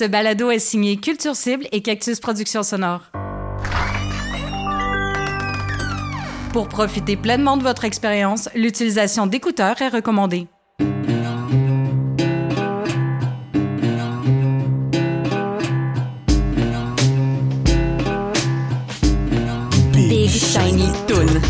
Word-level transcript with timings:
Ce 0.00 0.06
balado 0.06 0.50
est 0.50 0.60
signé 0.60 0.96
Culture 0.96 1.36
Cible 1.36 1.66
et 1.72 1.82
Cactus 1.82 2.20
Productions 2.20 2.62
Sonore. 2.62 3.10
Pour 6.54 6.68
profiter 6.68 7.18
pleinement 7.18 7.58
de 7.58 7.62
votre 7.62 7.84
expérience, 7.84 8.48
l'utilisation 8.54 9.26
d'écouteurs 9.26 9.82
est 9.82 9.90
recommandée. 9.90 10.46
Big 19.92 20.30
Shiny 20.30 20.88
Toon. 21.08 21.49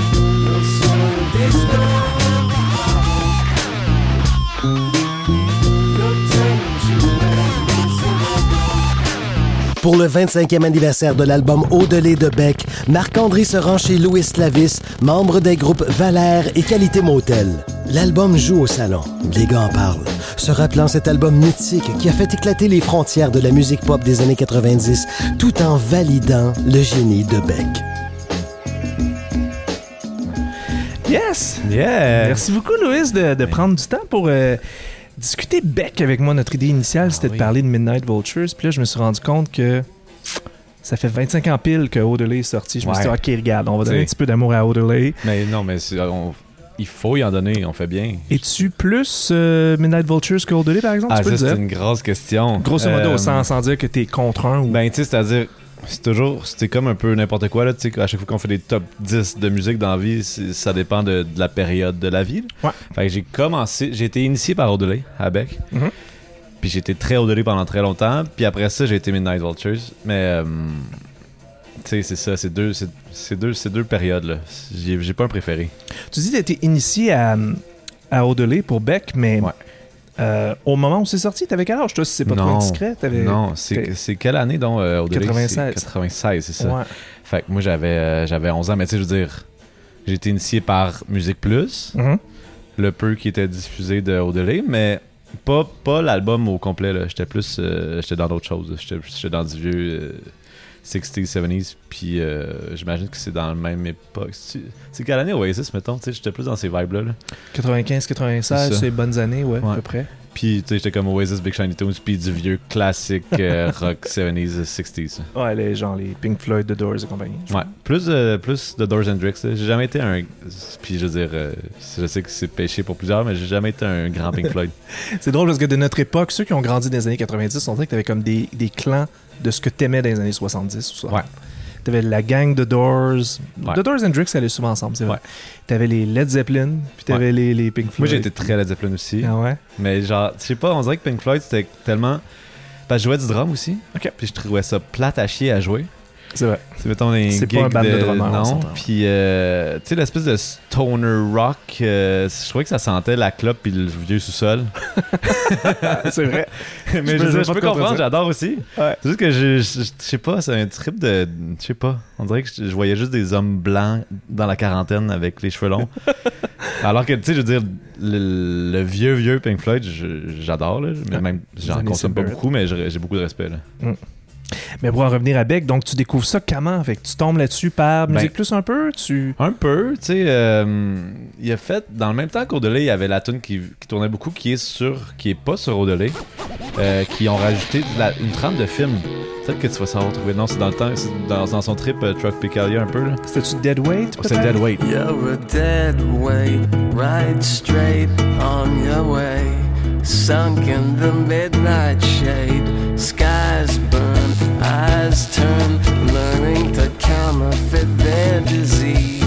Pour 9.81 9.95
le 9.95 10.07
25e 10.07 10.63
anniversaire 10.63 11.15
de 11.15 11.23
l'album 11.23 11.65
Au-delà 11.71 12.13
de 12.15 12.29
Beck, 12.29 12.65
Marc-André 12.87 13.43
se 13.43 13.57
rend 13.57 13.79
chez 13.79 13.97
Louis 13.97 14.21
Slavis, 14.21 14.79
membre 15.01 15.39
des 15.39 15.55
groupes 15.55 15.83
Valère 15.87 16.45
et 16.53 16.61
Qualité 16.61 17.01
Motel. 17.01 17.47
L'album 17.87 18.37
joue 18.37 18.61
au 18.61 18.67
salon. 18.67 19.01
Les 19.33 19.47
gars 19.47 19.61
en 19.61 19.69
parlent. 19.69 20.05
Se 20.37 20.51
rappelant 20.51 20.87
cet 20.87 21.07
album 21.07 21.35
mythique 21.35 21.97
qui 21.97 22.09
a 22.09 22.11
fait 22.11 22.31
éclater 22.31 22.67
les 22.67 22.79
frontières 22.79 23.31
de 23.31 23.39
la 23.39 23.49
musique 23.49 23.81
pop 23.81 24.03
des 24.03 24.21
années 24.21 24.35
90 24.35 25.07
tout 25.39 25.59
en 25.63 25.77
validant 25.77 26.53
le 26.63 26.83
génie 26.83 27.23
de 27.23 27.39
Beck. 27.39 27.65
Yes! 31.09 31.59
Yeah! 31.71 32.27
Merci 32.27 32.51
beaucoup, 32.51 32.73
Louis, 32.83 33.11
de, 33.11 33.33
de 33.33 33.45
prendre 33.45 33.75
du 33.75 33.87
temps 33.87 34.05
pour 34.09 34.27
euh, 34.27 34.57
discuter 35.21 35.61
bec 35.61 36.01
avec 36.01 36.19
moi. 36.19 36.33
Notre 36.33 36.55
idée 36.55 36.67
initiale, 36.67 37.11
c'était 37.11 37.29
de 37.29 37.37
parler 37.37 37.61
de 37.61 37.67
Midnight 37.67 38.05
Vultures. 38.09 38.47
Puis 38.57 38.67
là, 38.67 38.71
je 38.71 38.79
me 38.79 38.85
suis 38.85 38.99
rendu 38.99 39.19
compte 39.19 39.51
que 39.51 39.83
ça 40.81 40.97
fait 40.97 41.07
25 41.07 41.47
ans 41.47 41.57
pile 41.57 41.89
que 41.89 41.99
Odelay 41.99 42.39
est 42.39 42.43
sorti. 42.43 42.79
Je 42.79 42.87
me 42.87 42.93
suis 42.93 43.03
dit. 43.03 43.09
OK, 43.09 43.25
regarde, 43.27 43.69
on 43.69 43.77
va 43.77 43.83
donner 43.85 44.01
un 44.01 44.05
petit 44.05 44.15
peu 44.15 44.25
d'amour 44.25 44.53
à 44.53 44.65
Odelay. 44.65 45.13
Mais 45.25 45.45
non, 45.45 45.63
mais 45.63 45.77
on- 45.99 46.33
il 46.79 46.87
faut 46.87 47.15
y 47.15 47.23
en 47.23 47.29
donner, 47.31 47.63
on 47.65 47.73
fait 47.73 47.85
bien. 47.85 48.15
Es-tu 48.31 48.71
plus 48.71 49.29
euh, 49.31 49.77
Midnight 49.77 50.07
Vultures 50.07 50.43
que 50.45 50.53
Odelay, 50.55 50.81
par 50.81 50.93
exemple? 50.93 51.13
Ah, 51.15 51.21
c'est 51.23 51.55
une 51.55 51.67
grosse 51.67 52.01
question. 52.01 52.57
Grosso 52.59 52.89
modo, 52.89 53.11
Euh, 53.11 53.17
sans, 53.17 53.43
sans 53.43 53.61
dire 53.61 53.77
que 53.77 53.85
t'es 53.85 54.07
contre 54.07 54.47
un 54.47 54.61
ou... 54.61 54.67
Ben, 54.67 54.89
tu 54.89 54.95
sais, 54.95 55.03
c'est-à-dire, 55.03 55.45
c'est 55.87 56.01
toujours, 56.01 56.45
c'est 56.45 56.67
comme 56.67 56.87
un 56.87 56.95
peu 56.95 57.13
n'importe 57.15 57.49
quoi, 57.49 57.65
là, 57.65 57.73
tu 57.73 57.91
sais, 57.91 57.99
à 57.99 58.07
chaque 58.07 58.19
fois 58.19 58.27
qu'on 58.27 58.37
fait 58.37 58.47
des 58.47 58.59
top 58.59 58.83
10 58.99 59.37
de 59.39 59.49
musique 59.49 59.77
dans 59.77 59.91
la 59.91 59.97
vie, 59.97 60.23
ça 60.23 60.73
dépend 60.73 61.03
de, 61.03 61.23
de 61.23 61.39
la 61.39 61.49
période 61.49 61.99
de 61.99 62.07
la 62.07 62.23
vie. 62.23 62.41
là. 62.41 62.69
Ouais. 62.69 62.75
Fait 62.95 63.07
que 63.07 63.13
j'ai 63.13 63.21
commencé, 63.23 63.89
j'ai 63.93 64.05
été 64.05 64.23
initié 64.23 64.55
par 64.55 64.71
Odelay 64.71 65.03
à 65.19 65.29
Beck. 65.29 65.59
Mhm. 65.71 65.89
Puis 66.61 66.69
j'ai 66.69 66.79
été 66.79 66.93
très 66.93 67.17
Odelay 67.17 67.43
pendant 67.43 67.65
très 67.65 67.81
longtemps. 67.81 68.23
Puis 68.35 68.45
après 68.45 68.69
ça, 68.69 68.85
j'ai 68.85 68.95
été 68.95 69.11
Midnight 69.11 69.41
Vultures. 69.41 69.79
Mais, 70.05 70.13
euh, 70.13 70.43
tu 71.83 71.89
sais, 71.89 72.03
c'est 72.03 72.15
ça, 72.15 72.37
c'est 72.37 72.53
deux, 72.53 72.71
c'est, 72.73 73.39
deux, 73.39 73.53
deux 73.71 73.83
périodes, 73.83 74.25
là. 74.25 74.37
J'ai, 74.75 75.01
j'ai 75.01 75.13
pas 75.13 75.23
un 75.23 75.27
préféré. 75.27 75.69
Tu 76.11 76.19
dis 76.19 76.27
que 76.27 76.33
t'as 76.33 76.39
été 76.39 76.59
initié 76.61 77.13
à, 77.13 77.35
à 78.11 78.25
Odelay 78.27 78.61
pour 78.61 78.79
Beck, 78.79 79.13
mais 79.15 79.39
Ouais. 79.41 79.51
Euh, 80.21 80.55
au 80.65 80.75
moment 80.75 81.01
où 81.01 81.05
c'est 81.05 81.17
sorti, 81.17 81.47
t'avais 81.47 81.65
quel 81.65 81.77
âge, 81.79 81.93
toi, 81.93 82.05
si 82.05 82.13
c'est 82.13 82.25
pas 82.25 82.35
trop 82.35 82.49
indiscret? 82.49 82.95
T'avais... 82.95 83.23
Non, 83.23 83.53
c'est, 83.55 84.15
quelle 84.17 84.35
année, 84.35 84.57
donc, 84.57 84.79
euh, 84.79 84.99
Odelay? 84.99 85.25
96. 85.25 85.73
C'est 85.75 85.83
96, 85.85 86.45
c'est 86.45 86.53
ça. 86.53 86.69
Ouais. 86.73 86.83
Fait 87.23 87.41
que 87.41 87.51
moi, 87.51 87.61
j'avais, 87.61 87.87
euh, 87.87 88.27
j'avais 88.27 88.51
11 88.51 88.69
ans, 88.69 88.75
mais 88.75 88.85
tu 88.85 88.91
sais, 88.91 88.97
je 88.97 89.03
veux 89.03 89.17
dire, 89.17 89.45
j'ai 90.05 90.13
été 90.13 90.29
initié 90.29 90.61
par 90.61 91.03
Musique 91.09 91.39
Plus, 91.41 91.93
Mhm. 91.95 92.17
le 92.77 92.91
peu 92.91 93.15
qui 93.15 93.27
était 93.27 93.47
diffusé 93.47 94.01
de 94.01 94.17
Odelay, 94.19 94.63
mais 94.67 94.99
pas, 95.45 95.67
pas 95.83 96.01
l'album 96.01 96.47
au 96.49 96.57
complet, 96.57 96.91
là. 96.93 97.07
J'étais 97.07 97.25
plus, 97.25 97.57
euh, 97.59 98.01
j'étais 98.01 98.15
dans 98.17 98.27
d'autres 98.27 98.47
choses. 98.47 98.75
J'étais, 98.79 99.29
dans 99.29 99.43
du 99.43 99.55
vieux 99.59 100.15
60s, 100.83 101.31
70s, 101.31 101.75
puis 101.89 102.19
euh, 102.19 102.75
j'imagine 102.75 103.07
que 103.07 103.17
c'est 103.17 103.31
dans 103.31 103.47
la 103.47 103.55
même 103.55 103.85
époque. 103.85 104.31
C'est, 104.31 105.03
quelle 105.03 105.19
année 105.19 105.33
Oasis, 105.33 105.73
mettons? 105.73 105.99
J'étais 106.05 106.31
plus 106.31 106.45
dans 106.45 106.55
ces 106.55 106.67
vibes-là, 106.67 107.01
là. 107.01 107.11
95, 107.53 108.07
96, 108.07 108.79
C'est 108.79 108.91
bonnes 108.91 109.17
années, 109.19 109.43
ouais, 109.43 109.59
à 109.59 109.75
peu 109.75 109.81
près. 109.81 110.05
Puis, 110.33 110.61
tu 110.63 110.69
sais, 110.69 110.75
j'étais 110.77 110.91
comme 110.91 111.07
Oasis, 111.07 111.41
Big 111.41 111.53
Shiny 111.53 111.75
Tunes, 111.75 111.91
puis 112.03 112.17
du 112.17 112.31
vieux 112.31 112.59
classique 112.69 113.25
euh, 113.37 113.71
rock 113.79 114.05
70s, 114.05 114.63
60s. 114.63 115.19
Ouais, 115.35 115.55
les, 115.55 115.75
genre 115.75 115.95
les 115.95 116.15
Pink 116.21 116.39
Floyd, 116.39 116.65
The 116.67 116.77
Doors 116.77 117.03
et 117.03 117.07
compagnie. 117.07 117.35
Ouais, 117.53 117.63
plus, 117.83 118.05
euh, 118.07 118.37
plus 118.37 118.75
de 118.77 118.85
Doors 118.85 119.07
Hendrix. 119.09 119.33
là. 119.43 119.55
J'ai 119.55 119.65
jamais 119.65 119.85
été 119.85 119.99
un. 119.99 120.21
Puis 120.81 120.97
je 120.97 121.05
veux 121.05 121.19
dire, 121.19 121.29
euh, 121.33 121.53
je 121.99 122.05
sais 122.05 122.21
que 122.21 122.29
c'est 122.29 122.47
péché 122.47 122.81
pour 122.83 122.95
plusieurs, 122.95 123.25
mais 123.25 123.35
j'ai 123.35 123.45
jamais 123.45 123.69
été 123.69 123.85
un 123.85 124.09
grand 124.09 124.31
Pink 124.31 124.49
Floyd. 124.49 124.69
C'est 125.19 125.31
drôle 125.31 125.47
parce 125.47 125.59
que 125.59 125.65
de 125.65 125.75
notre 125.75 125.99
époque, 125.99 126.31
ceux 126.31 126.43
qui 126.45 126.53
ont 126.53 126.61
grandi 126.61 126.89
dans 126.89 126.97
les 126.97 127.07
années 127.07 127.17
90, 127.17 127.67
on 127.67 127.73
dirait 127.73 127.85
que 127.85 127.91
t'avais 127.91 128.03
comme 128.03 128.23
des, 128.23 128.47
des 128.53 128.69
clans 128.69 129.07
de 129.43 129.51
ce 129.51 129.59
que 129.59 129.69
t'aimais 129.69 130.01
dans 130.01 130.09
les 130.09 130.19
années 130.19 130.31
70 130.31 130.77
ou 130.77 130.95
60. 130.95 131.11
Ouais. 131.11 131.23
T'avais 131.83 132.01
la 132.01 132.21
gang 132.21 132.53
de 132.53 132.63
Doors. 132.63 133.39
Ouais. 133.63 133.73
The 133.75 133.79
Doors 133.79 134.03
and 134.03 134.09
Drix 134.09 134.35
allaient 134.35 134.49
souvent 134.49 134.69
ensemble, 134.71 134.95
c'est 134.95 135.05
vrai. 135.05 135.15
Ouais. 135.15 135.29
T'avais 135.67 135.87
les 135.87 136.05
Led 136.05 136.29
Zeppelin, 136.29 136.69
puis 136.95 137.05
t'avais 137.05 137.31
les, 137.31 137.53
les 137.53 137.71
Pink 137.71 137.85
Moi, 137.87 137.93
Floyd. 137.95 138.11
j'ai 138.11 138.17
été 138.17 138.29
très 138.31 138.55
Led 138.55 138.67
Zeppelin 138.67 138.93
aussi. 138.93 139.23
Ah 139.27 139.35
ouais? 139.37 139.57
Mais 139.79 140.01
genre, 140.01 140.31
je 140.39 140.43
sais 140.43 140.55
pas, 140.55 140.73
on 140.73 140.81
dirait 140.81 140.97
que 140.97 141.03
Pink 141.09 141.21
Floyd, 141.21 141.41
c'était 141.41 141.67
tellement. 141.85 142.19
Parce 142.87 142.99
que 143.01 143.03
je 143.05 143.09
jouais 143.15 143.17
du 143.17 143.27
drum 143.33 143.51
aussi. 143.51 143.77
Ok. 143.95 144.11
Puis 144.17 144.27
je 144.27 144.33
trouvais 144.33 144.61
ça 144.61 144.79
plate 144.79 145.17
à 145.17 145.25
chier 145.25 145.51
à 145.51 145.59
jouer. 145.59 145.85
C'est 146.33 146.45
vrai. 146.45 146.59
C'est 146.77 146.89
mettons 146.89 147.13
C'est 147.31 147.47
pas 147.47 147.65
un 147.65 147.69
band 147.69 147.83
de 147.83 147.99
drummers, 147.99 148.25
on 148.27 148.55
Non. 148.55 148.59
Puis, 148.73 149.01
euh, 149.03 149.75
tu 149.75 149.81
sais, 149.85 149.95
l'espèce 149.95 150.25
de 150.25 150.35
stoner 150.35 151.31
rock, 151.33 151.57
euh, 151.81 152.29
je 152.29 152.49
trouvais 152.49 152.63
que 152.63 152.69
ça 152.69 152.79
sentait 152.79 153.15
la 153.15 153.31
clope 153.31 153.59
puis 153.61 153.71
le 153.71 153.85
vieux 153.85 154.19
sous-sol. 154.19 154.63
c'est 156.11 156.25
vrai. 156.25 156.47
mais 156.93 157.17
je, 157.17 157.25
je 157.29 157.43
je 157.43 157.51
peux 157.51 157.61
comprendre, 157.61 157.97
j'adore 157.97 158.27
aussi. 158.27 158.57
Ouais. 158.77 158.95
C'est 159.01 159.09
juste 159.09 159.19
que 159.19 159.31
je, 159.31 159.57
je, 159.57 159.89
sais 159.97 160.17
pas, 160.17 160.41
c'est 160.41 160.59
un 160.59 160.67
trip 160.67 160.99
de. 160.99 161.27
Je 161.59 161.65
sais 161.65 161.73
pas. 161.73 161.99
On 162.17 162.25
dirait 162.25 162.43
que 162.43 162.49
je, 162.55 162.63
voyais 162.73 162.95
juste 162.95 163.11
des 163.11 163.33
hommes 163.33 163.57
blancs 163.57 164.05
dans 164.29 164.47
la 164.47 164.55
quarantaine 164.55 165.11
avec 165.11 165.41
les 165.41 165.49
cheveux 165.49 165.69
longs. 165.69 165.89
Alors 166.83 167.05
que, 167.05 167.13
tu 167.13 167.23
sais, 167.23 167.33
je 167.33 167.39
veux 167.39 167.43
dire, 167.43 167.61
le, 167.99 168.71
le 168.71 168.81
vieux, 168.81 169.13
vieux 169.13 169.39
Pink 169.39 169.59
Floyd, 169.59 169.83
j'adore, 170.39 170.81
là. 170.81 170.93
Mais 171.11 171.21
même, 171.21 171.41
j'en 171.57 171.83
consomme 171.83 172.13
pas 172.13 172.23
beaucoup, 172.23 172.49
mais 172.49 172.65
j'ai 172.67 172.99
beaucoup 172.99 173.17
de 173.17 173.21
respect, 173.21 173.49
là. 173.49 173.93
Mais 174.81 174.91
pour 174.91 175.01
en 175.01 175.09
revenir 175.09 175.37
à 175.37 175.43
Beck, 175.43 175.65
donc 175.65 175.83
tu 175.85 175.95
découvres 175.95 176.25
ça 176.25 176.39
comment? 176.39 176.83
Fait 176.83 176.95
que 176.95 177.01
tu 177.03 177.15
tombes 177.15 177.37
là-dessus 177.37 177.69
par 177.69 178.07
Ben- 178.07 178.15
Musique 178.15 178.33
Plus 178.33 178.51
un 178.51 178.61
peu? 178.61 178.91
Tu... 178.91 179.35
Un 179.39 179.51
peu, 179.51 179.93
tu 179.99 180.05
sais, 180.07 180.23
euh, 180.27 180.95
il 181.41 181.51
a 181.51 181.57
fait, 181.57 181.85
dans 181.89 182.09
le 182.09 182.15
même 182.15 182.29
temps 182.29 182.45
qu'Odelay, 182.45 182.81
il 182.81 182.85
y 182.85 182.89
avait 182.89 183.07
la 183.07 183.21
tune 183.21 183.41
qui, 183.41 183.61
qui 183.79 183.87
tournait 183.87 184.09
beaucoup, 184.09 184.31
qui 184.31 184.53
est 184.53 184.57
sur, 184.57 185.15
qui 185.17 185.29
est 185.31 185.35
pas 185.35 185.57
sur 185.57 185.77
Odelay, 185.79 186.11
euh, 186.79 187.03
qui 187.05 187.27
ont 187.29 187.35
rajouté 187.37 187.83
la- 187.97 188.17
une 188.19 188.31
trame 188.31 188.55
de 188.57 188.65
film. 188.65 188.91
Peut-être 189.45 189.59
que 189.59 189.67
tu 189.67 189.79
vas 189.79 189.85
savoir 189.87 190.13
trouver. 190.13 190.33
Non, 190.35 190.45
c'est 190.45 190.59
dans 190.59 190.67
le 190.67 190.73
temps, 190.75 190.91
c'est 190.93 191.09
dans, 191.27 191.45
dans 191.45 191.61
son 191.63 191.73
trip 191.75 191.95
euh, 192.03 192.13
Truck 192.13 192.39
Picalia 192.39 192.83
un 192.83 192.85
peu, 192.85 193.03
là. 193.03 193.15
C'était-tu 193.25 193.55
Dead 193.61 193.79
Weight? 193.87 194.15
Oh, 194.17 194.21
c'est 194.23 194.35
peut-être? 194.39 194.53
Dead 194.53 194.61
Weight. 194.61 194.79
You're 194.87 195.33
a 195.33 195.37
dead 195.51 195.99
weight, 196.19 196.61
right 196.95 197.41
straight 197.41 198.09
on 198.39 198.83
your 198.85 199.03
way. 199.11 199.41
Sunk 200.03 200.67
in 200.67 200.95
the 200.99 201.11
midnight 201.27 202.01
shade, 202.03 202.63
skies 203.01 203.79
burn, 203.89 204.31
eyes 204.61 205.35
turn, 205.35 205.81
learning 206.13 206.71
to 206.71 206.87
counterfeit 206.99 207.97
their 207.97 208.41
disease. 208.41 209.23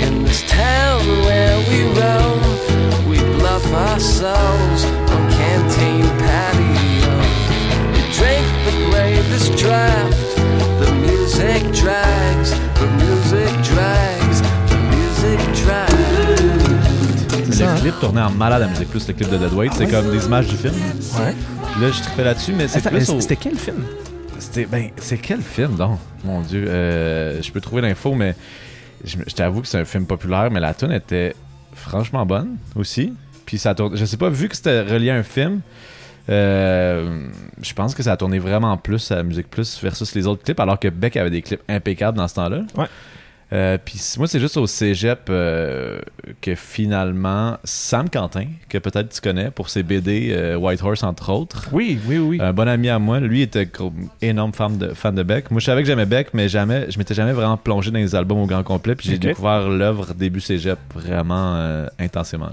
In 0.00 0.24
this 0.24 0.42
town 0.48 1.00
where 1.26 1.58
we 1.68 1.82
roam, 2.00 2.40
we 3.06 3.18
bluff 3.36 3.66
ourselves 3.70 4.84
on 5.12 5.30
canteen 5.32 6.06
patios. 6.24 7.44
We 7.92 8.00
drink 8.18 8.46
the 8.64 8.74
gravest 8.90 9.58
draft, 9.58 10.36
the 10.80 10.90
music 11.02 11.62
drags, 11.74 12.50
the 12.80 12.88
music 13.04 13.52
drags, 13.62 14.23
Ça, 17.54 17.64
Le 17.66 17.70
hein? 17.70 17.76
clip 17.80 18.00
tournait 18.00 18.20
en 18.20 18.30
malade 18.30 18.62
à 18.62 18.66
musique 18.66 18.88
plus 18.90 19.06
le 19.06 19.14
clip 19.14 19.30
de 19.30 19.36
Dead 19.36 19.52
Weight. 19.52 19.72
C'est 19.74 19.86
comme 19.86 20.10
des 20.10 20.26
images 20.26 20.48
du 20.48 20.56
film. 20.56 20.74
Ouais. 20.74 21.34
Là, 21.80 21.90
je 21.90 22.02
trippais 22.02 22.24
là-dessus, 22.24 22.52
mais 22.52 22.66
c'est 22.66 22.82
plus 22.88 23.08
au... 23.10 23.20
C'était 23.20 23.36
quel 23.36 23.56
film? 23.56 23.84
C'était 24.38 24.66
ben, 24.66 24.90
c'est 24.96 25.18
quel 25.18 25.40
film 25.40 25.76
donc? 25.76 25.98
Mon 26.24 26.40
Dieu, 26.40 26.64
euh, 26.68 27.40
je 27.40 27.52
peux 27.52 27.60
trouver 27.60 27.82
l'info, 27.82 28.14
mais 28.14 28.34
je, 29.04 29.16
je 29.26 29.34
t'avoue 29.34 29.60
que 29.60 29.68
c'est 29.68 29.78
un 29.78 29.84
film 29.84 30.06
populaire, 30.06 30.50
mais 30.50 30.60
la 30.60 30.74
tune 30.74 30.90
était 30.92 31.34
franchement 31.74 32.26
bonne 32.26 32.56
aussi. 32.74 33.12
Puis 33.46 33.58
ça 33.58 33.74
tourne. 33.74 33.96
Je 33.96 34.04
sais 34.04 34.16
pas, 34.16 34.28
vu 34.30 34.48
que 34.48 34.56
c'était 34.56 34.82
relié 34.82 35.10
à 35.10 35.14
un 35.16 35.22
film, 35.22 35.60
euh, 36.28 37.28
je 37.62 37.72
pense 37.74 37.94
que 37.94 38.02
ça 38.02 38.12
a 38.12 38.16
tourné 38.16 38.38
vraiment 38.38 38.76
plus 38.76 39.10
à 39.12 39.16
la 39.16 39.22
musique 39.22 39.48
plus 39.48 39.80
versus 39.82 40.14
les 40.14 40.26
autres 40.26 40.42
clips, 40.42 40.58
alors 40.58 40.80
que 40.80 40.88
Beck 40.88 41.16
avait 41.16 41.30
des 41.30 41.42
clips 41.42 41.62
impeccables 41.68 42.18
dans 42.18 42.26
ce 42.26 42.34
temps-là. 42.34 42.62
Ouais. 42.76 42.86
Euh, 43.54 43.78
puis 43.82 44.00
moi, 44.18 44.26
c'est 44.26 44.40
juste 44.40 44.56
au 44.56 44.66
cégep 44.66 45.20
euh, 45.30 46.00
que 46.40 46.54
finalement, 46.54 47.56
Sam 47.62 48.10
Quentin, 48.10 48.46
que 48.68 48.78
peut-être 48.78 49.10
tu 49.10 49.20
connais 49.20 49.50
pour 49.50 49.68
ses 49.70 49.82
BD 49.84 50.30
euh, 50.32 50.56
White 50.56 50.82
Horse, 50.82 51.02
entre 51.04 51.30
autres, 51.32 51.68
Oui, 51.72 51.98
oui, 52.08 52.18
oui. 52.18 52.38
un 52.40 52.52
bon 52.52 52.66
ami 52.68 52.88
à 52.88 52.98
moi, 52.98 53.20
lui 53.20 53.42
était 53.42 53.68
énorme 54.20 54.52
fan 54.52 54.76
de, 54.76 54.88
fan 54.94 55.14
de 55.14 55.22
Beck. 55.22 55.50
Moi, 55.52 55.60
je 55.60 55.66
savais 55.66 55.82
que 55.82 55.86
j'aimais 55.86 56.06
Beck, 56.06 56.34
mais 56.34 56.48
jamais, 56.48 56.90
je 56.90 56.98
m'étais 56.98 57.14
jamais 57.14 57.32
vraiment 57.32 57.56
plongé 57.56 57.90
dans 57.92 57.98
les 57.98 58.14
albums 58.14 58.38
au 58.38 58.46
grand 58.46 58.64
complet. 58.64 58.94
Puis 58.96 59.08
j'ai 59.08 59.18
découvert 59.18 59.68
l'œuvre 59.68 60.14
début 60.14 60.40
cégep 60.40 60.78
vraiment 60.94 61.54
euh, 61.56 61.86
intensément. 61.98 62.48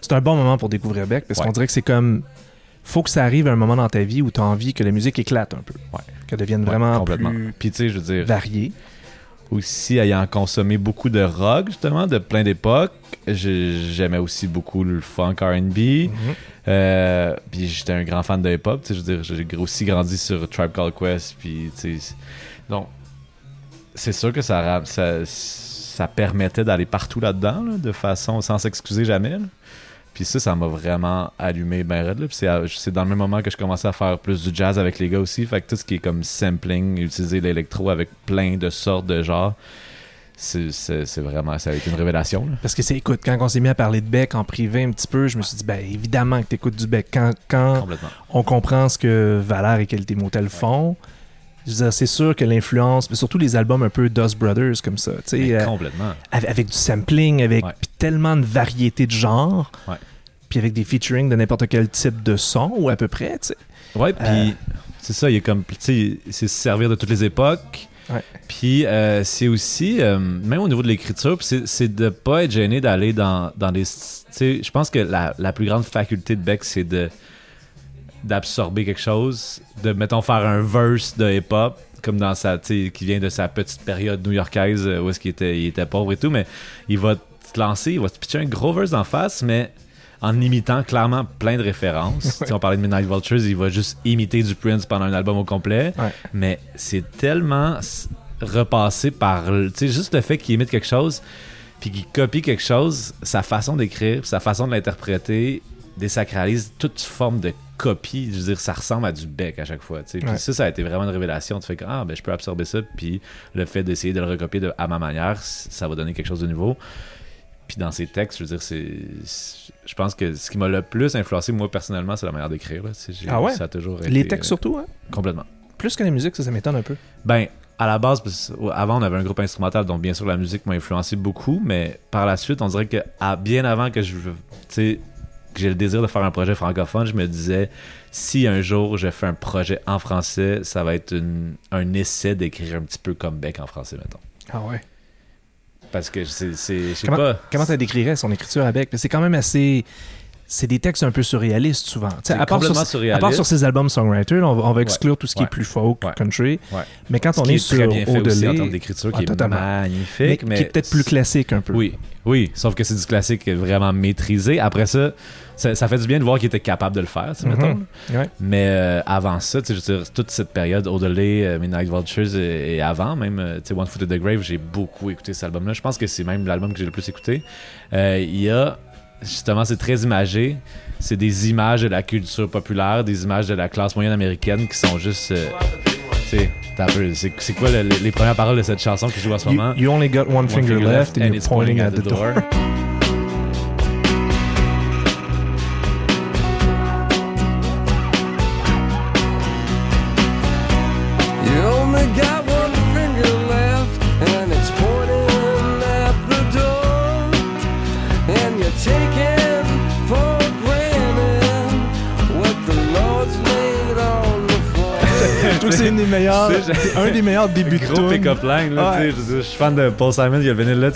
C'est 0.00 0.12
un 0.12 0.20
bon 0.20 0.36
moment 0.36 0.56
pour 0.56 0.68
découvrir 0.68 1.06
Beck 1.06 1.24
parce 1.26 1.40
Ouais. 1.40 1.46
qu'on 1.46 1.52
dirait 1.52 1.66
que 1.66 1.72
c'est 1.72 1.82
comme. 1.82 2.22
Faut 2.84 3.02
que 3.02 3.10
ça 3.10 3.24
arrive 3.24 3.48
à 3.48 3.52
un 3.52 3.56
moment 3.56 3.76
dans 3.76 3.88
ta 3.88 4.02
vie 4.04 4.20
où 4.22 4.30
tu 4.30 4.40
as 4.40 4.44
envie 4.44 4.74
que 4.74 4.84
la 4.84 4.90
musique 4.92 5.18
éclate 5.18 5.54
un 5.54 5.62
peu. 5.64 5.74
Ouais. 5.92 6.00
Qu'elle 6.26 6.38
devienne 6.38 6.60
Ouais, 6.60 6.66
vraiment 6.66 6.98
complètement. 6.98 7.30
plus 7.30 7.54
Puis 7.58 7.70
tu 7.70 7.76
sais, 7.78 7.88
je 7.88 7.98
veux 7.98 8.04
dire, 8.14 8.26
variée. 8.26 8.72
Aussi 9.54 9.98
ayant 9.98 10.26
consommé 10.26 10.76
beaucoup 10.78 11.08
de 11.08 11.22
rock, 11.22 11.66
justement, 11.68 12.06
de 12.06 12.18
plein 12.18 12.42
d'époques, 12.42 12.92
j'ai- 13.26 13.78
j'aimais 13.92 14.18
aussi 14.18 14.46
beaucoup 14.46 14.84
le 14.84 15.00
funk 15.00 15.36
RB. 15.40 15.78
Mhm. 16.08 16.10
Euh, 16.68 17.36
puis 17.50 17.68
j'étais 17.68 17.92
un 17.92 18.04
grand 18.04 18.22
fan 18.22 18.40
de 18.42 18.50
hip-hop. 18.50 18.82
tu 18.82 18.88
sais, 18.88 18.94
Je 18.94 19.00
veux 19.04 19.16
dire, 19.22 19.22
j'ai 19.50 19.56
aussi 19.56 19.84
grandi 19.84 20.16
sur 20.18 20.48
Tribe 20.48 20.72
Called 20.72 20.94
Quest. 20.94 21.36
Puis, 21.38 21.70
donc, 22.68 22.88
c'est 23.94 24.12
sûr 24.12 24.32
que 24.32 24.42
ça, 24.42 24.80
ça, 24.84 25.20
ça 25.24 26.08
permettait 26.08 26.64
d'aller 26.64 26.86
partout 26.86 27.20
là-dedans, 27.20 27.62
là, 27.62 27.76
de 27.76 27.92
façon 27.92 28.40
sans 28.40 28.58
s'excuser 28.58 29.04
jamais. 29.04 29.30
là. 29.38 29.38
Puis 30.14 30.24
ça, 30.24 30.38
ça 30.38 30.54
m'a 30.54 30.68
vraiment 30.68 31.32
allumé 31.38 31.82
ben 31.82 32.06
raide. 32.06 32.20
là. 32.20 32.28
Puis 32.28 32.38
c'est 32.78 32.90
dans 32.92 33.02
le 33.02 33.08
même 33.08 33.18
moment 33.18 33.42
que 33.42 33.50
je 33.50 33.56
commençais 33.56 33.88
à 33.88 33.92
faire 33.92 34.18
plus 34.18 34.44
du 34.44 34.54
jazz 34.54 34.78
avec 34.78 34.98
les 35.00 35.08
gars 35.08 35.18
aussi. 35.18 35.44
Fait 35.44 35.60
que 35.60 35.68
tout 35.68 35.76
ce 35.76 35.84
qui 35.84 35.96
est 35.96 35.98
comme 35.98 36.22
sampling, 36.22 37.00
utiliser 37.00 37.40
l'électro 37.40 37.90
avec 37.90 38.08
plein 38.24 38.56
de 38.56 38.70
sortes 38.70 39.06
de 39.06 39.22
genres, 39.22 39.54
c'est 40.36 41.18
vraiment, 41.18 41.58
ça 41.58 41.70
a 41.70 41.74
été 41.74 41.90
une 41.90 41.96
révélation. 41.96 42.46
là. 42.46 42.56
Parce 42.62 42.74
que 42.74 42.82
c'est, 42.82 42.96
écoute, 42.96 43.20
quand 43.24 43.36
on 43.40 43.48
s'est 43.48 43.60
mis 43.60 43.68
à 43.68 43.74
parler 43.74 44.00
de 44.00 44.08
Beck 44.08 44.34
en 44.34 44.44
privé 44.44 44.82
un 44.84 44.90
petit 44.90 45.06
peu, 45.06 45.28
je 45.28 45.36
me 45.36 45.42
suis 45.42 45.56
dit, 45.56 45.64
ben 45.64 45.80
évidemment 45.80 46.40
que 46.42 46.46
t'écoutes 46.46 46.76
du 46.76 46.86
Beck. 46.86 47.08
Quand, 47.12 47.30
quand 47.48 47.86
on 48.30 48.42
comprend 48.42 48.88
ce 48.88 48.98
que 48.98 49.40
Valère 49.44 49.78
et 49.80 49.86
Qualité 49.86 50.14
Motel 50.14 50.48
font, 50.48 50.96
je 51.66 51.70
veux 51.70 51.76
dire, 51.76 51.92
c'est 51.92 52.06
sûr 52.06 52.34
que 52.36 52.44
l'influence, 52.44 53.08
mais 53.10 53.16
surtout 53.16 53.38
les 53.38 53.56
albums 53.56 53.82
un 53.82 53.88
peu 53.90 54.08
Dust 54.08 54.38
Brothers 54.38 54.82
comme 54.82 54.98
ça, 54.98 55.12
tu 55.12 55.22
sais, 55.26 55.54
euh, 55.54 55.64
complètement. 55.64 56.12
avec, 56.32 56.48
avec 56.50 56.66
du 56.66 56.72
sampling, 56.76 57.42
avec 57.42 57.64
Ouais. 57.64 57.72
tellement 57.98 58.36
de 58.36 58.44
variétés 58.44 59.06
de 59.06 59.12
genres, 59.12 59.70
Ouais. 59.88 59.96
puis 60.48 60.58
avec 60.58 60.72
des 60.72 60.84
featuring 60.84 61.28
de 61.28 61.36
n'importe 61.36 61.66
quel 61.68 61.88
type 61.88 62.22
de 62.22 62.36
son, 62.36 62.72
ou 62.76 62.88
à 62.90 62.96
peu 62.96 63.08
près, 63.08 63.32
tu 63.40 63.48
sais. 63.48 63.56
Ouais, 63.94 64.12
puis 64.12 64.26
Euh. 64.28 64.50
c'est 65.00 65.12
ça, 65.12 65.30
il 65.30 65.36
est 65.36 65.40
comme, 65.40 65.62
tu 65.64 65.74
sais, 65.78 66.18
c'est 66.30 66.48
se 66.48 66.54
servir 66.54 66.88
de 66.88 66.94
toutes 66.94 67.10
les 67.10 67.24
époques. 67.24 67.88
Puis 68.48 68.84
euh, 68.84 69.24
c'est 69.24 69.48
aussi, 69.48 69.94
même 70.02 70.60
au 70.60 70.68
niveau 70.68 70.82
de 70.82 70.88
l'écriture, 70.88 71.38
c'est 71.40 71.94
de 71.94 72.10
pas 72.10 72.44
être 72.44 72.50
gêné 72.50 72.82
d'aller 72.82 73.14
dans, 73.14 73.50
dans 73.56 73.72
des. 73.72 73.82
Tu 73.84 73.88
sais, 74.30 74.60
je 74.62 74.70
pense 74.70 74.90
que 74.90 74.98
la, 74.98 75.34
la 75.38 75.52
plus 75.54 75.64
grande 75.64 75.84
faculté 75.84 76.36
de 76.36 76.42
Beck, 76.42 76.64
c'est 76.64 76.84
de 76.84 77.08
d'absorber 78.24 78.84
quelque 78.84 79.00
chose, 79.00 79.60
de, 79.82 79.92
mettons, 79.92 80.22
faire 80.22 80.36
un 80.36 80.62
verse 80.62 81.16
de 81.16 81.30
hip-hop, 81.30 81.78
comme 82.02 82.18
dans 82.18 82.34
sa, 82.34 82.58
tu 82.58 82.90
qui 82.90 83.04
vient 83.04 83.20
de 83.20 83.28
sa 83.28 83.48
petite 83.48 83.82
période 83.82 84.26
new-yorkaise 84.26 84.86
euh, 84.86 85.00
où 85.00 85.10
est-ce 85.10 85.20
qu'il 85.20 85.30
était, 85.30 85.58
il 85.58 85.66
était 85.66 85.86
pauvre 85.86 86.12
et 86.12 86.16
tout, 86.16 86.30
mais 86.30 86.46
il 86.88 86.98
va 86.98 87.16
te 87.16 87.60
lancer, 87.60 87.92
il 87.92 88.00
va 88.00 88.08
te 88.08 88.18
pitcher 88.18 88.38
un 88.38 88.44
gros 88.44 88.72
verse 88.72 88.92
en 88.92 89.04
face, 89.04 89.42
mais 89.42 89.72
en 90.20 90.40
imitant 90.40 90.82
clairement 90.82 91.26
plein 91.38 91.56
de 91.56 91.62
références. 91.62 92.38
Tu 92.38 92.46
sais, 92.46 92.52
on 92.52 92.58
parlait 92.58 92.76
de 92.76 92.82
Midnight 92.82 93.06
Vultures, 93.06 93.44
il 93.44 93.56
va 93.56 93.68
juste 93.68 93.98
imiter 94.04 94.42
du 94.42 94.54
Prince 94.54 94.86
pendant 94.86 95.04
un 95.04 95.12
album 95.12 95.36
au 95.38 95.44
complet. 95.44 95.92
Ouais. 95.98 96.12
Mais 96.32 96.58
c'est 96.74 97.10
tellement 97.16 97.78
repassé 98.40 99.10
par. 99.10 99.44
Tu 99.46 99.70
sais, 99.74 99.88
juste 99.88 100.14
le 100.14 100.20
fait 100.20 100.38
qu'il 100.38 100.54
imite 100.54 100.70
quelque 100.70 100.86
chose, 100.86 101.22
puis 101.80 101.90
qu'il 101.90 102.06
copie 102.06 102.42
quelque 102.42 102.62
chose, 102.62 103.14
sa 103.22 103.42
façon 103.42 103.76
d'écrire, 103.76 104.24
sa 104.24 104.40
façon 104.40 104.66
de 104.66 104.72
l'interpréter, 104.72 105.62
désacralise 105.96 106.72
toute 106.78 107.00
forme 107.00 107.40
de 107.40 107.52
copie. 107.76 108.30
Je 108.32 108.38
veux 108.38 108.44
dire, 108.44 108.60
ça 108.60 108.72
ressemble 108.72 109.06
à 109.06 109.12
du 109.12 109.26
bec 109.26 109.58
à 109.58 109.64
chaque 109.64 109.82
fois. 109.82 110.02
tu 110.02 110.10
sais. 110.12 110.18
Puis 110.18 110.28
Ouais. 110.28 110.38
ça, 110.38 110.52
ça 110.52 110.64
a 110.64 110.68
été 110.68 110.82
vraiment 110.82 111.04
une 111.04 111.10
révélation. 111.10 111.58
Tu 111.60 111.66
fais 111.66 111.76
que, 111.76 111.84
ah, 111.86 112.04
ben, 112.04 112.16
je 112.16 112.22
peux 112.22 112.32
absorber 112.32 112.64
ça, 112.64 112.80
puis 112.96 113.20
le 113.54 113.64
fait 113.66 113.82
d'essayer 113.82 114.12
de 114.12 114.20
le 114.20 114.26
recopier 114.26 114.60
de- 114.60 114.72
à 114.78 114.86
ma 114.86 114.98
manière, 114.98 115.38
ça 115.40 115.88
va 115.88 115.94
donner 115.94 116.12
quelque 116.14 116.26
chose 116.26 116.40
de 116.40 116.46
nouveau. 116.46 116.76
Puis 117.66 117.78
dans 117.78 117.90
ses 117.90 118.06
textes, 118.06 118.38
je 118.38 118.44
veux 118.44 118.48
dire, 118.48 118.62
c'est. 118.62 118.86
Je 119.86 119.94
pense 119.94 120.14
que 120.14 120.34
ce 120.34 120.50
qui 120.50 120.58
m'a 120.58 120.68
le 120.68 120.82
plus 120.82 121.16
influencé, 121.16 121.50
moi, 121.52 121.70
personnellement, 121.70 122.14
c'est 122.16 122.26
la 122.26 122.32
manière 122.32 122.48
d'écrire. 122.50 122.82
Tu 122.84 123.12
sais, 123.12 123.26
Ah 123.28 123.40
ouais? 123.40 123.52
Ça 123.54 123.64
a 123.64 123.68
toujours 123.68 123.98
été. 124.00 124.10
Les 124.10 124.26
textes 124.28 124.44
euh, 124.52 124.54
surtout, 124.56 124.76
hein? 124.76 124.84
Complètement. 125.10 125.44
Plus 125.78 125.96
que 125.96 126.04
la 126.04 126.10
musique, 126.10 126.36
ça, 126.36 126.42
ça 126.42 126.50
m'étonne 126.50 126.76
un 126.76 126.82
peu. 126.82 126.96
Ben, 127.24 127.46
à 127.78 127.86
la 127.86 127.98
base, 127.98 128.20
parce 128.22 128.52
avant, 128.72 128.98
on 128.98 129.02
avait 129.02 129.16
un 129.16 129.24
groupe 129.24 129.40
instrumental, 129.40 129.84
donc 129.86 130.00
bien 130.02 130.14
sûr, 130.14 130.26
la 130.26 130.36
musique 130.36 130.64
m'a 130.66 130.74
influencé 130.74 131.16
beaucoup, 131.16 131.60
mais 131.64 131.98
par 132.10 132.26
la 132.26 132.36
suite, 132.36 132.62
on 132.62 132.68
dirait 132.68 132.86
que 132.86 132.98
à- 133.18 133.34
bien 133.36 133.64
avant 133.64 133.90
que 133.90 134.00
je. 134.02 134.14
Que 135.54 135.60
j'ai 135.60 135.68
le 135.68 135.74
désir 135.76 136.02
de 136.02 136.06
faire 136.08 136.22
un 136.24 136.30
projet 136.30 136.54
francophone, 136.54 137.06
je 137.06 137.14
me 137.14 137.26
disais, 137.26 137.70
si 138.10 138.46
un 138.46 138.60
jour 138.60 138.98
je 138.98 139.08
fais 139.10 139.26
un 139.26 139.34
projet 139.34 139.80
en 139.86 139.98
français, 139.98 140.60
ça 140.64 140.82
va 140.84 140.94
être 140.94 141.12
une- 141.14 141.54
un 141.70 141.94
essai 141.94 142.34
d'écrire 142.34 142.76
un 142.76 142.80
petit 142.82 142.98
peu 142.98 143.14
comme 143.14 143.36
Beck 143.38 143.60
en 143.60 143.66
français, 143.66 143.96
mettons. 143.96 144.18
Ah 144.52 144.60
ouais. 144.60 144.80
Parce 145.92 146.10
que 146.10 146.24
c'est. 146.24 146.50
Je 146.50 146.56
sais 146.94 147.06
Comment, 147.06 147.16
pas. 147.18 147.40
comment 147.52 147.66
tu 147.66 147.76
décrirais 147.76 148.16
son 148.16 148.32
écriture 148.32 148.64
avec? 148.66 148.88
C'est 148.94 149.08
quand 149.08 149.20
même 149.20 149.34
assez. 149.34 149.84
C'est 150.46 150.66
des 150.66 150.78
textes 150.78 151.02
un 151.02 151.10
peu 151.10 151.22
surréalistes 151.22 151.86
souvent. 151.86 152.08
À, 152.08 152.12
part 152.20 152.22
sur, 152.22 152.46
complètement 152.46 152.80
à 152.80 152.84
surréaliste. 152.84 153.20
part 153.20 153.32
sur 153.32 153.46
ses 153.46 153.64
albums 153.64 153.88
songwriter, 153.88 154.36
là, 154.36 154.48
on 154.48 154.54
va, 154.54 154.64
on 154.68 154.72
va 154.72 154.82
exclure 154.82 155.16
tout 155.16 155.26
ce 155.26 155.34
qui 155.34 155.40
Ouais. 155.40 155.46
est 155.46 155.50
plus 155.50 155.64
folk, 155.64 156.04
Ouais. 156.04 156.12
country. 156.16 156.60
Mais 157.08 157.18
quand 157.18 157.32
Ce 157.32 157.40
on 157.40 157.44
est, 157.46 157.54
est 157.54 157.58
sur 157.58 157.78
très 157.78 157.86
bien 157.88 158.04
fait 158.04 158.20
aussi 158.20 158.46
en 158.48 158.54
termes 158.54 158.70
d'écriture, 158.70 159.10
Ah, 159.14 159.18
qui 159.18 159.24
est 159.24 159.48
magnifique. 159.48 160.42
mais, 160.42 160.48
Mais, 160.48 160.56
qui 160.56 160.62
est 160.62 160.66
peut-être 160.66 160.90
plus 160.90 161.02
classique 161.02 161.52
un 161.54 161.62
peu. 161.62 161.72
Oui, 161.72 161.94
oui, 162.26 162.50
sauf 162.54 162.74
que 162.74 162.84
c'est 162.84 162.94
du 162.94 163.06
classique 163.06 163.48
vraiment 163.48 163.92
maîtrisé. 163.94 164.60
Après 164.60 164.84
ça, 164.86 165.12
ça, 165.56 165.74
ça 165.74 165.88
fait 165.88 165.98
du 165.98 166.06
bien 166.06 166.18
de 166.18 166.24
voir 166.24 166.38
qu'il 166.38 166.48
était 166.48 166.60
capable 166.60 166.94
de 166.94 167.00
le 167.00 167.06
faire, 167.06 167.34
sais, 167.34 167.46
Mhm. 167.48 167.56
mettons. 167.56 167.80
Mais 168.38 168.66
euh, 168.68 169.00
avant 169.06 169.40
ça, 169.40 169.62
tu 169.62 169.68
sais, 169.74 169.80
je 169.80 169.92
veux 169.92 169.98
dire, 170.00 170.12
toute 170.12 170.30
cette 170.30 170.50
période, 170.50 170.86
Odelay, 170.86 171.44
euh, 171.46 171.58
Midnight 171.58 171.88
Vultures 171.88 172.36
et, 172.36 172.76
et 172.76 172.82
avant, 172.82 173.16
même, 173.16 173.38
euh, 173.38 173.60
One 173.74 173.86
Foot 173.86 174.02
at 174.02 174.06
the 174.06 174.20
Grave, 174.20 174.42
j'ai 174.42 174.58
beaucoup 174.58 175.10
écouté 175.10 175.32
cet 175.32 175.44
album-là. 175.44 175.72
Je 175.72 175.80
pense 175.80 175.96
que 175.96 176.06
c'est 176.06 176.24
même 176.24 176.46
l'album 176.46 176.72
que 176.72 176.78
j'ai 176.78 176.84
le 176.84 176.90
plus 176.90 177.08
écouté. 177.08 177.42
Euh, 177.94 178.18
Il 178.20 178.40
y 178.42 178.50
a, 178.50 178.78
justement, 179.22 179.64
c'est 179.64 179.76
très 179.76 179.96
imagé. 180.02 180.56
C'est 181.00 181.16
des 181.16 181.50
images 181.50 181.82
de 181.82 181.88
la 181.88 182.02
culture 182.02 182.48
populaire, 182.48 183.04
des 183.04 183.24
images 183.24 183.46
de 183.48 183.54
la 183.54 183.68
classe 183.68 183.94
moyenne 183.96 184.12
américaine 184.12 184.66
qui 184.68 184.76
sont 184.76 184.98
juste. 184.98 185.32
euh, 185.32 185.48
tu 185.84 186.38
sais, 186.38 186.50
t'as 186.76 186.84
un 186.84 186.86
peu- 186.86 187.12
c'est 187.14 187.52
quoi 187.52 187.70
le- 187.70 187.82
les, 187.82 187.98
les 187.98 188.10
premières 188.12 188.36
paroles 188.36 188.56
de 188.56 188.62
cette 188.62 188.80
chanson 188.80 189.08
qui 189.08 189.20
joue 189.20 189.32
en 189.32 189.38
ce 189.38 189.48
moment? 189.48 189.74
you 189.76 189.90
only 189.90 190.08
got 190.08 190.22
one, 190.28 190.36
One 190.36 190.48
finger, 190.48 190.80
left, 190.80 191.18
and, 191.18 191.32
it's 191.34 191.48
pointing 191.48 191.80
at 191.80 191.90
the 191.90 192.02
door. 192.02 192.34
un 216.96 217.10
des 217.10 217.22
meilleurs 217.22 217.48
débuts 217.48 217.78
de 217.78 217.86
gros 217.86 218.08
pick-up 218.08 218.42
line. 218.42 218.74
Là, 218.74 218.92
Ouais. 218.98 219.12
je, 219.30 219.40
suis 219.40 219.56
fan 219.56 219.74
de 219.74 219.90
Paul 219.90 220.12
Simon. 220.12 220.40
Il 220.40 220.48
a 220.48 220.54
venu 220.54 220.74
là. 220.74 220.90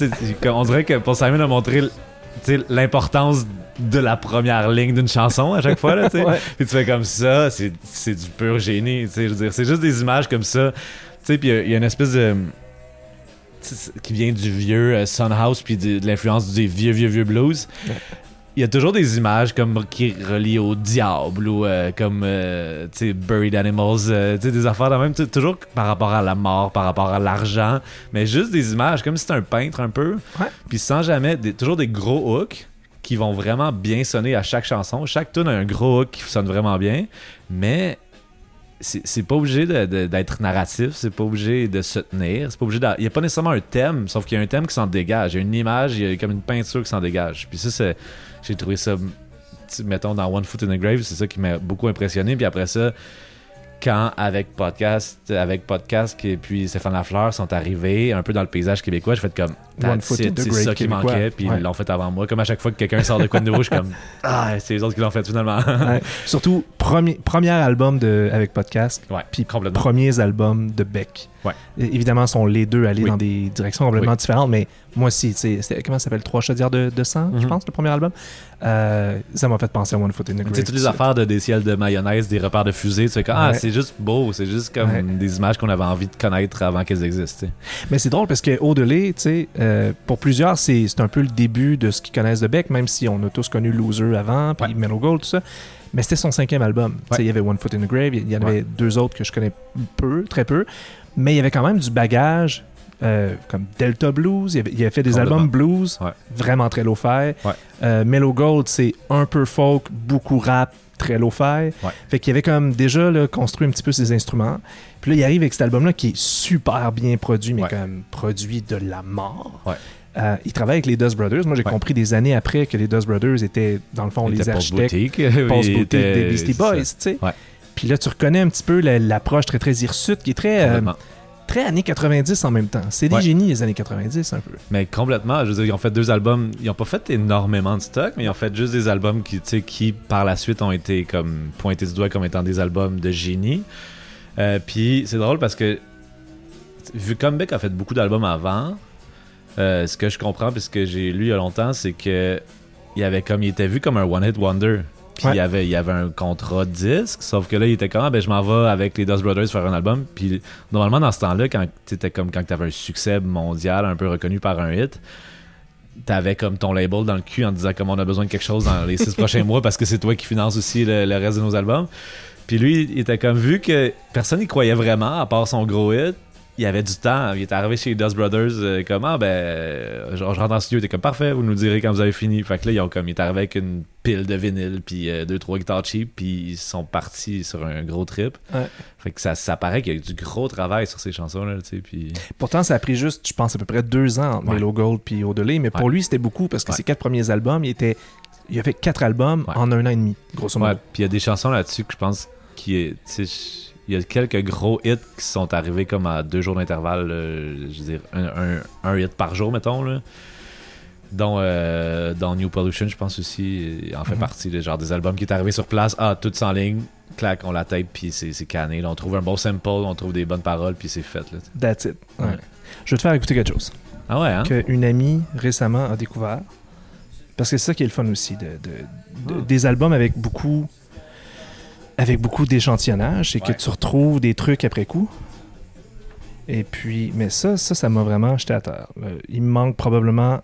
On 0.52 0.62
dirait 0.64 0.84
que 0.84 0.98
Paul 0.98 1.14
Simon 1.14 1.40
a 1.40 1.46
montré 1.46 1.82
l'importance 2.68 3.46
de 3.78 3.98
la 3.98 4.16
première 4.16 4.68
ligne 4.70 4.94
d'une 4.94 5.08
chanson 5.08 5.54
à 5.54 5.60
chaque 5.60 5.78
fois. 5.78 5.94
Là. 5.94 6.08
Ouais. 6.14 6.38
Puis 6.56 6.66
tu 6.66 6.72
fais 6.74 6.84
comme 6.84 7.04
ça, 7.04 7.50
c'est 7.50 7.72
c'est 7.84 8.14
du 8.14 8.28
pur 8.30 8.58
génie. 8.58 9.04
tu 9.06 9.12
sais, 9.12 9.28
Je 9.28 9.34
veux 9.34 9.44
dire, 9.44 9.52
c'est 9.52 9.64
juste 9.64 9.80
des 9.80 10.00
images 10.00 10.28
comme 10.28 10.42
ça. 10.42 10.72
Puis 11.24 11.38
il 11.42 11.48
y 11.48 11.52
a- 11.52 11.62
il 11.62 11.70
y, 11.70 11.74
a 11.74 11.76
une 11.78 11.84
espèce 11.84 12.12
de. 12.12 12.34
qui 14.02 14.12
vient 14.14 14.32
du 14.32 14.50
vieux 14.50 14.94
euh, 14.94 15.06
Sun 15.06 15.30
House 15.32 15.62
puis 15.62 15.76
de, 15.76 15.98
de 15.98 16.06
l'influence 16.06 16.52
des 16.54 16.66
vieux, 16.66 16.92
vieux, 16.92 17.08
vieux 17.08 17.24
blues. 17.24 17.68
Il 18.58 18.62
y 18.62 18.64
a 18.64 18.68
toujours 18.68 18.90
des 18.90 19.18
images 19.18 19.54
comme 19.54 19.84
qui 19.88 20.12
relient 20.20 20.58
au 20.58 20.74
diable 20.74 21.46
ou 21.46 21.64
euh, 21.64 21.92
comme 21.96 22.22
euh, 22.24 22.88
tu 22.90 22.98
sais, 22.98 23.12
Buried 23.12 23.54
Animals, 23.54 24.08
euh, 24.10 24.34
tu 24.36 24.48
sais, 24.48 24.50
des 24.50 24.66
affaires 24.66 24.90
de 24.90 24.96
même, 24.96 25.14
toujours 25.14 25.58
par 25.76 25.86
rapport 25.86 26.10
à 26.12 26.22
la 26.22 26.34
mort, 26.34 26.72
par 26.72 26.82
rapport 26.82 27.06
à 27.10 27.20
l'argent, 27.20 27.78
mais 28.12 28.26
juste 28.26 28.50
des 28.50 28.72
images 28.72 29.04
comme 29.04 29.16
si 29.16 29.20
c'était 29.20 29.34
un 29.34 29.42
peintre 29.42 29.78
un 29.78 29.90
peu, 29.90 30.16
puis 30.68 30.80
sans 30.80 31.02
jamais, 31.02 31.36
des- 31.36 31.52
toujours 31.52 31.76
des 31.76 31.86
gros 31.86 32.36
hooks 32.40 32.66
qui 33.00 33.14
vont 33.14 33.32
vraiment 33.32 33.70
bien 33.70 34.02
sonner 34.02 34.34
à 34.34 34.42
chaque 34.42 34.64
chanson. 34.64 35.06
Chaque 35.06 35.30
tune 35.30 35.46
a 35.46 35.52
un 35.52 35.64
gros 35.64 36.00
hook 36.00 36.08
qui 36.10 36.22
sonne 36.22 36.46
vraiment 36.46 36.78
bien, 36.78 37.06
mais 37.48 37.96
c'est 38.80 39.22
pas 39.24 39.36
obligé 39.36 39.66
d'être 39.66 40.42
narratif, 40.42 40.90
c'est 40.94 41.10
pas 41.10 41.22
obligé 41.24 41.68
de 41.68 41.80
se 41.82 42.00
tenir, 42.00 42.50
c'est 42.50 42.58
pas 42.58 42.64
obligé 42.64 42.80
Il 42.98 43.04
y 43.04 43.06
a 43.06 43.10
pas 43.10 43.20
nécessairement 43.20 43.50
un 43.50 43.60
thème, 43.60 44.08
sauf 44.08 44.24
qu'il 44.24 44.36
y 44.36 44.40
a 44.40 44.42
un 44.42 44.46
thème 44.48 44.66
qui 44.66 44.74
s'en 44.74 44.86
dégage. 44.88 45.34
Il 45.34 45.36
y 45.36 45.38
a 45.38 45.42
une 45.42 45.54
image, 45.54 45.96
il 45.96 46.08
y 46.10 46.12
a 46.12 46.16
comme 46.16 46.30
une 46.32 46.42
peinture 46.42 46.82
qui 46.82 46.88
s'en 46.88 47.00
dégage. 47.00 47.46
Puis 47.48 47.58
ça, 47.58 47.70
c'est- 47.72 47.96
j'ai 48.48 48.56
trouvé 48.56 48.76
ça 48.76 48.96
mettons, 49.84 50.14
dans 50.14 50.32
One 50.32 50.44
Foot 50.44 50.62
in 50.62 50.66
the 50.66 50.80
Grave, 50.80 51.02
c'est 51.02 51.14
ça 51.14 51.26
qui 51.26 51.40
m'a 51.40 51.58
beaucoup 51.58 51.88
impressionné. 51.88 52.36
Puis 52.36 52.44
après 52.44 52.66
ça, 52.66 52.92
quand 53.82 54.10
avec 54.16 54.54
podcast, 54.56 55.30
avec 55.30 55.66
podcast 55.66 56.22
et 56.24 56.36
puis 56.36 56.68
Stéphane 56.68 56.92
Lafleur 56.92 57.32
sont 57.34 57.52
arrivés 57.52 58.12
un 58.12 58.22
peu 58.22 58.32
dans 58.32 58.40
le 58.40 58.48
paysage 58.48 58.82
québécois, 58.82 59.14
j'ai 59.14 59.20
fait 59.20 59.34
comme 59.34 59.54
that's 59.80 60.06
c'est 60.14 60.52
ça 60.52 60.74
qui 60.74 60.88
manquait, 60.88 61.30
puis 61.30 61.48
Ouais. 61.48 61.56
ils 61.58 61.62
l'ont 61.62 61.72
fait 61.72 61.88
avant 61.90 62.10
moi. 62.10 62.26
Comme 62.26 62.40
à 62.40 62.44
chaque 62.44 62.60
fois 62.60 62.70
que 62.70 62.76
quelqu'un 62.76 63.02
sort 63.02 63.18
de 63.18 63.26
quoi 63.26 63.40
de 63.40 63.46
nouveau, 63.46 63.62
je 63.62 63.68
suis 63.70 63.76
comme 63.76 63.90
ah, 64.22 64.58
c'est 64.58 64.74
les 64.74 64.82
autres 64.82 64.94
qui 64.94 65.00
l'ont 65.00 65.10
fait 65.10 65.26
finalement. 65.26 65.58
Ouais. 65.58 66.00
Surtout, 66.26 66.64
premier, 66.78 67.14
premier 67.24 67.50
album 67.50 67.98
de, 67.98 68.28
avec 68.32 68.52
podcast, 68.52 69.02
ouais, 69.10 69.22
Puis 69.30 69.44
premiers 69.44 70.20
albums 70.20 70.70
de 70.70 70.84
Beck. 70.84 71.28
Évidemment, 71.78 72.26
sont 72.26 72.44
les 72.44 72.66
deux 72.66 72.84
allés 72.86 73.04
Oui. 73.04 73.08
dans 73.10 73.16
des 73.16 73.48
directions 73.54 73.86
complètement 73.86 74.10
Oui. 74.12 74.16
différentes, 74.18 74.50
mais 74.50 74.66
moi 74.96 75.06
aussi, 75.06 75.34
comment 75.84 75.98
ça 75.98 76.04
s'appelle? 76.04 76.22
Trois 76.22 76.40
chaudières 76.42 76.70
de, 76.70 76.90
de 76.94 77.04
sang, 77.04 77.30
je 77.36 77.42
Mhm. 77.42 77.48
pense, 77.48 77.62
le 77.66 77.72
premier 77.72 77.88
album? 77.88 78.10
Euh, 78.62 79.20
ça 79.34 79.48
m'a 79.48 79.56
fait 79.56 79.70
penser 79.70 79.94
à 79.94 79.98
One 79.98 80.12
Foot 80.12 80.28
in 80.30 80.34
the 80.34 80.38
Grave. 80.38 80.52
Tu 80.52 80.64
toutes 80.64 80.74
les 80.74 80.86
affaires 80.86 81.14
de 81.14 81.24
des 81.24 81.38
ciels 81.40 81.62
de 81.62 81.74
mayonnaise, 81.76 82.26
des 82.28 82.38
repères 82.38 82.64
de 82.64 82.72
fusée, 82.72 83.04
tu 83.04 83.12
sais, 83.12 83.22
comme, 83.24 83.36
ah, 83.38 83.54
c'est 83.54 83.70
juste 83.70 83.94
beau, 83.98 84.32
c'est 84.32 84.46
juste 84.46 84.74
comme 84.74 85.16
des 85.16 85.36
images 85.38 85.56
qu'on 85.56 85.68
avait 85.68 85.84
envie 85.84 86.08
de 86.08 86.16
connaître 86.16 86.62
avant 86.62 86.82
qu'elles 86.84 87.04
existent. 87.04 87.46
Mais 87.90 87.98
c'est 87.98 88.10
drôle 88.10 88.26
parce 88.26 88.40
que 88.42 88.58
Au-delà, 88.60 88.96
tu 88.96 89.12
sais, 89.16 89.48
euh, 89.60 89.67
pour 90.06 90.18
plusieurs, 90.18 90.58
c'est 90.58 90.86
un 91.00 91.08
peu 91.08 91.20
le 91.20 91.28
début 91.28 91.76
de 91.76 91.90
ce 91.90 92.00
qu'ils 92.02 92.14
connaissent 92.14 92.40
de 92.40 92.46
Beck, 92.46 92.70
même 92.70 92.88
si 92.88 93.08
on 93.08 93.22
a 93.24 93.30
tous 93.30 93.48
connu 93.48 93.70
Loser 93.72 94.16
avant, 94.16 94.54
puis 94.54 94.68
Ouais. 94.72 94.74
Mellow 94.78 94.98
Gold, 94.98 95.20
tout 95.22 95.26
ça. 95.28 95.40
Mais 95.94 96.02
c'était 96.02 96.16
son 96.16 96.30
cinquième 96.30 96.62
album. 96.62 96.96
Ouais. 97.10 97.16
Il 97.20 97.26
y 97.26 97.30
avait 97.30 97.40
One 97.40 97.56
Foot 97.58 97.74
in 97.74 97.78
the 97.80 97.86
Grave, 97.88 98.14
il 98.14 98.28
y 98.30 98.36
en 98.36 98.42
avait 98.42 98.58
Ouais. 98.58 98.64
deux 98.76 98.98
autres 98.98 99.16
que 99.16 99.24
je 99.24 99.32
connais 99.32 99.52
peu, 99.96 100.24
très 100.28 100.44
peu. 100.44 100.64
Mais 101.16 101.32
il 101.32 101.36
y 101.36 101.40
avait 101.40 101.50
quand 101.50 101.66
même 101.66 101.78
du 101.78 101.90
bagage, 101.90 102.64
euh, 103.02 103.34
comme 103.48 103.64
Delta 103.78 104.12
Blues. 104.12 104.54
Il 104.54 104.60
avait, 104.60 104.72
il 104.72 104.80
avait 104.82 104.90
fait 104.90 105.02
des 105.02 105.18
albums 105.18 105.48
blues, 105.48 105.98
vraiment 106.36 106.68
très 106.68 106.84
low-fi. 106.84 107.32
Euh, 107.82 108.04
Mellow 108.04 108.32
Gold, 108.32 108.68
c'est 108.68 108.92
un 109.08 109.24
peu 109.24 109.44
folk, 109.44 109.84
beaucoup 109.90 110.38
rap, 110.38 110.74
très 110.98 111.18
low-fi. 111.18 111.70
Fait 112.08 112.18
qu'il 112.18 112.32
avait 112.32 112.42
comme 112.42 112.72
déjà 112.72 113.10
là, 113.10 113.26
construit 113.26 113.66
un 113.66 113.70
petit 113.70 113.82
peu 113.84 113.92
ses 113.92 114.12
instruments. 114.12 114.58
Puis 115.00 115.12
là, 115.12 115.16
il 115.16 115.24
arrive 115.24 115.42
avec 115.42 115.52
cet 115.52 115.62
album-là 115.62 115.92
qui 115.92 116.08
est 116.08 116.16
super 116.16 116.92
bien 116.92 117.16
produit, 117.16 117.54
mais 117.54 117.62
Ouais. 117.62 117.68
comme 117.68 118.02
produit 118.10 118.62
de 118.62 118.76
la 118.76 119.02
mort. 119.02 119.60
Ouais. 119.66 119.74
Euh, 120.16 120.36
il 120.44 120.52
travaille 120.52 120.74
avec 120.76 120.86
les 120.86 120.96
Dust 120.96 121.16
Brothers. 121.16 121.46
Moi, 121.46 121.54
j'ai 121.54 121.64
Ouais. 121.64 121.70
compris 121.70 121.94
des 121.94 122.12
années 122.14 122.34
après 122.34 122.66
que 122.66 122.76
les 122.76 122.88
Dust 122.88 123.06
Brothers 123.06 123.42
étaient, 123.44 123.78
dans 123.94 124.04
le 124.04 124.10
fond, 124.10 124.28
les 124.28 124.48
architectes 124.48 124.94
boutique 124.94 125.20
des 125.20 126.24
Beastie 126.30 126.54
Boys, 126.54 126.76
tu 126.78 126.84
sais. 126.98 127.18
Puis 127.74 127.86
là, 127.86 127.96
tu 127.96 128.08
reconnais 128.08 128.40
un 128.40 128.48
petit 128.48 128.64
peu 128.64 128.80
la- 128.80 128.98
l'approche 128.98 129.46
très, 129.46 129.60
très 129.60 129.72
hirsute, 129.76 130.22
qui 130.24 130.30
est 130.30 130.34
très, 130.34 130.68
euh, 130.68 130.80
très 131.46 131.64
années 131.64 131.84
90 131.84 132.44
en 132.44 132.50
même 132.50 132.66
temps. 132.66 132.80
C'est 132.90 133.08
des 133.08 133.14
Ouais. 133.14 133.22
génies, 133.22 133.46
les 133.46 133.62
années 133.62 133.74
90, 133.74 134.32
un 134.32 134.40
peu. 134.40 134.50
Mais 134.72 134.84
complètement, 134.86 135.44
je 135.44 135.50
veux 135.50 135.54
dire, 135.54 135.64
ils 135.66 135.72
ont 135.72 135.78
fait 135.78 135.92
deux 135.92 136.10
albums, 136.10 136.50
ils 136.60 136.68
ont 136.68 136.74
pas 136.74 136.84
fait 136.84 137.08
énormément 137.10 137.76
de 137.76 137.82
stock, 137.82 138.14
mais 138.16 138.24
ils 138.24 138.28
ont 138.28 138.34
fait 138.34 138.52
juste 138.54 138.72
des 138.72 138.88
albums 138.88 139.22
qui, 139.22 139.40
qui 139.62 139.92
par 139.92 140.24
la 140.24 140.34
suite 140.34 140.60
ont 140.60 140.72
été 140.72 141.04
comme 141.04 141.50
pointés 141.58 141.86
du 141.86 141.92
doigt 141.94 142.08
comme 142.08 142.24
étant 142.24 142.42
des 142.42 142.58
albums 142.58 142.98
de 142.98 143.10
génie. 143.12 143.62
Euh, 144.38 144.58
Puis 144.64 145.04
c'est 145.06 145.18
drôle 145.18 145.38
parce 145.38 145.54
que 145.54 145.78
vu 146.94 147.16
que 147.16 147.26
Beck 147.30 147.52
a 147.52 147.58
fait 147.58 147.68
beaucoup 147.70 147.94
d'albums 147.94 148.24
avant, 148.24 148.76
euh, 149.58 149.86
ce 149.86 149.96
que 149.96 150.08
je 150.08 150.18
comprends 150.18 150.52
puis 150.52 150.60
ce 150.60 150.70
que 150.70 150.84
j'ai 150.84 151.12
lu 151.12 151.26
il 151.26 151.28
y 151.28 151.32
a 151.32 151.36
longtemps, 151.36 151.72
c'est 151.72 151.92
que 151.92 152.40
il 152.96 153.04
avait 153.04 153.22
comme 153.22 153.42
il 153.42 153.48
était 153.48 153.66
vu 153.66 153.80
comme 153.80 153.96
un 153.96 154.04
one 154.04 154.24
hit 154.24 154.36
wonder. 154.38 154.80
Puis 155.16 155.26
Ouais. 155.26 155.34
il, 155.34 155.40
avait, 155.40 155.66
il 155.66 155.74
avait 155.74 155.90
un 155.90 156.10
contrat 156.10 156.64
de 156.64 156.70
disque, 156.70 157.22
sauf 157.24 157.48
que 157.48 157.56
là, 157.56 157.66
il 157.66 157.72
était 157.72 157.88
comme, 157.88 158.04
ah, 158.04 158.10
ben, 158.10 158.22
je 158.22 158.28
m'en 158.28 158.40
vais 158.40 158.68
avec 158.68 158.96
les 158.96 159.04
Dust 159.04 159.24
Brothers 159.24 159.48
faire 159.48 159.66
un 159.66 159.72
album. 159.72 160.04
Puis 160.14 160.40
normalement, 160.70 161.00
dans 161.00 161.10
ce 161.10 161.18
temps-là, 161.18 161.48
quand 161.48 161.66
t'étais 161.86 162.12
comme 162.12 162.30
quand 162.30 162.44
t'avais 162.46 162.66
un 162.66 162.70
succès 162.70 163.18
mondial, 163.18 163.84
un 163.84 163.96
peu 163.96 164.08
reconnu 164.08 164.38
par 164.38 164.60
un 164.60 164.72
hit, 164.72 165.00
t'avais 166.06 166.36
comme 166.36 166.56
ton 166.56 166.72
label 166.72 167.04
dans 167.04 167.16
le 167.16 167.22
cul 167.22 167.44
en 167.44 167.50
disant 167.50 167.72
comme 167.76 167.90
on 167.90 167.98
a 167.98 168.04
besoin 168.04 168.26
de 168.26 168.30
quelque 168.30 168.44
chose 168.44 168.66
dans 168.66 168.84
les 168.84 168.96
six 168.96 169.12
prochains 169.16 169.42
mois 169.42 169.60
parce 169.60 169.76
que 169.76 169.84
c'est 169.84 169.98
toi 169.98 170.14
qui 170.14 170.24
finance 170.24 170.56
aussi 170.56 170.84
le, 170.84 171.04
le 171.04 171.16
reste 171.16 171.38
de 171.38 171.42
nos 171.42 171.56
albums. 171.56 171.88
Puis 172.48 172.58
lui, 172.58 172.88
il 172.90 172.98
était 172.98 173.18
comme 173.18 173.36
vu 173.38 173.60
que 173.60 173.92
personne 174.12 174.40
n'y 174.40 174.48
croyait 174.48 174.74
vraiment 174.74 175.20
à 175.20 175.26
part 175.26 175.46
son 175.46 175.64
gros 175.64 175.92
hit. 175.92 176.16
Il 176.56 176.62
y 176.62 176.66
avait 176.66 176.82
du 176.82 176.96
temps. 176.96 177.34
Il 177.34 177.42
était 177.42 177.54
arrivé 177.54 177.76
chez 177.76 177.94
Dust 177.94 178.16
Brothers 178.16 178.50
euh, 178.54 178.82
comme 178.82 179.04
ah 179.04 179.16
ben 179.16 179.26
euh, 179.26 180.16
genre, 180.16 180.34
je 180.34 180.40
rentre 180.40 180.54
en 180.54 180.58
studio, 180.58 180.78
il 180.80 180.84
était 180.84 180.88
comme 180.88 181.00
parfait, 181.00 181.30
vous 181.32 181.44
nous 181.44 181.54
direz 181.54 181.80
quand 181.80 181.92
vous 181.92 182.00
avez 182.00 182.10
fini. 182.10 182.42
Fait 182.42 182.58
que 182.58 182.66
là 182.66 182.72
ils 182.72 182.80
ont 182.80 182.88
comme 182.88 183.06
il 183.06 183.12
est 183.12 183.20
arrivé 183.20 183.38
avec 183.38 183.54
une 183.54 183.84
pile 184.02 184.26
de 184.26 184.34
vinyle 184.34 184.82
puis 184.84 185.08
euh, 185.08 185.24
deux 185.24 185.38
trois 185.38 185.56
guitares 185.58 185.84
cheap 185.84 186.10
puis 186.16 186.46
ils 186.48 186.56
sont 186.56 186.82
partis 186.82 187.44
sur 187.44 187.64
un 187.64 187.84
gros 187.84 188.04
trip. 188.04 188.38
Ouais. 188.52 188.66
Fait 188.98 189.12
que 189.12 189.20
ça, 189.20 189.36
ça 189.36 189.56
paraît 189.56 189.82
qu'il 189.82 189.92
y 189.92 189.96
a 189.96 189.98
eu 190.00 190.02
du 190.02 190.14
gros 190.14 190.48
travail 190.48 190.88
sur 190.88 190.98
ces 190.98 191.12
chansons 191.12 191.44
là, 191.44 191.58
tu 191.62 191.76
sais 191.76 191.80
puis 191.80 192.12
Pourtant, 192.38 192.64
ça 192.64 192.74
a 192.74 192.78
pris 192.80 192.96
juste, 192.96 193.28
je 193.28 193.34
pense, 193.34 193.54
à 193.54 193.58
peu 193.60 193.64
près 193.64 193.84
deux 193.84 194.18
ans 194.18 194.38
entre 194.44 194.52
Ouais. 194.52 194.72
Gold 194.72 195.00
puis 195.04 195.22
Au-delà. 195.22 195.56
Mais 195.60 195.70
pour 195.70 195.90
lui, 195.90 196.02
c'était 196.02 196.18
beaucoup 196.18 196.48
parce 196.48 196.64
que 196.64 196.72
ses 196.72 196.82
quatre 196.82 196.98
premiers 196.98 197.30
albums, 197.30 197.64
il, 197.64 197.70
était, 197.70 197.96
il 198.50 198.58
a 198.58 198.64
fait 198.64 198.74
quatre 198.74 199.04
albums 199.04 199.44
en 199.54 199.70
un 199.70 199.86
an 199.86 199.90
et 199.90 199.94
demi, 199.96 200.16
grosso 200.34 200.58
Ouais, 200.58 200.70
modo. 200.70 200.80
puis 200.92 201.02
il 201.02 201.04
y 201.04 201.04
a 201.04 201.08
des 201.08 201.20
chansons 201.20 201.50
là-dessus 201.50 201.84
que 201.84 201.92
je 201.92 201.98
pense 201.98 202.28
qui 202.58 202.76
est. 202.76 202.94
Il 203.88 203.94
y 203.94 203.96
a 203.96 204.02
quelques 204.02 204.42
gros 204.44 204.80
hits 204.84 204.96
qui 205.16 205.24
sont 205.24 205.54
arrivés 205.54 205.86
comme 205.86 206.06
à 206.06 206.22
deux 206.22 206.42
jours 206.42 206.56
d'intervalle. 206.56 207.10
euh, 207.10 207.68
je 207.72 207.78
veux 207.78 207.84
dire, 207.86 208.00
un, 208.12 208.24
un- 208.26 208.62
un 208.84 208.98
hit 208.98 209.14
par 209.14 209.34
jour, 209.34 209.50
mettons. 209.50 209.82
Là. 209.82 210.02
Dont, 211.10 211.36
euh, 211.38 212.12
dans 212.12 212.36
New 212.36 212.50
Pollution, 212.50 212.86
je 212.86 212.96
pense 212.96 213.18
aussi, 213.18 213.78
il 213.88 213.96
en 213.96 214.04
fait 214.04 214.12
Mhm. 214.14 214.20
partie. 214.20 214.60
genre 214.60 214.76
des 214.76 214.92
albums 214.92 215.14
qui 215.16 215.24
est 215.24 215.32
arrivé 215.32 215.52
sur 215.52 215.64
place. 215.66 215.96
Ah, 215.98 216.14
tout 216.20 216.30
en 216.42 216.52
ligne. 216.52 216.82
Clac, 217.16 217.40
on 217.44 217.50
la 217.52 217.64
tape, 217.64 217.86
puis 217.92 218.12
c'est 218.12 218.44
canné. 218.44 218.82
là. 218.82 218.90
on 218.90 218.94
trouve 218.94 219.16
un 219.16 219.22
bon 219.22 219.36
sample, 219.38 219.66
on 219.68 219.94
trouve 219.94 220.12
des 220.12 220.26
bonnes 220.26 220.42
paroles, 220.42 220.74
puis 220.74 220.88
c'est 220.90 221.00
fait. 221.02 221.24
Là. 221.32 221.38
That's 221.58 221.86
it. 221.86 221.94
Ouais. 222.18 222.26
Ouais. 222.26 222.36
Je 222.84 222.90
vais 222.90 222.96
te 222.98 223.02
faire 223.02 223.14
écouter 223.14 223.34
quelque 223.34 223.48
chose 223.54 223.72
Ah 224.10 224.20
ouais, 224.20 224.28
hein? 224.28 224.42
qu'une 224.42 224.84
amie 224.84 225.22
récemment 225.34 225.86
a 225.90 225.96
découvert. 225.96 226.40
Parce 227.38 227.50
que 227.50 227.56
c'est 227.56 227.64
ça 227.64 227.72
qui 227.74 227.84
est 227.84 227.86
le 227.86 227.92
fun 227.92 228.06
aussi, 228.10 228.36
de, 228.36 228.40
de- 228.44 229.32
de- 229.34 229.40
Ah. 229.40 229.44
des 229.48 229.64
albums 229.64 229.94
avec 229.94 230.12
beaucoup 230.18 230.68
avec 231.98 232.20
beaucoup 232.20 232.46
d'échantillonnage, 232.46 233.32
c'est 233.32 233.40
que 233.40 233.52
tu 233.52 233.68
retrouves 233.68 234.20
des 234.20 234.34
trucs 234.34 234.64
après 234.64 234.86
coup. 234.86 235.10
Et 236.46 236.62
puis, 236.64 237.12
mais 237.14 237.28
ça, 237.28 237.56
ça, 237.58 237.74
ça 237.74 237.88
m'a 237.88 238.04
vraiment 238.04 238.38
jeté 238.38 238.54
à 238.54 238.60
terre. 238.60 238.86
Euh, 239.02 239.18
il 239.28 239.42
me 239.42 239.50
manque 239.50 239.76
probablement 239.76 240.40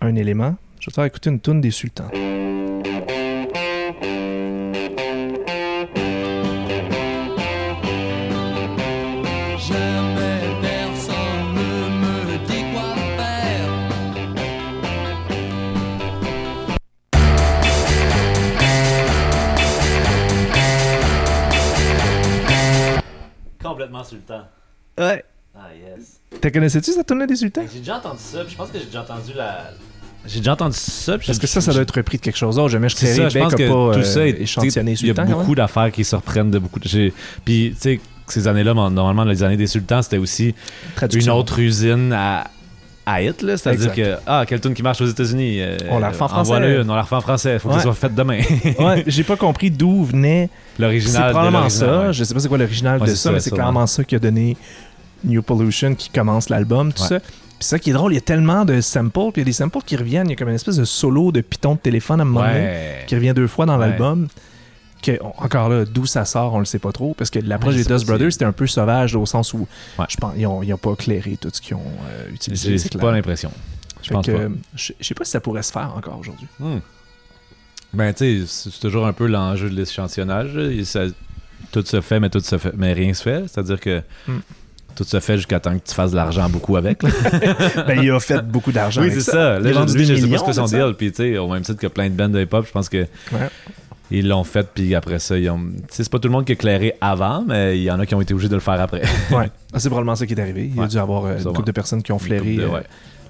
un 0.00 0.14
élément. 0.16 0.56
Je 0.80 0.86
vais 0.86 0.90
te 0.90 0.94
faire 0.94 1.04
écouter 1.04 1.30
une 1.30 1.40
toune 1.40 1.60
des 1.60 1.70
Sultans. 1.70 2.10
Temps. 24.26 24.44
Ouais. 24.98 25.24
Ah, 25.54 25.68
yes. 25.74 26.20
T'as 26.40 26.50
connaissais-tu 26.50 26.92
cette 26.92 27.06
toune 27.06 27.26
des 27.26 27.36
Sultans? 27.36 27.62
J'ai 27.72 27.78
déjà 27.78 27.96
entendu 27.96 28.20
ça, 28.20 28.44
puis 28.44 28.52
je 28.52 28.56
pense 28.56 28.70
que 28.70 28.78
j'ai 28.78 28.86
déjà 28.86 29.02
entendu 29.02 29.32
la. 29.34 29.70
J'ai 30.26 30.40
déjà 30.40 30.54
entendu 30.54 30.76
ça, 30.76 31.18
Parce 31.18 31.38
que 31.38 31.46
ça, 31.46 31.60
ça 31.60 31.72
doit 31.72 31.82
être 31.82 31.94
repris 31.94 32.18
de 32.18 32.22
quelque 32.22 32.36
chose 32.36 32.56
d'autre. 32.56 32.68
Jamais 32.68 32.88
je 32.88 32.96
ça, 32.96 33.28
je 33.28 33.38
pense 33.38 33.54
que 33.54 33.68
pas 33.68 33.94
tout 33.94 34.00
euh, 34.00 34.02
ça 34.02 34.26
est 34.26 34.40
échantillonné 34.40 34.92
tu 34.92 34.96
sais, 34.98 35.02
Il 35.04 35.08
y 35.08 35.10
a 35.12 35.14
Sultan, 35.14 35.38
beaucoup 35.38 35.54
d'affaires 35.54 35.92
qui 35.92 36.04
se 36.04 36.16
reprennent 36.16 36.50
de 36.50 36.58
beaucoup 36.58 36.80
de. 36.80 37.12
Puis, 37.44 37.72
tu 37.74 37.76
sais, 37.78 38.00
ces 38.26 38.48
années-là, 38.48 38.74
normalement, 38.74 39.24
les 39.24 39.42
années 39.44 39.56
des 39.56 39.68
sultans, 39.68 40.02
c'était 40.02 40.18
aussi 40.18 40.54
une 41.12 41.30
autre 41.30 41.60
usine 41.60 42.12
à, 42.12 42.50
à 43.06 43.22
hit. 43.22 43.40
C'est-à-dire 43.56 43.92
que, 43.94 44.16
ah, 44.26 44.44
quelle 44.46 44.60
tune 44.60 44.74
qui 44.74 44.82
marche 44.82 45.00
aux 45.00 45.06
États-Unis 45.06 45.60
euh, 45.60 45.76
On 45.90 45.98
la 46.00 46.08
refait 46.08 46.22
en 46.22 46.28
français. 46.28 46.80
une, 46.80 46.90
on 46.90 46.94
la 46.94 47.02
refait 47.02 47.14
en 47.16 47.20
français. 47.20 47.58
Faut 47.60 47.68
Ouais. 47.68 47.74
qu'elle 47.74 47.82
soit 47.84 47.94
faite 47.94 48.14
demain. 48.14 48.40
Ouais, 48.78 49.04
j'ai 49.06 49.22
pas 49.24 49.36
compris 49.36 49.70
d'où 49.70 50.04
venait 50.04 50.50
C'est 50.76 50.82
L'original. 50.82 51.28
de 51.28 51.30
probablement 51.32 51.68
ça. 51.68 52.00
ouais. 52.06 52.12
Je 52.12 52.24
sais 52.24 52.34
pas 52.34 52.40
c'est 52.40 52.48
quoi 52.48 52.58
l'original 52.58 53.00
de 53.00 53.06
c'est 53.06 53.12
ça, 53.16 53.22
ça, 53.22 53.32
mais 53.32 53.40
c'est 53.40 53.50
clairement 53.52 53.86
ça 53.86 54.02
qui 54.04 54.14
a 54.16 54.18
donné 54.18 54.56
New 55.24 55.40
Pollution 55.42 55.94
qui 55.94 56.10
commence 56.10 56.48
l'album, 56.50 56.92
tout 56.92 57.02
ça. 57.02 57.20
Puis 57.20 57.66
ça 57.66 57.78
qui 57.78 57.88
est 57.90 57.92
drôle, 57.94 58.12
il 58.12 58.16
y 58.16 58.18
a 58.18 58.22
tellement 58.22 58.64
de 58.66 58.80
samples, 58.82 59.32
puis 59.32 59.36
il 59.36 59.38
y 59.38 59.42
a 59.42 59.44
des 59.46 59.52
samples 59.52 59.78
qui 59.86 59.96
reviennent. 59.96 60.26
Il 60.26 60.30
y 60.30 60.32
a 60.34 60.36
comme 60.36 60.48
une 60.50 60.56
espèce 60.56 60.76
de 60.76 60.84
solo 60.84 61.32
de 61.32 61.40
piton 61.40 61.74
de 61.74 61.78
téléphone 61.78 62.20
à 62.20 62.22
un 62.22 62.26
moment 62.26 62.46
donné 62.46 62.68
qui 63.06 63.14
revient 63.14 63.32
deux 63.34 63.46
fois 63.46 63.64
dans 63.66 63.76
l'album. 63.78 64.28
Que, 65.02 65.18
encore 65.22 65.68
là, 65.68 65.84
d'où 65.84 66.06
ça 66.06 66.24
sort, 66.24 66.54
on 66.54 66.58
le 66.58 66.64
sait 66.64 66.78
pas 66.78 66.90
trop. 66.90 67.14
Parce 67.14 67.30
que 67.30 67.38
l'approche 67.38 67.74
Ouais, 67.74 67.82
des 67.84 67.88
Dust 67.94 68.06
Brothers, 68.06 68.32
c'était 68.32 68.44
un 68.46 68.52
peu 68.52 68.66
sauvage 68.66 69.12
là, 69.14 69.20
au 69.20 69.26
sens 69.26 69.52
où 69.52 69.66
Ouais. 69.98 70.06
je 70.08 70.16
pense 70.16 70.32
ils 70.36 70.46
ont, 70.46 70.62
ils 70.62 70.72
ont 70.72 70.78
pas 70.78 70.92
éclairé 70.92 71.36
tout 71.40 71.50
ce 71.52 71.60
qu'ils 71.60 71.76
ont 71.76 71.80
euh, 72.10 72.30
utilisé. 72.34 72.76
J'ai 72.78 72.98
pas 72.98 73.12
l'impression. 73.12 73.50
Je 74.02 74.10
pense 74.10 74.26
que, 74.26 74.32
pas. 74.32 74.54
Je 74.74 74.92
sais 75.00 75.14
pas 75.14 75.24
si 75.24 75.30
ça 75.32 75.40
pourrait 75.40 75.62
se 75.62 75.72
faire 75.72 75.92
encore 75.96 76.18
aujourd'hui. 76.18 76.46
Hmm. 76.58 76.78
Ben, 77.94 78.12
tu 78.12 78.46
sais, 78.46 78.70
c'est 78.70 78.80
toujours 78.80 79.06
un 79.06 79.12
peu 79.12 79.26
l'enjeu 79.26 79.70
de 79.70 79.74
l'échantillonnage. 79.74 80.50
ça- 80.84 81.04
tout 81.72 81.84
se 81.84 82.00
fait, 82.00 82.20
mais 82.20 82.30
tout 82.30 82.40
se 82.40 82.58
fait, 82.58 82.72
mais 82.76 82.92
rien 82.92 83.12
se 83.14 83.22
fait. 83.22 83.44
C'est-à-dire 83.48 83.80
que 83.80 84.02
Hmm. 84.28 84.38
tout 84.94 85.04
se 85.04 85.18
fait 85.20 85.36
jusqu'à 85.36 85.60
temps 85.60 85.76
que 85.78 85.86
tu 85.86 85.94
fasses 85.94 86.10
de 86.12 86.16
l'argent 86.16 86.48
beaucoup 86.48 86.76
avec. 86.76 87.02
ben, 87.86 88.00
il 88.02 88.10
a 88.10 88.20
fait 88.20 88.40
beaucoup 88.42 88.72
d'argent. 88.72 89.02
oui, 89.02 89.10
c'est 89.12 89.20
ça. 89.20 89.58
Il 89.60 89.66
a 89.68 89.72
Là, 89.72 89.84
lui, 89.86 90.04
je 90.04 90.14
sais 90.14 90.28
pas 90.28 90.38
ce 90.38 90.44
que 90.44 90.52
son 90.52 90.64
de 90.64 90.68
ça. 90.68 90.76
deal. 90.86 90.94
Puis, 90.96 91.10
tu 91.12 91.16
sais, 91.16 91.38
au 91.38 91.48
même 91.48 91.62
titre 91.62 91.80
que 91.80 91.86
plein 91.86 92.08
de 92.08 92.14
bands 92.14 92.28
de 92.28 92.40
hip-hop, 92.40 92.66
je 92.66 92.72
pense 92.72 92.88
que 92.88 93.06
Ouais. 93.32 93.48
Ils 94.10 94.28
l'ont 94.28 94.44
fait. 94.44 94.66
Puis 94.74 94.94
après 94.94 95.18
ça, 95.18 95.36
ils 95.38 95.48
ont. 95.50 95.60
C'est 95.88 96.08
pas 96.10 96.18
tout 96.18 96.28
le 96.28 96.32
monde 96.32 96.44
qui 96.44 96.52
a 96.52 96.54
éclairé 96.54 96.94
avant, 97.00 97.42
mais 97.46 97.76
il 97.78 97.82
y 97.84 97.90
en 97.90 97.98
a 98.00 98.06
qui 98.06 98.14
ont 98.14 98.20
été 98.20 98.34
obligés 98.34 98.48
de 98.48 98.54
le 98.54 98.60
faire 98.60 98.80
après. 98.80 99.02
Ouais. 99.30 99.50
Ah, 99.74 99.78
c'est 99.78 99.88
probablement 99.90 100.16
ça 100.16 100.24
qui 100.26 100.32
est 100.32 100.40
arrivé. 100.40 100.66
Il 100.70 100.74
y 100.74 100.78
a 100.78 100.82
Ouais. 100.82 100.88
dû 100.88 100.96
y 100.96 100.98
avoir 100.98 101.24
euh, 101.26 101.36
une 101.38 101.44
couple 101.44 101.66
de 101.66 101.72
personnes 101.72 102.02
qui 102.02 102.10
ont 102.12 102.18
flairé 102.18 102.56
euh, 102.60 102.80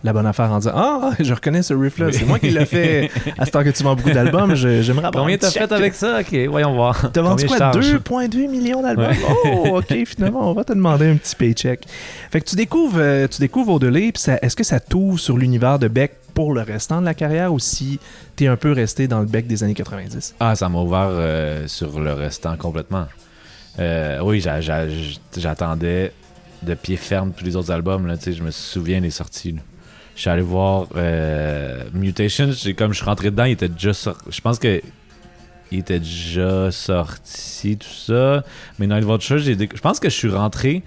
la 0.04 0.12
bonne 0.12 0.26
affaire 0.26 0.52
en 0.52 0.58
disant 0.58 0.72
Ah, 0.76 1.10
je 1.18 1.32
reconnais 1.34 1.62
ce 1.62 1.74
riff-là, 1.74 2.12
c'est 2.12 2.24
moi 2.24 2.38
qui 2.38 2.50
l'ai 2.50 2.66
fait. 2.66 3.10
À 3.38 3.46
ce 3.46 3.50
temps 3.50 3.64
que 3.64 3.70
tu 3.70 3.82
vends 3.82 3.96
beaucoup 3.96 4.10
d'albums, 4.12 4.54
je- 4.54 4.80
j'aimerais 4.82 5.06
avoir 5.06 5.24
Combien 5.24 5.38
t'as 5.38 5.50
fait 5.50 5.72
avec 5.72 5.94
ça? 5.94 6.20
Ok, 6.20 6.36
voyons 6.48 6.72
voir. 6.74 7.10
T'as 7.12 7.22
vendu 7.22 7.46
quoi? 7.46 7.56
je 7.56 7.58
charge? 7.58 7.94
2,2 7.96 8.48
millions 8.48 8.80
d'albums? 8.82 9.06
Ouais. 9.08 9.16
Oh, 9.44 9.78
OK, 9.78 9.92
finalement, 10.06 10.48
on 10.48 10.52
va 10.52 10.62
te 10.62 10.72
demander 10.72 11.06
un 11.08 11.16
petit 11.16 11.34
paycheck. 11.34 11.84
Fait 12.30 12.40
que 12.40 12.44
tu 12.48 12.54
découvres, 12.54 12.98
euh, 13.00 13.26
tu 13.26 13.40
découvres 13.40 13.72
puis 13.80 14.22
est-ce 14.42 14.54
que 14.54 14.62
ça 14.64 14.78
t'ouvre 14.78 15.18
sur 15.18 15.36
l'univers 15.36 15.80
de 15.80 15.88
Beck? 15.88 16.12
Pour 16.36 16.52
le 16.52 16.60
restant 16.60 17.00
de 17.00 17.06
la 17.06 17.14
carrière 17.14 17.50
ou 17.54 17.58
si 17.58 17.98
t'es 18.36 18.46
un 18.46 18.56
peu 18.58 18.70
resté 18.70 19.08
dans 19.08 19.20
le 19.20 19.26
Beck 19.26 19.46
des 19.46 19.64
années 19.64 19.72
90? 19.74 20.34
Ah, 20.38 20.54
ça 20.54 20.68
m'a 20.68 20.78
ouvert 20.80 21.08
euh, 21.10 21.66
sur 21.66 21.98
le 21.98 22.12
restant 22.12 22.56
complètement. 22.58 23.06
Euh, 23.78 24.20
oui, 24.22 24.40
j'a- 24.42 24.60
j'a- 24.60 24.84
j'attendais 25.34 26.12
de 26.62 26.74
pied 26.74 26.96
ferme 26.96 27.32
tous 27.34 27.42
les 27.44 27.56
autres 27.56 27.70
albums. 27.72 28.06
Là, 28.06 28.16
je 28.24 28.42
me 28.42 28.50
souviens 28.50 29.00
des 29.00 29.10
sorties. 29.10 29.56
Je 30.14 30.20
suis 30.20 30.28
allé 30.30 30.42
voir 30.42 30.88
euh, 30.94 31.84
Mutation. 31.94 32.50
Comme 32.76 32.92
je 32.92 32.96
suis 32.98 33.06
rentré 33.06 33.30
dedans, 33.30 33.44
il 33.44 33.52
était 33.52 33.68
déjà 33.70 33.94
sorti. 33.94 34.24
Je 34.30 34.40
pense 34.42 34.58
que 34.58 34.82
il 35.72 35.78
était 35.78 36.00
déjà 36.00 36.70
sorti, 36.70 37.78
tout 37.78 37.88
ça. 37.88 38.44
Midnight 38.78 39.04
Vulture, 39.04 39.38
j'ai 39.38 39.56
déc- 39.56 39.72
je 39.74 39.80
pense 39.80 39.98
que 40.00 40.10
je 40.10 40.14
suis 40.14 40.28
rentré. 40.30 40.82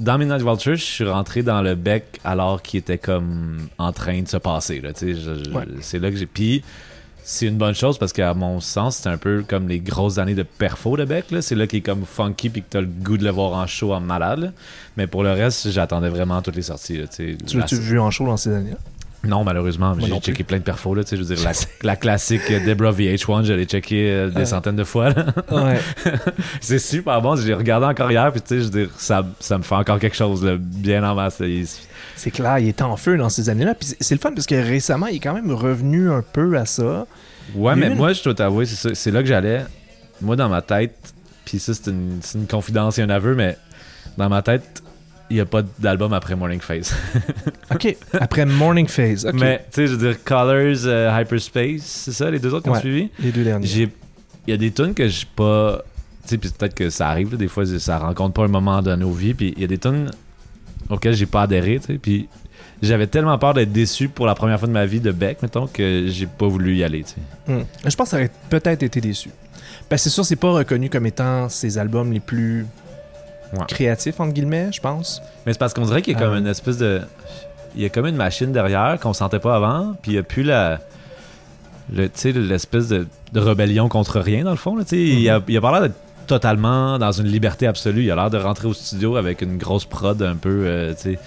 Dans 0.00 0.16
Midnight 0.18 0.42
Vulture, 0.42 0.76
je 0.76 0.82
suis 0.84 1.04
rentré 1.08 1.42
dans 1.42 1.60
le 1.62 1.74
bec 1.74 2.20
alors 2.24 2.62
qu'il 2.62 2.78
était 2.78 2.98
comme 2.98 3.58
en 3.78 3.92
train 3.92 4.22
de 4.22 4.28
se 4.28 4.36
passer. 4.36 4.80
Là, 4.80 4.92
tu 4.92 5.14
sais, 5.14 5.20
je- 5.20 5.44
je- 5.44 5.50
Ouais. 5.50 5.64
C'est 5.80 5.98
là 5.98 6.10
que 6.10 6.16
j'ai. 6.16 6.26
Puis 6.26 6.62
c'est 7.24 7.46
une 7.46 7.56
bonne 7.58 7.74
chose 7.74 7.98
parce 7.98 8.12
qu'à 8.12 8.32
mon 8.32 8.60
sens, 8.60 8.98
c'est 8.98 9.08
un 9.08 9.18
peu 9.18 9.44
comme 9.46 9.68
les 9.68 9.80
grosses 9.80 10.18
années 10.18 10.34
de 10.36 10.44
perfo 10.44 10.96
de 10.96 11.04
Beck. 11.04 11.30
là. 11.32 11.42
C'est 11.42 11.56
là 11.56 11.66
qu'il 11.66 11.80
est 11.80 11.82
comme 11.82 12.04
funky 12.06 12.48
puis 12.48 12.62
que 12.62 12.66
t'as 12.70 12.80
le 12.80 12.86
goût 12.86 13.16
de 13.18 13.24
le 13.24 13.30
voir 13.30 13.52
en 13.54 13.66
show 13.66 13.92
en 13.92 14.00
malade. 14.00 14.38
là. 14.38 14.48
Mais 14.96 15.06
pour 15.08 15.24
le 15.24 15.32
reste, 15.32 15.70
j'attendais 15.70 16.08
vraiment 16.10 16.40
toutes 16.42 16.56
les 16.56 16.62
sorties. 16.62 16.98
là, 16.98 17.06
tu 17.08 17.36
l'as-tu 17.58 17.74
vu 17.76 17.98
en 17.98 18.10
show 18.10 18.24
dans 18.24 18.36
ces 18.36 18.52
années-là? 18.54 18.78
Non, 19.24 19.42
malheureusement. 19.42 19.96
J'ai 19.98 20.18
checké 20.20 20.44
plein 20.44 20.58
de 20.58 20.62
perfos. 20.62 20.94
Là, 20.94 21.02
tu 21.02 21.10
sais, 21.10 21.16
je 21.16 21.22
veux 21.22 21.34
dire, 21.34 21.44
la, 21.44 21.52
la 21.82 21.96
classique 21.96 22.42
Debra 22.64 22.92
VH1, 22.92 23.44
je 23.44 23.52
l'ai 23.52 23.64
checké 23.64 24.10
euh, 24.10 24.28
des 24.30 24.36
Ouais. 24.36 24.46
centaines 24.46 24.76
de 24.76 24.84
fois. 24.84 25.08
Ouais. 25.50 25.80
c'est 26.60 26.78
super 26.78 27.20
bon. 27.20 27.34
J'ai 27.36 27.52
regardé 27.54 27.86
encore 27.86 28.10
hier, 28.12 28.30
puis 28.30 28.40
tu 28.40 28.48
sais, 28.48 28.58
je 28.58 28.64
veux 28.64 28.86
dire, 28.86 28.90
ça, 28.96 29.26
ça 29.40 29.58
me 29.58 29.64
fait 29.64 29.74
encore 29.74 29.98
quelque 29.98 30.16
chose, 30.16 30.44
là, 30.44 30.56
bien 30.58 31.02
en 31.02 31.14
masse. 31.16 31.42
C'est 32.16 32.30
clair, 32.30 32.58
il 32.60 32.68
était 32.68 32.82
en 32.84 32.96
feu 32.96 33.16
dans 33.16 33.28
ces 33.28 33.48
années-là. 33.50 33.74
Puis 33.74 33.94
c'est- 34.00 34.14
le 34.14 34.20
fun 34.20 34.32
parce 34.32 34.46
que 34.46 34.54
récemment, 34.54 35.06
il 35.08 35.16
est 35.16 35.20
quand 35.20 35.34
même 35.34 35.50
revenu 35.52 36.10
un 36.10 36.22
peu 36.22 36.56
à 36.56 36.64
ça. 36.64 37.06
Ouais, 37.54 37.74
mais 37.74 37.90
moi, 37.90 38.12
je 38.12 38.22
dois 38.22 38.34
t'avouer, 38.34 38.66
c'est 38.66 39.10
là 39.10 39.20
que 39.22 39.28
j'allais. 39.28 39.64
Moi, 40.20 40.36
dans 40.36 40.48
ma 40.48 40.62
tête, 40.62 40.94
puis 41.44 41.58
ça, 41.58 41.74
c'est 41.74 41.90
une, 41.90 42.18
c'est 42.22 42.38
une 42.38 42.46
confidence 42.46 42.98
et 42.98 43.02
un 43.02 43.10
aveu, 43.10 43.34
mais 43.34 43.56
dans 44.16 44.28
ma 44.28 44.42
tête, 44.42 44.82
il 45.30 45.34
n'y 45.34 45.40
a 45.40 45.46
pas 45.46 45.62
d'album 45.78 46.12
après 46.12 46.36
Morning 46.36 46.60
Face. 46.60 46.94
OK. 47.74 47.96
Après 48.20 48.46
Morning 48.46 48.86
Phase. 48.88 49.28
Mais, 49.34 49.58
tu 49.58 49.64
sais, 49.82 49.86
je 49.86 49.94
veux 49.94 50.08
dire, 50.12 50.24
Colors, 50.24 50.86
euh, 50.86 51.20
Hyperspace, 51.20 51.82
c'est 51.82 52.12
ça, 52.12 52.30
les 52.30 52.38
deux 52.38 52.52
autres 52.54 52.64
qui 52.64 52.70
Ouais. 52.70 52.76
ont 52.76 52.80
suivi? 52.80 53.10
Les 53.20 53.30
deux 53.30 53.44
derniers. 53.44 53.66
Il 54.46 54.50
y 54.50 54.52
a 54.52 54.56
des 54.56 54.70
tunes 54.70 54.94
que 54.94 55.06
je 55.08 55.26
pas. 55.26 55.82
Tu 56.22 56.30
sais, 56.30 56.38
puis 56.38 56.50
peut-être 56.50 56.74
que 56.74 56.88
ça 56.90 57.08
arrive, 57.08 57.32
là, 57.32 57.36
des 57.36 57.48
fois, 57.48 57.64
ça 57.66 57.98
rencontre 57.98 58.34
pas 58.34 58.44
un 58.44 58.48
moment 58.48 58.80
dans 58.82 58.96
nos 58.96 59.12
vies, 59.12 59.34
puis 59.34 59.52
il 59.56 59.60
y 59.62 59.64
a 59.64 59.68
des 59.68 59.78
tunes 59.78 60.10
auxquelles 60.88 61.14
j'ai 61.14 61.26
pas 61.26 61.42
adhéré, 61.42 61.78
tu 61.80 61.86
sais, 61.92 61.98
puis 61.98 62.28
j'avais 62.80 63.06
tellement 63.06 63.36
peur 63.38 63.52
d'être 63.54 63.72
déçu 63.72 64.08
pour 64.08 64.26
la 64.26 64.34
première 64.34 64.58
fois 64.58 64.68
de 64.68 64.72
ma 64.72 64.86
vie 64.86 65.00
de 65.00 65.10
Beck, 65.10 65.42
mettons, 65.42 65.66
que 65.66 66.06
j'ai 66.08 66.26
pas 66.26 66.46
voulu 66.46 66.76
y 66.76 66.84
aller, 66.84 67.02
tu 67.04 67.14
sais. 67.46 67.52
Hmm. 67.52 67.64
Je 67.84 67.94
pense 67.96 68.06
que 68.06 68.10
ça 68.12 68.16
aurait 68.16 68.30
peut-être 68.48 68.82
été 68.82 69.00
déçu. 69.00 69.30
C'est 69.96 70.10
sûr, 70.10 70.24
c'est 70.24 70.36
pas 70.36 70.50
reconnu 70.50 70.90
comme 70.90 71.06
étant 71.06 71.48
ses 71.48 71.78
albums 71.78 72.12
les 72.12 72.20
plus 72.20 72.66
Ouais. 73.54 73.64
créatifs, 73.66 74.20
entre 74.20 74.32
guillemets, 74.34 74.70
je 74.72 74.80
pense. 74.80 75.22
Mais 75.46 75.52
c'est 75.52 75.58
parce 75.58 75.72
qu'on 75.74 75.84
dirait 75.86 76.02
qu'il 76.02 76.12
y 76.12 76.16
a 76.16 76.18
comme 76.20 76.34
Euh. 76.34 76.38
une 76.38 76.46
espèce 76.46 76.76
de. 76.78 77.00
Il 77.76 77.82
y 77.82 77.84
a 77.84 77.88
comme 77.88 78.06
une 78.06 78.16
machine 78.16 78.52
derrière 78.52 78.98
qu'on 79.00 79.12
sentait 79.12 79.38
pas 79.38 79.54
avant, 79.56 79.94
puis 80.02 80.12
il 80.12 80.14
y 80.16 80.18
a 80.18 80.22
plus 80.22 80.42
la. 80.42 80.80
le- 81.92 82.08
Tu 82.08 82.18
sais, 82.18 82.32
l'espèce 82.32 82.88
de, 82.88 83.06
de 83.32 83.40
rébellion 83.40 83.88
contre 83.88 84.20
rien, 84.20 84.44
dans 84.44 84.50
le 84.50 84.56
fond. 84.56 84.76
là. 84.76 84.84
Il 84.92 85.28
a, 85.30 85.40
il 85.48 85.56
a 85.56 85.60
pas 85.60 85.72
l'air 85.72 85.82
d'être 85.82 85.96
totalement 86.26 86.98
dans 86.98 87.12
une 87.12 87.26
liberté 87.26 87.66
absolue. 87.66 88.02
Il 88.04 88.10
a 88.10 88.14
l'air 88.16 88.28
de 88.30 88.36
rentrer 88.38 88.68
au 88.68 88.74
studio 88.74 89.16
avec 89.16 89.40
une 89.40 89.56
grosse 89.56 89.86
prod 89.86 90.20
un 90.22 90.36
peu. 90.36 90.64
euh, 90.66 90.92
tu 90.94 91.14
sais, 91.14 91.18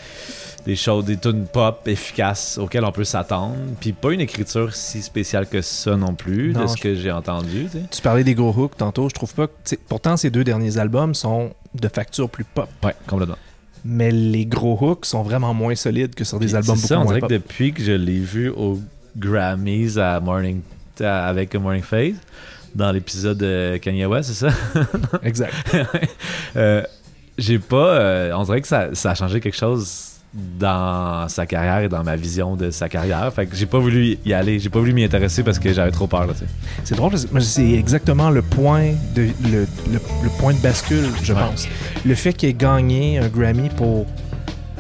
des 0.66 0.76
choses, 0.76 1.06
des 1.06 1.18
tunes 1.18 1.46
pop 1.52 1.88
efficaces 1.88 2.58
auxquelles 2.58 2.86
on 2.86 2.92
peut 2.92 3.04
s'attendre. 3.04 3.56
Puis 3.80 3.94
pas 3.94 4.12
une 4.12 4.22
écriture 4.22 4.74
si 4.76 5.02
spéciale 5.02 5.48
que 5.48 5.62
ça 5.62 5.96
non 5.98 6.14
plus, 6.14 6.54
Non, 6.54 6.62
de 6.64 6.68
ce 6.68 6.78
je- 6.78 6.82
que 6.82 6.96
j'ai 6.96 7.12
entendu. 7.12 7.66
tu 7.72 7.80
sais. 7.80 7.84
Tu 7.90 8.02
parlais 8.02 8.24
des 8.24 8.36
gros 8.36 8.52
hooks 8.56 8.78
tantôt, 8.78 9.10
je 9.10 9.14
trouve 9.16 9.34
pas 9.34 9.48
que. 9.48 9.76
Pourtant, 9.88 10.18
ces 10.18 10.30
deux 10.30 10.44
derniers 10.44 10.78
albums 10.78 11.16
sont 11.16 11.52
de 11.74 11.88
facture 11.88 12.30
plus 12.30 12.44
pop. 12.44 12.70
Ouais, 12.84 12.94
complètement. 13.08 13.38
Mais 13.84 14.12
les 14.12 14.46
gros 14.46 14.78
hooks 14.80 15.06
sont 15.06 15.24
vraiment 15.24 15.54
moins 15.56 15.74
solides 15.76 16.14
que 16.14 16.24
sur 16.24 16.38
des 16.40 16.48
Puis 16.48 16.56
albums 16.56 16.76
beaucoup 16.76 16.88
ça, 16.88 17.00
on 17.00 17.04
moins 17.04 17.14
dirait 17.14 17.20
pop. 17.22 17.30
que 17.30 17.34
depuis 17.34 17.74
que 17.74 17.82
je 17.84 17.94
l'ai 17.94 18.20
vu 18.20 18.50
au 18.50 18.80
Grammys 19.18 19.98
à 19.98 20.20
Morning 20.20 20.62
à- 21.00 21.28
avec 21.28 21.56
Morning 21.56 21.82
Phase 21.82 22.16
dans 22.76 22.92
l'épisode 22.92 23.38
de 23.40 23.78
Kanye 23.82 24.06
West, 24.06 24.30
c'est 24.34 24.48
ça? 24.50 24.56
Exact. 25.24 25.54
Euh, 26.56 26.84
J'ai 27.38 27.60
pas 27.60 27.96
euh, 27.96 28.34
on 28.36 28.44
dirait 28.44 28.62
que 28.62 28.68
ça, 28.68 28.94
ça 28.94 29.12
a 29.12 29.16
changé 29.16 29.40
quelque 29.40 29.58
chose 29.58 30.11
dans 30.34 31.28
sa 31.28 31.46
carrière 31.46 31.80
et 31.80 31.90
dans 31.90 32.04
ma 32.04 32.16
vision 32.16 32.56
de 32.56 32.72
sa 32.72 32.88
carrière. 32.88 33.32
Fait 33.34 33.46
que 33.48 33.56
j'ai 33.56 33.66
pas 33.66 33.80
voulu 33.80 34.18
y 34.26 34.34
aller, 34.34 34.60
j'ai 34.60 34.70
pas 34.70 34.80
voulu 34.80 34.94
m'y 34.94 35.04
intéresser 35.04 35.44
parce 35.44 35.60
que 35.60 35.74
j'avais 35.74 35.92
trop 35.92 36.08
peur. 36.08 36.28
C'est 36.86 36.96
drôle, 36.96 37.12
c'est 37.42 37.72
exactement 37.72 38.30
le 38.30 38.42
point 38.42 38.92
de 39.16 39.24
le, 39.52 39.68
le- 39.92 40.00
le 40.24 40.30
point 40.40 40.54
de 40.54 40.60
bascule, 40.60 41.10
je 41.22 41.34
Ouais. 41.34 41.40
pense. 41.42 41.68
Le 42.06 42.16
fait 42.16 42.32
qu'il 42.34 42.48
ait 42.50 42.54
gagné 42.54 43.18
un 43.20 43.28
Grammy 43.28 43.70
pour 43.70 44.06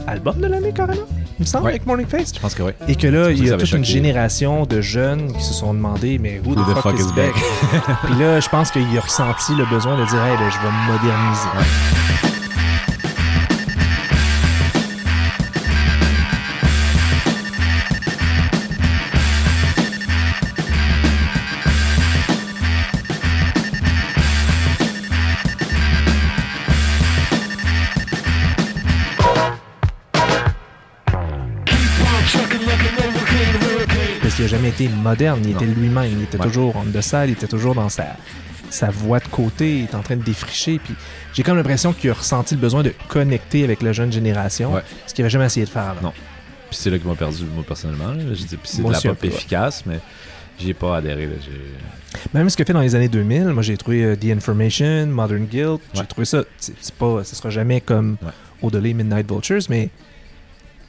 album 0.07 0.39
de 0.39 0.47
l'année 0.47 0.71
carrément, 0.71 1.01
il 1.37 1.41
me 1.41 1.45
semble, 1.45 1.65
Ouais. 1.65 1.71
avec 1.71 1.85
Morning 1.85 2.07
Face. 2.07 2.33
Je 2.33 2.39
pense 2.39 2.55
que 2.55 2.63
oui. 2.63 2.71
Et 2.87 2.95
que 2.95 3.07
là, 3.07 3.29
il 3.31 3.45
y 3.45 3.51
a 3.51 3.57
toute 3.57 3.71
une 3.73 3.83
génération 3.85 4.65
de 4.65 4.79
jeunes 4.79 5.33
qui 5.33 5.43
se 5.43 5.53
sont 5.53 5.73
demandé, 5.73 6.17
mais 6.17 6.39
who 6.45 6.55
the, 6.55 6.77
fuck, 6.81 6.97
is 6.97 7.11
Beck? 7.13 7.33
Puis 8.05 8.15
là, 8.17 8.39
je 8.39 8.47
pense 8.47 8.71
qu'il 8.71 8.83
a 8.97 9.01
ressenti 9.01 9.53
le 9.55 9.65
besoin 9.65 9.97
de 9.99 10.05
dire, 10.05 10.23
hey, 10.23 10.37
ben, 10.37 10.49
je 10.49 10.57
vais 10.59 10.71
me 10.71 10.91
moderniser. 10.93 12.40
Été 34.71 34.87
moderne, 34.89 35.41
il 35.43 35.51
était 35.51 35.65
lui-même, 35.65 36.11
il 36.17 36.23
était 36.23 36.37
Ouais. 36.39 36.45
toujours 36.47 36.73
the 36.93 37.01
side, 37.01 37.25
il 37.27 37.31
était 37.31 37.47
toujours 37.47 37.75
dans 37.75 37.89
sa, 37.89 38.15
sa 38.69 38.89
voix 38.89 39.19
de 39.19 39.27
côté, 39.27 39.79
il 39.79 39.83
est 39.83 39.95
en 39.95 40.01
train 40.01 40.15
de 40.15 40.23
défricher. 40.23 40.79
Puis 40.83 40.95
j'ai 41.33 41.43
comme 41.43 41.57
l'impression 41.57 41.93
qu'il 41.93 42.09
a 42.09 42.13
ressenti 42.13 42.55
le 42.55 42.61
besoin 42.61 42.83
de 42.83 42.93
connecter 43.07 43.63
avec 43.63 43.81
la 43.81 43.93
jeune 43.93 44.11
génération, 44.11 44.73
Ouais. 44.73 44.81
ce 45.07 45.13
qu'il 45.13 45.23
n'avait 45.23 45.29
jamais 45.31 45.45
essayé 45.45 45.65
de 45.65 45.71
faire 45.71 45.83
avant. 45.89 46.01
Non. 46.01 46.13
Puis 46.69 46.79
c'est 46.81 46.89
là 46.89 46.97
qui 46.99 47.05
m'a 47.07 47.15
perdu 47.15 47.43
moi 47.53 47.63
personnellement. 47.67 48.13
là. 48.13 48.23
C'est 48.63 48.81
de 48.81 48.91
la 48.91 48.99
pop 49.01 49.17
peu, 49.17 49.27
ouais. 49.27 49.33
efficace, 49.33 49.83
mais 49.85 49.99
j'ai 50.57 50.73
pas 50.73 50.97
adhéré. 50.97 51.25
Là. 51.25 51.33
J'ai- 51.43 52.29
Même 52.33 52.49
ce 52.49 52.55
qu'il 52.55 52.63
a 52.63 52.65
fait 52.67 52.73
dans 52.73 52.81
les 52.81 52.95
années 52.95 53.09
2000, 53.09 53.45
moi 53.49 53.61
j'ai 53.63 53.75
trouvé 53.77 54.03
euh, 54.03 54.15
The 54.15 54.25
Information, 54.25 55.07
Modern 55.07 55.45
Guilt, 55.45 55.81
j'ai 55.93 55.99
Ouais. 56.01 56.05
trouvé 56.05 56.25
ça, 56.25 56.43
c'est 56.57 56.93
pas, 56.95 57.23
ce 57.23 57.35
sera 57.35 57.49
jamais 57.49 57.81
comme 57.81 58.17
Ouais. 58.21 58.29
Au-delà 58.61 58.93
Midnight 58.93 59.29
Vultures, 59.29 59.61
mais 59.69 59.89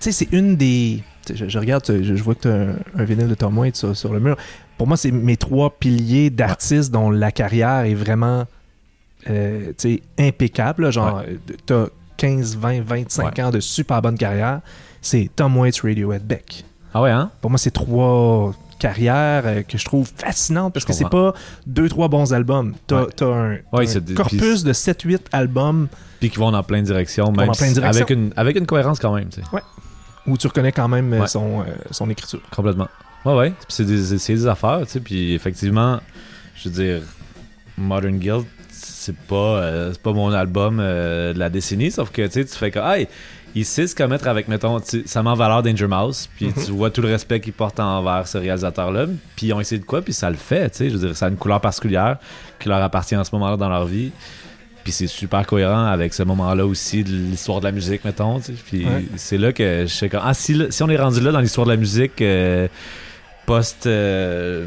tu 0.01 0.11
sais, 0.11 0.13
c'est 0.13 0.29
une 0.37 0.57
des. 0.57 1.03
Je, 1.35 1.49
je 1.49 1.59
regarde, 1.59 1.85
je, 1.87 2.03
je 2.17 2.23
vois 2.23 2.35
que 2.35 2.41
tu 2.43 2.49
as 2.49 2.53
un, 2.55 2.75
un 2.99 3.05
vinyle 3.05 3.29
de 3.29 3.35
Tom 3.35 3.57
Waits 3.59 3.77
sur, 3.77 3.97
sur 3.97 4.13
le 4.13 4.21
mur. 4.21 4.37
Pour 4.79 4.87
moi, 4.89 4.97
c'est 4.97 5.11
mes 5.13 5.37
trois 5.37 5.71
piliers 5.71 6.31
d'artistes 6.31 6.91
dont 6.93 7.11
la 7.11 7.31
carrière 7.31 7.85
est 7.85 7.95
vraiment 7.95 8.45
euh, 9.31 9.73
impeccable. 10.19 10.85
là. 10.85 10.91
genre, 10.91 11.23
tu 11.67 11.73
as 11.73 11.89
15, 12.17 12.57
20, 12.57 12.81
25 12.83 13.39
ans 13.39 13.51
de 13.51 13.61
super 13.61 14.03
bonne 14.03 14.19
carrière. 14.19 14.61
C'est 15.01 15.31
Tom 15.35 15.57
Waits, 15.57 15.81
Radiohead, 15.83 16.25
Beck. 16.27 16.65
Ah 16.95 17.03
ouais, 17.03 17.11
hein? 17.11 17.31
Pour 17.41 17.51
moi, 17.51 17.59
c'est 17.59 17.71
trois 17.71 18.55
carrières 18.79 19.43
euh, 19.47 19.63
que 19.63 19.79
je 19.79 19.85
trouve 19.85 20.11
fascinantes 20.17 20.75
parce 20.75 20.83
Je 20.83 20.89
que 20.89 20.93
c'est 20.93 21.09
pas 21.09 21.33
deux, 21.67 21.89
trois 21.89 22.09
bons 22.09 22.33
albums. 22.33 22.75
T'as 22.87 23.05
Ouais. 23.05 23.23
un, 23.23 23.59
Ouais, 23.73 23.87
des- 24.01 24.15
corpus 24.15 24.65
de 24.65 24.73
7-8 24.73 25.21
albums 25.33 25.87
Puis 26.21 26.31
qui 26.31 26.39
vont 26.39 26.51
dans 26.51 26.63
plein 26.65 26.81
de 26.81 26.87
directions, 26.87 27.31
même 27.33 27.51
plein 27.53 27.77
avec 27.85 28.11
une 28.11 28.33
avec 28.37 28.57
une 28.57 28.67
cohérence 28.67 28.99
quand 28.99 29.15
même, 29.15 29.29
tu 29.29 29.41
sais. 29.41 29.47
Où 30.27 30.37
tu 30.37 30.47
reconnais 30.47 30.73
quand 30.73 30.89
même 30.89 31.13
euh, 31.13 31.21
Ouais. 31.21 31.27
son, 31.27 31.61
euh, 31.61 31.65
son 31.91 32.09
écriture. 32.11 32.41
Complètement. 32.55 32.89
Ouais, 33.25 33.35
ouais. 33.35 33.53
C'est 33.69 33.85
des, 33.85 34.19
c'est 34.19 34.35
des 34.35 34.47
affaires, 34.47 34.81
tu 34.85 34.93
sais. 34.93 35.01
Puis 35.01 35.33
effectivement, 35.35 36.01
je 36.57 36.69
veux 36.69 36.75
dire, 36.75 37.03
Modern 37.79 38.19
Guild, 38.19 38.45
c'est 38.71 39.17
pas, 39.17 39.35
euh, 39.37 39.91
c'est 39.93 40.03
pas 40.03 40.13
mon 40.13 40.33
album 40.33 40.79
euh, 40.81 41.33
de 41.33 41.39
la 41.39 41.49
décennie, 41.49 41.91
sauf 41.91 42.11
que 42.11 42.27
tu 42.27 42.33
sais, 42.33 42.45
tu 42.45 42.55
fais 42.57 42.71
que, 42.71 42.79
hey, 42.79 43.09
il 43.55 43.65
sait 43.67 43.87
se 43.87 43.95
commettre 43.95 44.27
avec, 44.29 44.49
mettons, 44.49 44.81
ça 45.05 45.23
met 45.23 45.29
en 45.31 45.35
valeur 45.35 45.63
Danger 45.63 45.87
Mouse, 45.87 46.29
puis 46.37 46.47
Mhm. 46.47 46.53
tu 46.65 46.71
vois 46.73 46.91
tout 46.91 47.03
le 47.03 47.09
respect 47.09 47.41
qu'il 47.41 47.53
porte 47.53 47.79
envers 47.81 48.27
ce 48.27 48.39
réalisateur-là, 48.39 49.07
puis 49.37 49.47
ils 49.49 49.53
ont 49.53 49.61
essayé 49.61 49.79
de 49.81 49.85
quoi, 49.85 50.01
puis 50.03 50.13
ça 50.13 50.31
le 50.31 50.37
fait, 50.37 50.71
tu 50.71 50.77
sais. 50.79 50.91
Je 50.91 50.97
veux 50.97 51.07
dire, 51.09 51.17
ça 51.17 51.27
a 51.27 51.29
une 51.29 51.37
couleur 51.37 51.61
particulière 51.61 52.17
qui 52.59 52.69
leur 52.69 52.83
appartient 52.83 53.17
en 53.17 53.25
ce 53.25 53.31
moment-là 53.35 53.57
dans 53.57 53.69
leur 53.69 53.85
vie. 53.87 54.11
Puis 54.83 54.93
c'est 54.93 55.07
super 55.07 55.47
cohérent 55.47 55.87
avec 55.87 56.13
ce 56.15 56.23
moment-là 56.25 56.67
aussi 56.67 57.05
de 57.05 57.11
l'histoire 57.11 57.61
de 57.61 57.67
la 57.67 57.73
musique, 57.73 58.05
mettons. 58.05 58.41
tu 58.41 58.47
sais. 58.47 58.53
Puis 58.67 58.85
Ouais. 58.85 59.05
c'est 59.17 59.39
là 59.39 59.53
que 59.53 59.83
je 59.87 59.93
sais 59.93 60.09
comme 60.09 60.23
ah 60.25 60.35
si, 60.35 60.61
si 60.71 60.83
on 60.83 60.89
est 60.89 60.97
rendu 60.97 61.21
là 61.21 61.31
dans 61.33 61.41
l'histoire 61.41 61.67
de 61.67 61.73
la 61.73 61.77
musique. 61.79 62.21
euh, 62.23 62.67
Post, 63.45 63.87
euh, 63.89 64.67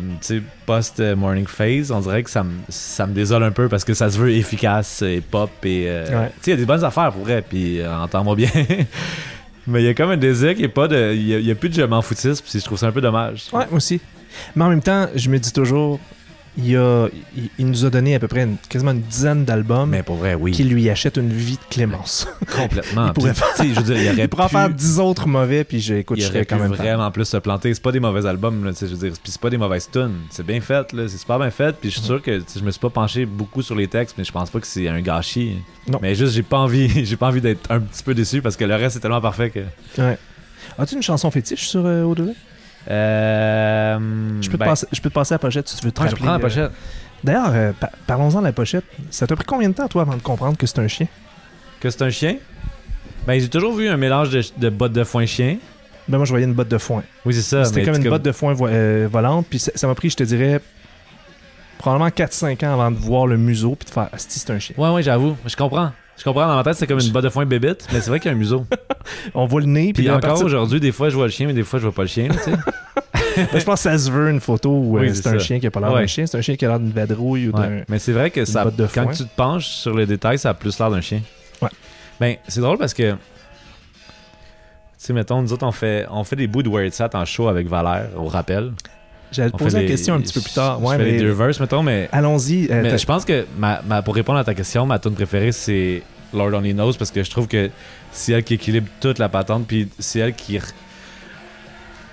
post 0.65 0.99
euh, 0.99 1.15
morning 1.15 1.47
phase, 1.47 1.91
on 1.91 2.01
dirait 2.01 2.23
que 2.23 2.29
ça 2.29 2.43
me, 2.43 2.51
ça 2.67 3.07
me 3.07 3.13
désole 3.13 3.41
un 3.43 3.51
peu 3.51 3.69
parce 3.69 3.85
que 3.85 3.93
ça 3.93 4.11
se 4.11 4.17
veut 4.17 4.31
efficace 4.31 5.01
et 5.01 5.21
pop 5.21 5.49
et 5.63 5.85
euh, 5.87 6.03
Ouais. 6.23 6.27
tu 6.27 6.33
sais, 6.41 6.47
il 6.47 6.49
y 6.51 6.53
a 6.53 6.57
des 6.57 6.65
bonnes 6.65 6.83
affaires 6.83 7.13
pour 7.13 7.23
vrai, 7.23 7.41
puis 7.41 7.79
euh, 7.79 7.97
entends-moi 7.97 8.35
bien. 8.35 8.49
Mais 9.67 9.81
il 9.81 9.85
y 9.85 9.87
a 9.87 9.93
comme 9.93 10.11
un 10.11 10.17
désir 10.17 10.53
qui 10.55 10.63
est 10.63 10.67
pas 10.67 10.89
de. 10.89 11.13
Il 11.15 11.25
y 11.25 11.33
a, 11.33 11.39
il 11.39 11.45
y 11.45 11.51
a 11.51 11.55
plus 11.55 11.69
de 11.69 11.73
je 11.75 11.81
m'en 11.83 12.01
foutisse, 12.01 12.41
puis 12.41 12.59
je 12.59 12.63
trouve 12.65 12.77
ça 12.77 12.87
un 12.87 12.91
peu 12.91 12.99
dommage. 13.01 13.45
Ouais, 13.53 13.65
moi 13.69 13.77
aussi. 13.77 14.01
Mais 14.57 14.65
en 14.65 14.69
même 14.69 14.81
temps, 14.81 15.07
je 15.15 15.29
me 15.29 15.39
dis 15.39 15.53
toujours, 15.53 15.97
il, 16.57 16.75
a, 16.77 17.07
il, 17.35 17.49
il 17.59 17.67
nous 17.67 17.85
a 17.85 17.89
donné 17.89 18.15
à 18.15 18.19
peu 18.19 18.27
près 18.27 18.43
une- 18.43 18.57
quasiment 18.69 18.91
une 18.91 19.01
dizaine 19.01 19.45
d'albums 19.45 19.89
Mais 19.89 20.03
pour 20.03 20.15
vrai, 20.15 20.35
oui. 20.35 20.51
qui 20.51 20.63
lui 20.63 20.89
achètent 20.89 21.17
une 21.17 21.31
vie 21.33 21.55
de 21.57 21.73
clémence. 21.73 22.27
Complètement. 22.55 23.07
Il 23.07 23.13
pourrait 23.13 23.33
Puis, 23.33 23.43
sais, 23.55 23.69
je 23.73 23.79
veux 23.79 23.83
dire, 23.83 23.97
il 24.01 24.09
aurait 24.09 24.23
Il 24.23 24.29
pourrait 24.29 24.43
en 24.43 24.47
pu- 24.47 24.55
faire 24.55 24.69
dix 24.69 24.99
autres 24.99 25.27
mauvais, 25.27 25.63
puis 25.63 25.79
j'écoute, 25.79 26.19
je 26.19 26.25
serais 26.25 26.45
quand 26.45 26.57
même 26.59 26.71
vraiment 26.73 27.09
plus 27.11 27.25
se 27.25 27.37
planter. 27.37 27.73
C'est 27.73 27.83
pas 27.83 27.91
des 27.91 27.99
mauvais 27.99 28.25
albums, 28.25 28.63
là, 28.63 28.71
je 28.79 28.85
veux 28.85 28.95
dire. 29.09 29.13
Puis 29.21 29.31
c'est 29.31 29.41
pas 29.41 29.49
des 29.49 29.57
mauvaises 29.57 29.89
tunes. 29.91 30.15
C'est 30.29 30.45
bien 30.45 30.61
fait, 30.61 30.93
là. 30.93 31.07
C'est 31.07 31.17
super 31.17 31.39
bien 31.39 31.51
fait. 31.51 31.75
Puis 31.75 31.89
je 31.89 31.95
suis 31.97 32.05
sûr 32.05 32.21
que 32.21 32.39
je 32.39 32.61
me 32.63 32.71
suis 32.71 32.79
pas 32.79 32.89
penché 32.89 33.25
beaucoup 33.25 33.61
sur 33.61 33.75
les 33.75 33.87
textes, 33.87 34.15
mais 34.17 34.23
je 34.23 34.31
pense 34.31 34.49
pas 34.49 34.59
que 34.59 34.67
c'est 34.67 34.87
un 34.87 35.01
gâchis. 35.01 35.57
Non. 35.87 35.99
Mais 36.01 36.15
juste, 36.15 36.33
j'ai 36.33 36.43
pas 36.43 36.57
envie, 36.59 37.05
j'ai 37.05 37.17
pas 37.17 37.27
envie 37.27 37.41
d'être 37.41 37.69
un 37.71 37.79
petit 37.79 38.03
peu 38.03 38.13
déçu 38.13 38.41
parce 38.41 38.55
que 38.55 38.63
le 38.65 38.75
reste 38.75 38.95
est 38.97 38.99
tellement 39.01 39.21
parfait 39.21 39.49
que. 39.49 39.59
Ouais. 40.01 40.17
As-tu 40.77 40.95
une 40.95 41.03
chanson 41.03 41.29
fétiche 41.31 41.67
sur 41.67 41.85
euh, 41.85 42.03
Au-delà 42.03 42.31
Euh, 42.89 43.97
je, 44.41 44.47
peux 44.49 44.53
te 44.53 44.59
ben, 44.59 44.65
passer- 44.65 44.87
je 44.91 45.01
peux 45.01 45.09
te 45.09 45.13
passer 45.13 45.33
la 45.33 45.39
pochette 45.39 45.67
si 45.67 45.77
tu 45.77 45.85
veux 45.85 45.91
te 45.91 46.01
ouais, 46.01 46.09
je 46.09 46.15
prends 46.15 46.25
la 46.25 46.33
euh, 46.35 46.39
pochette. 46.39 46.71
D'ailleurs, 47.23 47.51
euh, 47.53 47.71
pa- 47.79 47.91
parlons-en 48.07 48.39
de 48.39 48.45
la 48.45 48.51
pochette. 48.53 48.83
Ça 49.09 49.25
t'a 49.27 49.35
pris 49.35 49.45
combien 49.45 49.69
de 49.69 49.73
temps, 49.73 49.87
toi, 49.87 50.03
avant 50.03 50.15
de 50.15 50.21
comprendre 50.21 50.57
que 50.57 50.67
c'est 50.67 50.79
un 50.79 50.87
chien? 50.87 51.07
Que 51.79 51.89
c'est 51.89 52.01
un 52.03 52.09
chien? 52.09 52.37
Ben, 53.25 53.39
j'ai 53.39 53.49
toujours 53.49 53.73
vu 53.73 53.87
un 53.89 53.97
mélange 53.97 54.29
de, 54.29 54.43
de 54.57 54.69
bottes 54.69 54.93
de 54.93 55.03
foin 55.03 55.25
chien. 55.25 55.57
Ben, 56.07 56.17
moi, 56.17 56.25
je 56.25 56.29
voyais 56.31 56.45
une 56.45 56.53
botte 56.53 56.67
de 56.67 56.77
foin. 56.77 57.03
Oui, 57.25 57.33
c'est 57.33 57.41
ça. 57.41 57.65
C'était 57.65 57.83
comme 57.83 57.95
une 57.95 58.09
botte 58.09 58.21
de 58.21 58.31
foin 58.31 58.53
vo- 58.53 58.67
euh, 58.67 59.07
volante, 59.11 59.47
puis 59.49 59.57
ça 59.59 59.87
m'a 59.87 59.95
pris, 59.95 60.11
je 60.11 60.17
te 60.17 60.23
dirais, 60.23 60.61
probablement 61.79 62.09
4-5 62.09 62.63
ans 62.65 62.73
avant 62.73 62.91
de 62.91 62.97
voir 62.97 63.25
le 63.25 63.37
museau, 63.37 63.75
puis 63.75 63.87
de 63.87 63.91
faire 63.91 64.09
Asti, 64.13 64.37
c'est 64.39 64.51
un 64.51 64.59
chien. 64.59 64.75
Ouais, 64.77 64.89
ouais, 64.89 65.01
j'avoue. 65.01 65.35
Je 65.45 65.55
comprends. 65.55 65.91
Je 66.17 66.23
comprends. 66.23 66.47
Dans 66.47 66.55
ma 66.55 66.63
tête, 66.63 66.75
c'est 66.75 66.85
comme 66.87 66.99
une 66.99 67.11
botte 67.11 67.23
de 67.23 67.29
foin 67.29 67.45
bébite, 67.45 67.87
mais 67.91 67.99
c'est 68.01 68.09
vrai 68.09 68.19
qu'il 68.19 68.29
y 68.29 68.33
a 68.33 68.37
un 68.37 68.39
museau. 68.39 68.65
On 69.35 69.45
voit 69.45 69.61
le 69.61 69.67
nez, 69.67 69.93
puis 69.93 70.03
Puis 70.03 70.09
encore 70.09 70.21
partir- 70.21 70.45
aujourd'hui, 70.45 70.79
des 70.79 70.91
fois, 70.91 71.09
je 71.09 71.15
vois 71.15 71.25
le 71.25 71.31
chien, 71.31 71.47
mais 71.47 71.53
des 71.53 71.63
fois, 71.63 71.77
je 71.79 71.83
vois 71.83 71.93
pas 71.93 72.03
le 72.03 72.07
chien. 72.07 72.27
Ben, 73.37 73.59
je 73.59 73.65
pense 73.65 73.83
que 73.83 73.89
ça 73.91 73.97
se 73.97 74.09
veut 74.09 74.29
une 74.29 74.39
photo 74.39 74.69
où 74.71 74.97
euh, 74.97 75.01
Oui, 75.01 75.09
c'est 75.09 75.23
c'est 75.23 75.27
un 75.27 75.31
ça. 75.33 75.39
chien 75.39 75.59
qui 75.59 75.67
a 75.67 75.71
pas 75.71 75.81
l'air 75.81 75.91
Ouais. 75.91 76.01
d'un 76.01 76.07
chien, 76.07 76.25
c'est 76.25 76.37
un 76.37 76.41
chien 76.41 76.55
qui 76.55 76.63
a 76.63 76.69
l'air 76.69 76.79
d'une 76.79 76.91
vadrouille 76.91 77.49
ou 77.49 77.51
d'un. 77.51 77.67
Ouais. 77.67 77.83
Mais 77.89 77.99
c'est 77.99 78.13
vrai 78.13 78.29
que 78.31 78.45
ça, 78.45 78.63
de 78.63 78.87
quand 78.93 79.07
tu 79.07 79.23
te 79.25 79.35
penches 79.35 79.65
sur 79.67 79.93
les 79.93 80.05
détails, 80.05 80.39
ça 80.39 80.51
a 80.51 80.53
plus 80.53 80.79
l'air 80.79 80.89
d'un 80.89 81.01
chien. 81.01 81.19
Ouais. 81.61 81.67
Ben, 82.17 82.35
c'est 82.47 82.61
drôle 82.61 82.77
parce 82.77 82.93
que. 82.93 83.11
Tu 83.11 83.17
sais, 84.97 85.11
mettons, 85.13 85.41
nous 85.41 85.51
autres, 85.51 85.65
on 85.65 85.71
fait, 85.73 86.05
on 86.09 86.23
fait 86.23 86.37
des 86.37 86.47
bouts 86.47 86.63
de 86.63 86.69
Where 86.69 86.85
It's 86.85 87.01
At 87.01 87.09
en 87.13 87.25
show 87.25 87.49
avec 87.49 87.67
Valère, 87.67 88.07
au 88.17 88.25
rappel. 88.27 88.71
J'allais 89.33 89.51
te 89.51 89.57
poser 89.57 89.81
la 89.81 89.87
question 89.87 90.15
un 90.15 90.21
petit 90.21 90.33
peu 90.33 90.39
plus 90.41 90.53
tard. 90.53 90.79
Je 90.79 90.85
Ouais, 90.85 90.97
fais 90.97 91.03
mais 91.03 91.11
des 91.13 91.19
deux 91.19 91.31
verses, 91.31 91.59
mettons, 91.59 91.83
mais. 91.83 92.07
allons-y. 92.13 92.67
euh, 92.71 92.83
mais 92.83 92.97
je 92.97 93.05
pense 93.05 93.25
que, 93.25 93.45
ma, 93.57 93.81
ma- 93.85 94.01
pour 94.01 94.15
répondre 94.15 94.39
à 94.39 94.45
ta 94.45 94.53
question, 94.53 94.85
ma 94.85 94.97
tune 94.97 95.13
préférée, 95.13 95.51
c'est 95.51 96.03
Lord 96.35 96.53
Only 96.53 96.73
Knows 96.73 96.93
parce 96.93 97.11
que 97.11 97.23
je 97.23 97.29
trouve 97.29 97.47
que 97.47 97.69
c'est 98.11 98.33
elle 98.33 98.43
qui 98.43 98.55
équilibre 98.55 98.87
toute 98.99 99.19
la 99.19 99.29
patente, 99.29 99.67
puis 99.67 99.89
c'est 99.99 100.19
elle 100.19 100.33
qui. 100.33 100.57
Tu 100.57 100.61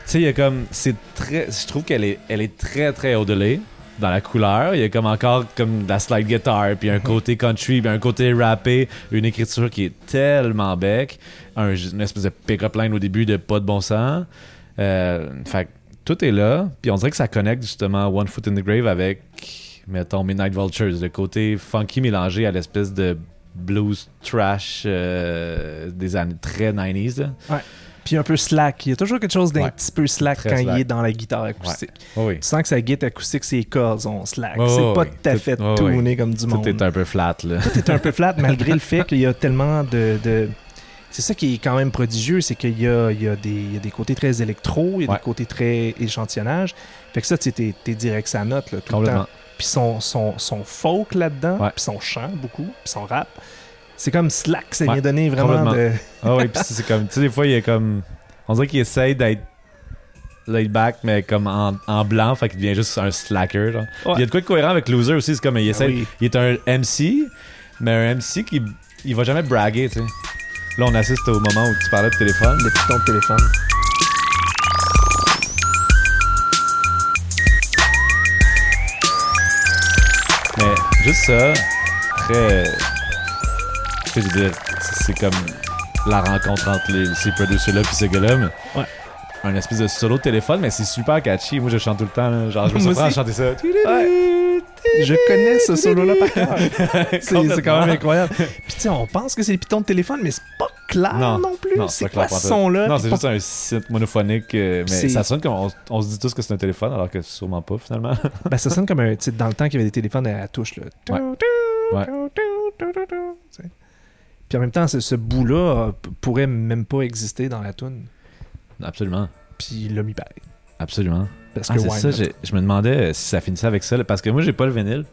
sais, 0.05 0.21
il 0.21 0.25
y 0.25 0.29
a 0.29 0.33
comme. 0.33 0.67
C'est 0.71 0.97
très. 1.15 1.49
Je 1.51 1.67
trouve 1.67 1.85
qu'elle 1.85 2.05
est, 2.05 2.19
elle 2.29 2.41
est 2.41 2.57
très, 2.57 2.93
très 2.93 3.15
au-delà 3.15 3.57
dans 3.99 4.11
la 4.11 4.21
couleur. 4.21 4.75
Il 4.75 4.81
y 4.81 4.85
a 4.85 4.89
comme 4.89 5.07
encore 5.07 5.45
comme 5.55 5.85
de 5.85 5.89
la 5.89 5.99
slide 5.99 6.27
guitar, 6.27 6.77
puis 6.79 6.91
un 6.91 7.01
côté 7.01 7.37
country, 7.37 7.81
puis 7.81 7.91
un 7.91 7.99
côté 7.99 8.33
rappé, 8.33 8.89
une 9.11 9.25
écriture 9.25 9.71
qui 9.71 9.85
est 9.85 10.07
tellement 10.07 10.77
bec, 10.77 11.19
un, 11.57 11.75
une 11.75 12.01
espèce 12.01 12.25
de 12.25 12.31
pick-up 12.31 12.75
line 12.77 12.93
au 12.95 12.99
début 12.99 13.27
de 13.27 13.37
pas 13.37 13.61
de 13.61 13.65
bon 13.65 13.81
sens. 13.81 14.25
Euh, 14.79 15.29
fait 15.45 15.69
tout 16.05 16.25
est 16.25 16.33
là, 16.33 16.69
puis 16.81 16.91
on 16.91 16.97
dirait 16.97 17.11
que 17.11 17.17
ça 17.17 17.29
connecte 17.29 17.63
justement 17.63 18.07
One 18.07 18.27
Foot 18.27 18.49
in 18.49 18.55
the 18.55 18.65
Grave 18.65 18.87
avec, 18.87 19.23
mettons, 19.87 20.25
Midnight 20.25 20.53
Vultures, 20.53 21.01
le 21.01 21.09
côté 21.09 21.57
funky 21.57 22.01
mélangé 22.01 22.47
à 22.47 22.51
l'espèce 22.51 22.93
de 22.93 23.17
blues 23.55 24.09
trash 24.23 24.83
euh, 24.87 25.91
des 25.91 26.17
années 26.17 26.37
très 26.41 26.73
90s. 26.73 27.21
là. 27.21 27.61
Puis 28.05 28.17
un 28.17 28.25
peu 28.25 28.37
slack. 28.37 28.85
Il 28.87 28.91
y 28.91 28.93
a 28.95 28.97
toujours 28.97 29.21
quelque 29.21 29.33
chose 29.33 29.53
d'un 29.53 29.63
Ouais. 29.63 29.71
petit 29.71 29.93
peu 29.93 30.09
slack 30.09 30.39
Très 30.39 30.51
quand 30.51 30.57
slack. 30.63 30.77
il 30.77 30.81
est 30.81 30.85
dans 30.85 31.03
la 31.03 31.13
guitare 31.13 31.45
acoustique. 31.45 31.91
Oh 32.17 32.25
oui. 32.27 32.35
Tu 32.41 32.49
sens 32.49 32.63
que 32.63 32.67
sa 32.69 32.81
guitare 32.81 33.07
acoustique, 33.09 33.45
ses 33.45 33.63
cordes 33.63 34.01
sont 34.01 34.27
slack. 34.27 34.57
Ouais, 34.57 34.69
c'est 34.69 34.81
ouais, 34.81 34.93
pas 34.93 35.01
ouais. 35.03 35.11
tout 35.23 35.29
à 35.29 35.33
Tout- 35.35 35.39
fait 35.39 35.61
ouais, 35.61 35.75
tourné 35.77 36.17
comme 36.17 36.35
du 36.35 36.47
monde. 36.49 36.65
Tout 36.65 36.69
est 36.69 36.83
un 36.83 36.91
peu 36.91 37.05
flat, 37.05 37.37
là. 37.45 37.59
Tout 37.61 37.79
est 37.79 37.91
un 37.91 37.99
peu 38.01 38.11
flat 38.11 38.35
malgré 38.39 38.73
le 38.73 38.81
fait 38.81 39.05
qu'il 39.07 39.19
y 39.19 39.27
a 39.27 39.33
tellement 39.35 39.85
de. 39.85 40.19
de- 40.25 40.49
C'est 41.13 41.23
ça 41.23 41.35
qui 41.35 41.55
est 41.55 41.59
quand 41.59 41.77
même 41.77 41.93
prodigieux, 41.93 42.41
c'est 42.41 42.57
qu'il 42.57 42.77
y 42.81 42.89
a, 42.89 43.13
y, 43.13 43.19
des, 43.37 43.51
il 43.51 43.75
y 43.75 43.77
a 43.77 43.81
des 43.81 43.91
côtés 43.93 44.17
très 44.17 44.43
électro, 44.43 44.95
il 44.97 45.03
y 45.05 45.07
a 45.07 45.11
Ouais. 45.13 45.17
des 45.19 45.23
côtés 45.23 45.47
très 45.47 45.95
échantillonnage. 46.01 46.75
Fait 47.13 47.21
que 47.21 47.27
ça, 47.29 47.39
tu 47.39 47.53
t'es 47.53 47.95
direct 47.95 48.27
sa 48.27 48.45
note 48.45 48.73
là, 48.73 48.79
tout 48.81 48.99
le 49.01 49.07
temps. 49.07 49.27
Puis 49.59 49.67
son, 49.67 50.01
son, 50.01 50.39
son 50.39 50.65
folk 50.65 51.15
là-dedans, 51.15 51.59
Ouais. 51.59 51.71
puis 51.75 51.83
son 51.83 52.01
chant 52.01 52.31
beaucoup, 52.35 52.65
puis 52.65 52.73
son 52.93 53.05
rap. 53.05 53.29
C'est 53.97 54.11
comme 54.11 54.31
slack, 54.31 54.67
ça 54.75 54.85
Ouais, 54.87 54.95
vient 54.95 55.03
donner 55.03 55.29
vraiment 55.31 55.71
de. 55.73 55.93
Ah 56.23 56.35
oui, 56.37 56.49
puis 56.49 56.63
c'est 56.65 56.87
comme, 56.87 57.07
tu 57.07 57.15
sais, 57.15 57.21
des 57.21 57.29
fois, 57.29 57.47
il 57.47 57.53
est 57.53 57.63
comme. 57.63 58.03
On 58.49 58.55
dirait 58.55 58.67
qu'il 58.67 58.81
essaye 58.81 59.15
d'être 59.15 59.43
laid 60.49 60.69
back, 60.69 60.97
mais 61.05 61.23
comme 61.23 61.47
en, 61.47 61.75
en 61.87 62.05
blanc, 62.05 62.35
fait 62.35 62.49
qu'il 62.49 62.59
devient 62.59 62.75
juste 62.75 62.99
un 62.99 63.11
slacker. 63.13 63.71
genre. 63.73 63.85
Ouais. 64.07 64.13
Il 64.17 64.21
y 64.21 64.23
a 64.23 64.27
de 64.27 64.31
quoi 64.31 64.41
de 64.41 64.47
cohérent 64.47 64.71
avec 64.71 64.89
Loser 64.89 65.15
aussi, 65.15 65.35
c'est 65.37 65.41
comme, 65.43 65.59
il 65.59 65.69
Ah 65.69 65.71
essaie. 65.71 65.87
oui. 65.87 66.07
Il 66.21 66.25
est 66.25 66.37
un 66.37 66.57
MC, 66.67 67.29
mais 67.81 67.93
un 67.93 68.15
MC 68.17 68.45
qui 68.45 68.61
il 69.05 69.15
va 69.15 69.23
jamais 69.25 69.43
braguer, 69.43 69.89
tu 69.89 70.01
sais. 70.01 70.07
Là, 70.79 70.87
on 70.89 70.95
assiste 70.95 71.29
au 71.29 71.35
moment 71.39 71.65
où 71.69 71.75
tu 71.85 71.91
parlais 71.91 72.09
de 72.11 72.17
téléphone. 72.17 72.59
Le 72.65 72.71
piton 72.71 72.99
de 72.99 73.05
téléphone. 73.05 73.39
Juste 81.03 81.25
ça, 81.27 81.53
très. 82.17 82.65
Je 84.15 84.21
veux 84.21 84.41
dire, 84.41 84.51
c'est 85.05 85.19
comme 85.19 85.33
la 86.07 86.21
rencontre 86.21 86.69
entre 86.69 86.93
les, 86.93 87.07
ces 87.15 87.31
producers-là 87.33 87.83
puis 87.83 87.95
ce 87.95 88.05
gars-là. 88.07 88.37
mais 88.37 88.81
Ouais. 88.81 88.87
Un 89.45 89.55
espèce 89.57 89.79
de 89.79 89.89
solo 89.89 90.19
de 90.19 90.23
téléphone, 90.23 90.61
mais 90.61 90.71
c'est 90.71 90.85
super 90.85 91.21
catchy. 91.21 91.59
Moi, 91.59 91.69
je 91.71 91.79
chante 91.79 91.99
tout 91.99 92.05
le 92.05 92.11
temps. 92.11 92.31
là. 92.31 92.49
Genre, 92.51 92.69
je 92.69 92.75
me 92.75 92.81
surprends 92.81 93.05
à 93.05 93.11
chanter 93.11 93.33
ça. 93.33 93.45
Je 95.01 95.15
connais 95.27 95.59
ce 95.59 95.75
solo-là 95.75 96.15
par 96.19 96.33
cœur. 96.33 96.57
C'est- 97.21 97.63
quand 97.63 97.81
même 97.81 97.91
incroyable. 97.91 98.33
Puis 98.37 98.47
tu 98.69 98.81
sais, 98.81 98.89
on 98.89 99.07
pense 99.07 99.35
que 99.35 99.43
c'est 99.43 99.53
le 99.53 99.59
piton 99.59 99.81
de 99.81 99.87
téléphone, 99.87 100.21
mais 100.23 100.31
c'est 100.31 100.43
pas 100.59 100.69
clair 100.93 101.15
non, 101.15 101.39
Non. 101.39 101.57
plus? 101.61 101.77
Non, 101.79 101.89
c'est 101.89 102.09
pas 102.09 102.27
quoi 102.27 102.39
ce 102.39 102.49
son-là? 102.49 102.87
Non, 102.89 102.99
c'est 102.99 103.09
pas- 103.09 103.17
juste 103.17 103.25
un 103.25 103.39
site 103.39 103.91
monophonique. 103.91 104.55
euh, 104.55 104.85
mais 104.89 105.09
ça 105.09 105.23
sonne 105.25 105.41
comme. 105.41 105.53
On, 105.55 105.69
on 105.91 106.03
se 106.03 106.09
dit 106.09 106.19
tous 106.19 106.33
que 106.35 106.43
c'est 106.43 106.55
un 106.55 106.57
téléphone, 106.59 106.93
alors 106.93 107.11
que 107.11 107.21
sûrement 107.23 107.63
pas, 107.63 107.79
finalement. 107.79 108.13
Ben, 108.51 108.57
ça 108.59 108.71
sonne 108.71 108.87
comme 108.87 109.01
un. 109.01 109.15
Dans 109.37 109.49
le 109.49 109.55
temps 109.55 109.65
qu'il 109.67 109.75
y 109.75 109.77
avait 109.77 109.85
des 109.85 109.91
téléphones 109.91 110.27
à 110.27 110.39
la 110.39 110.49
touche. 110.49 110.77
Là. 110.77 110.85
Ouais. 111.11 112.07
Puis 114.49 114.59
en 114.59 114.61
même 114.61 114.71
temps, 114.71 114.87
ce, 114.87 115.01
ce 115.01 115.15
bout-là 115.15 115.57
euh, 115.89 115.93
pourrait 116.21 116.47
même 116.47 116.85
pas 116.85 117.01
exister 117.03 117.49
dans 117.49 117.61
la 117.63 117.73
tune. 117.73 118.05
Absolument. 118.83 119.29
Puis 119.59 119.87
il 119.87 119.95
l'a 119.95 120.03
mis 120.03 120.15
pareil. 120.15 120.35
Absolument. 120.79 121.27
Parce 121.55 121.71
Ah, 121.71 121.75
que 121.75 121.81
ça, 121.81 122.11
je 122.11 122.55
me 122.55 122.61
demandais 122.61 123.13
si 123.15 123.29
ça 123.29 123.41
finissait 123.41 123.67
avec 123.67 123.83
ça, 123.85 123.97
là, 123.97 124.05
parce 124.05 124.21
que 124.21 124.31
moi, 124.31 124.43
j'ai 124.43 124.53
pas 124.53 124.67
le 124.67 124.73
vinyle. 124.73 125.05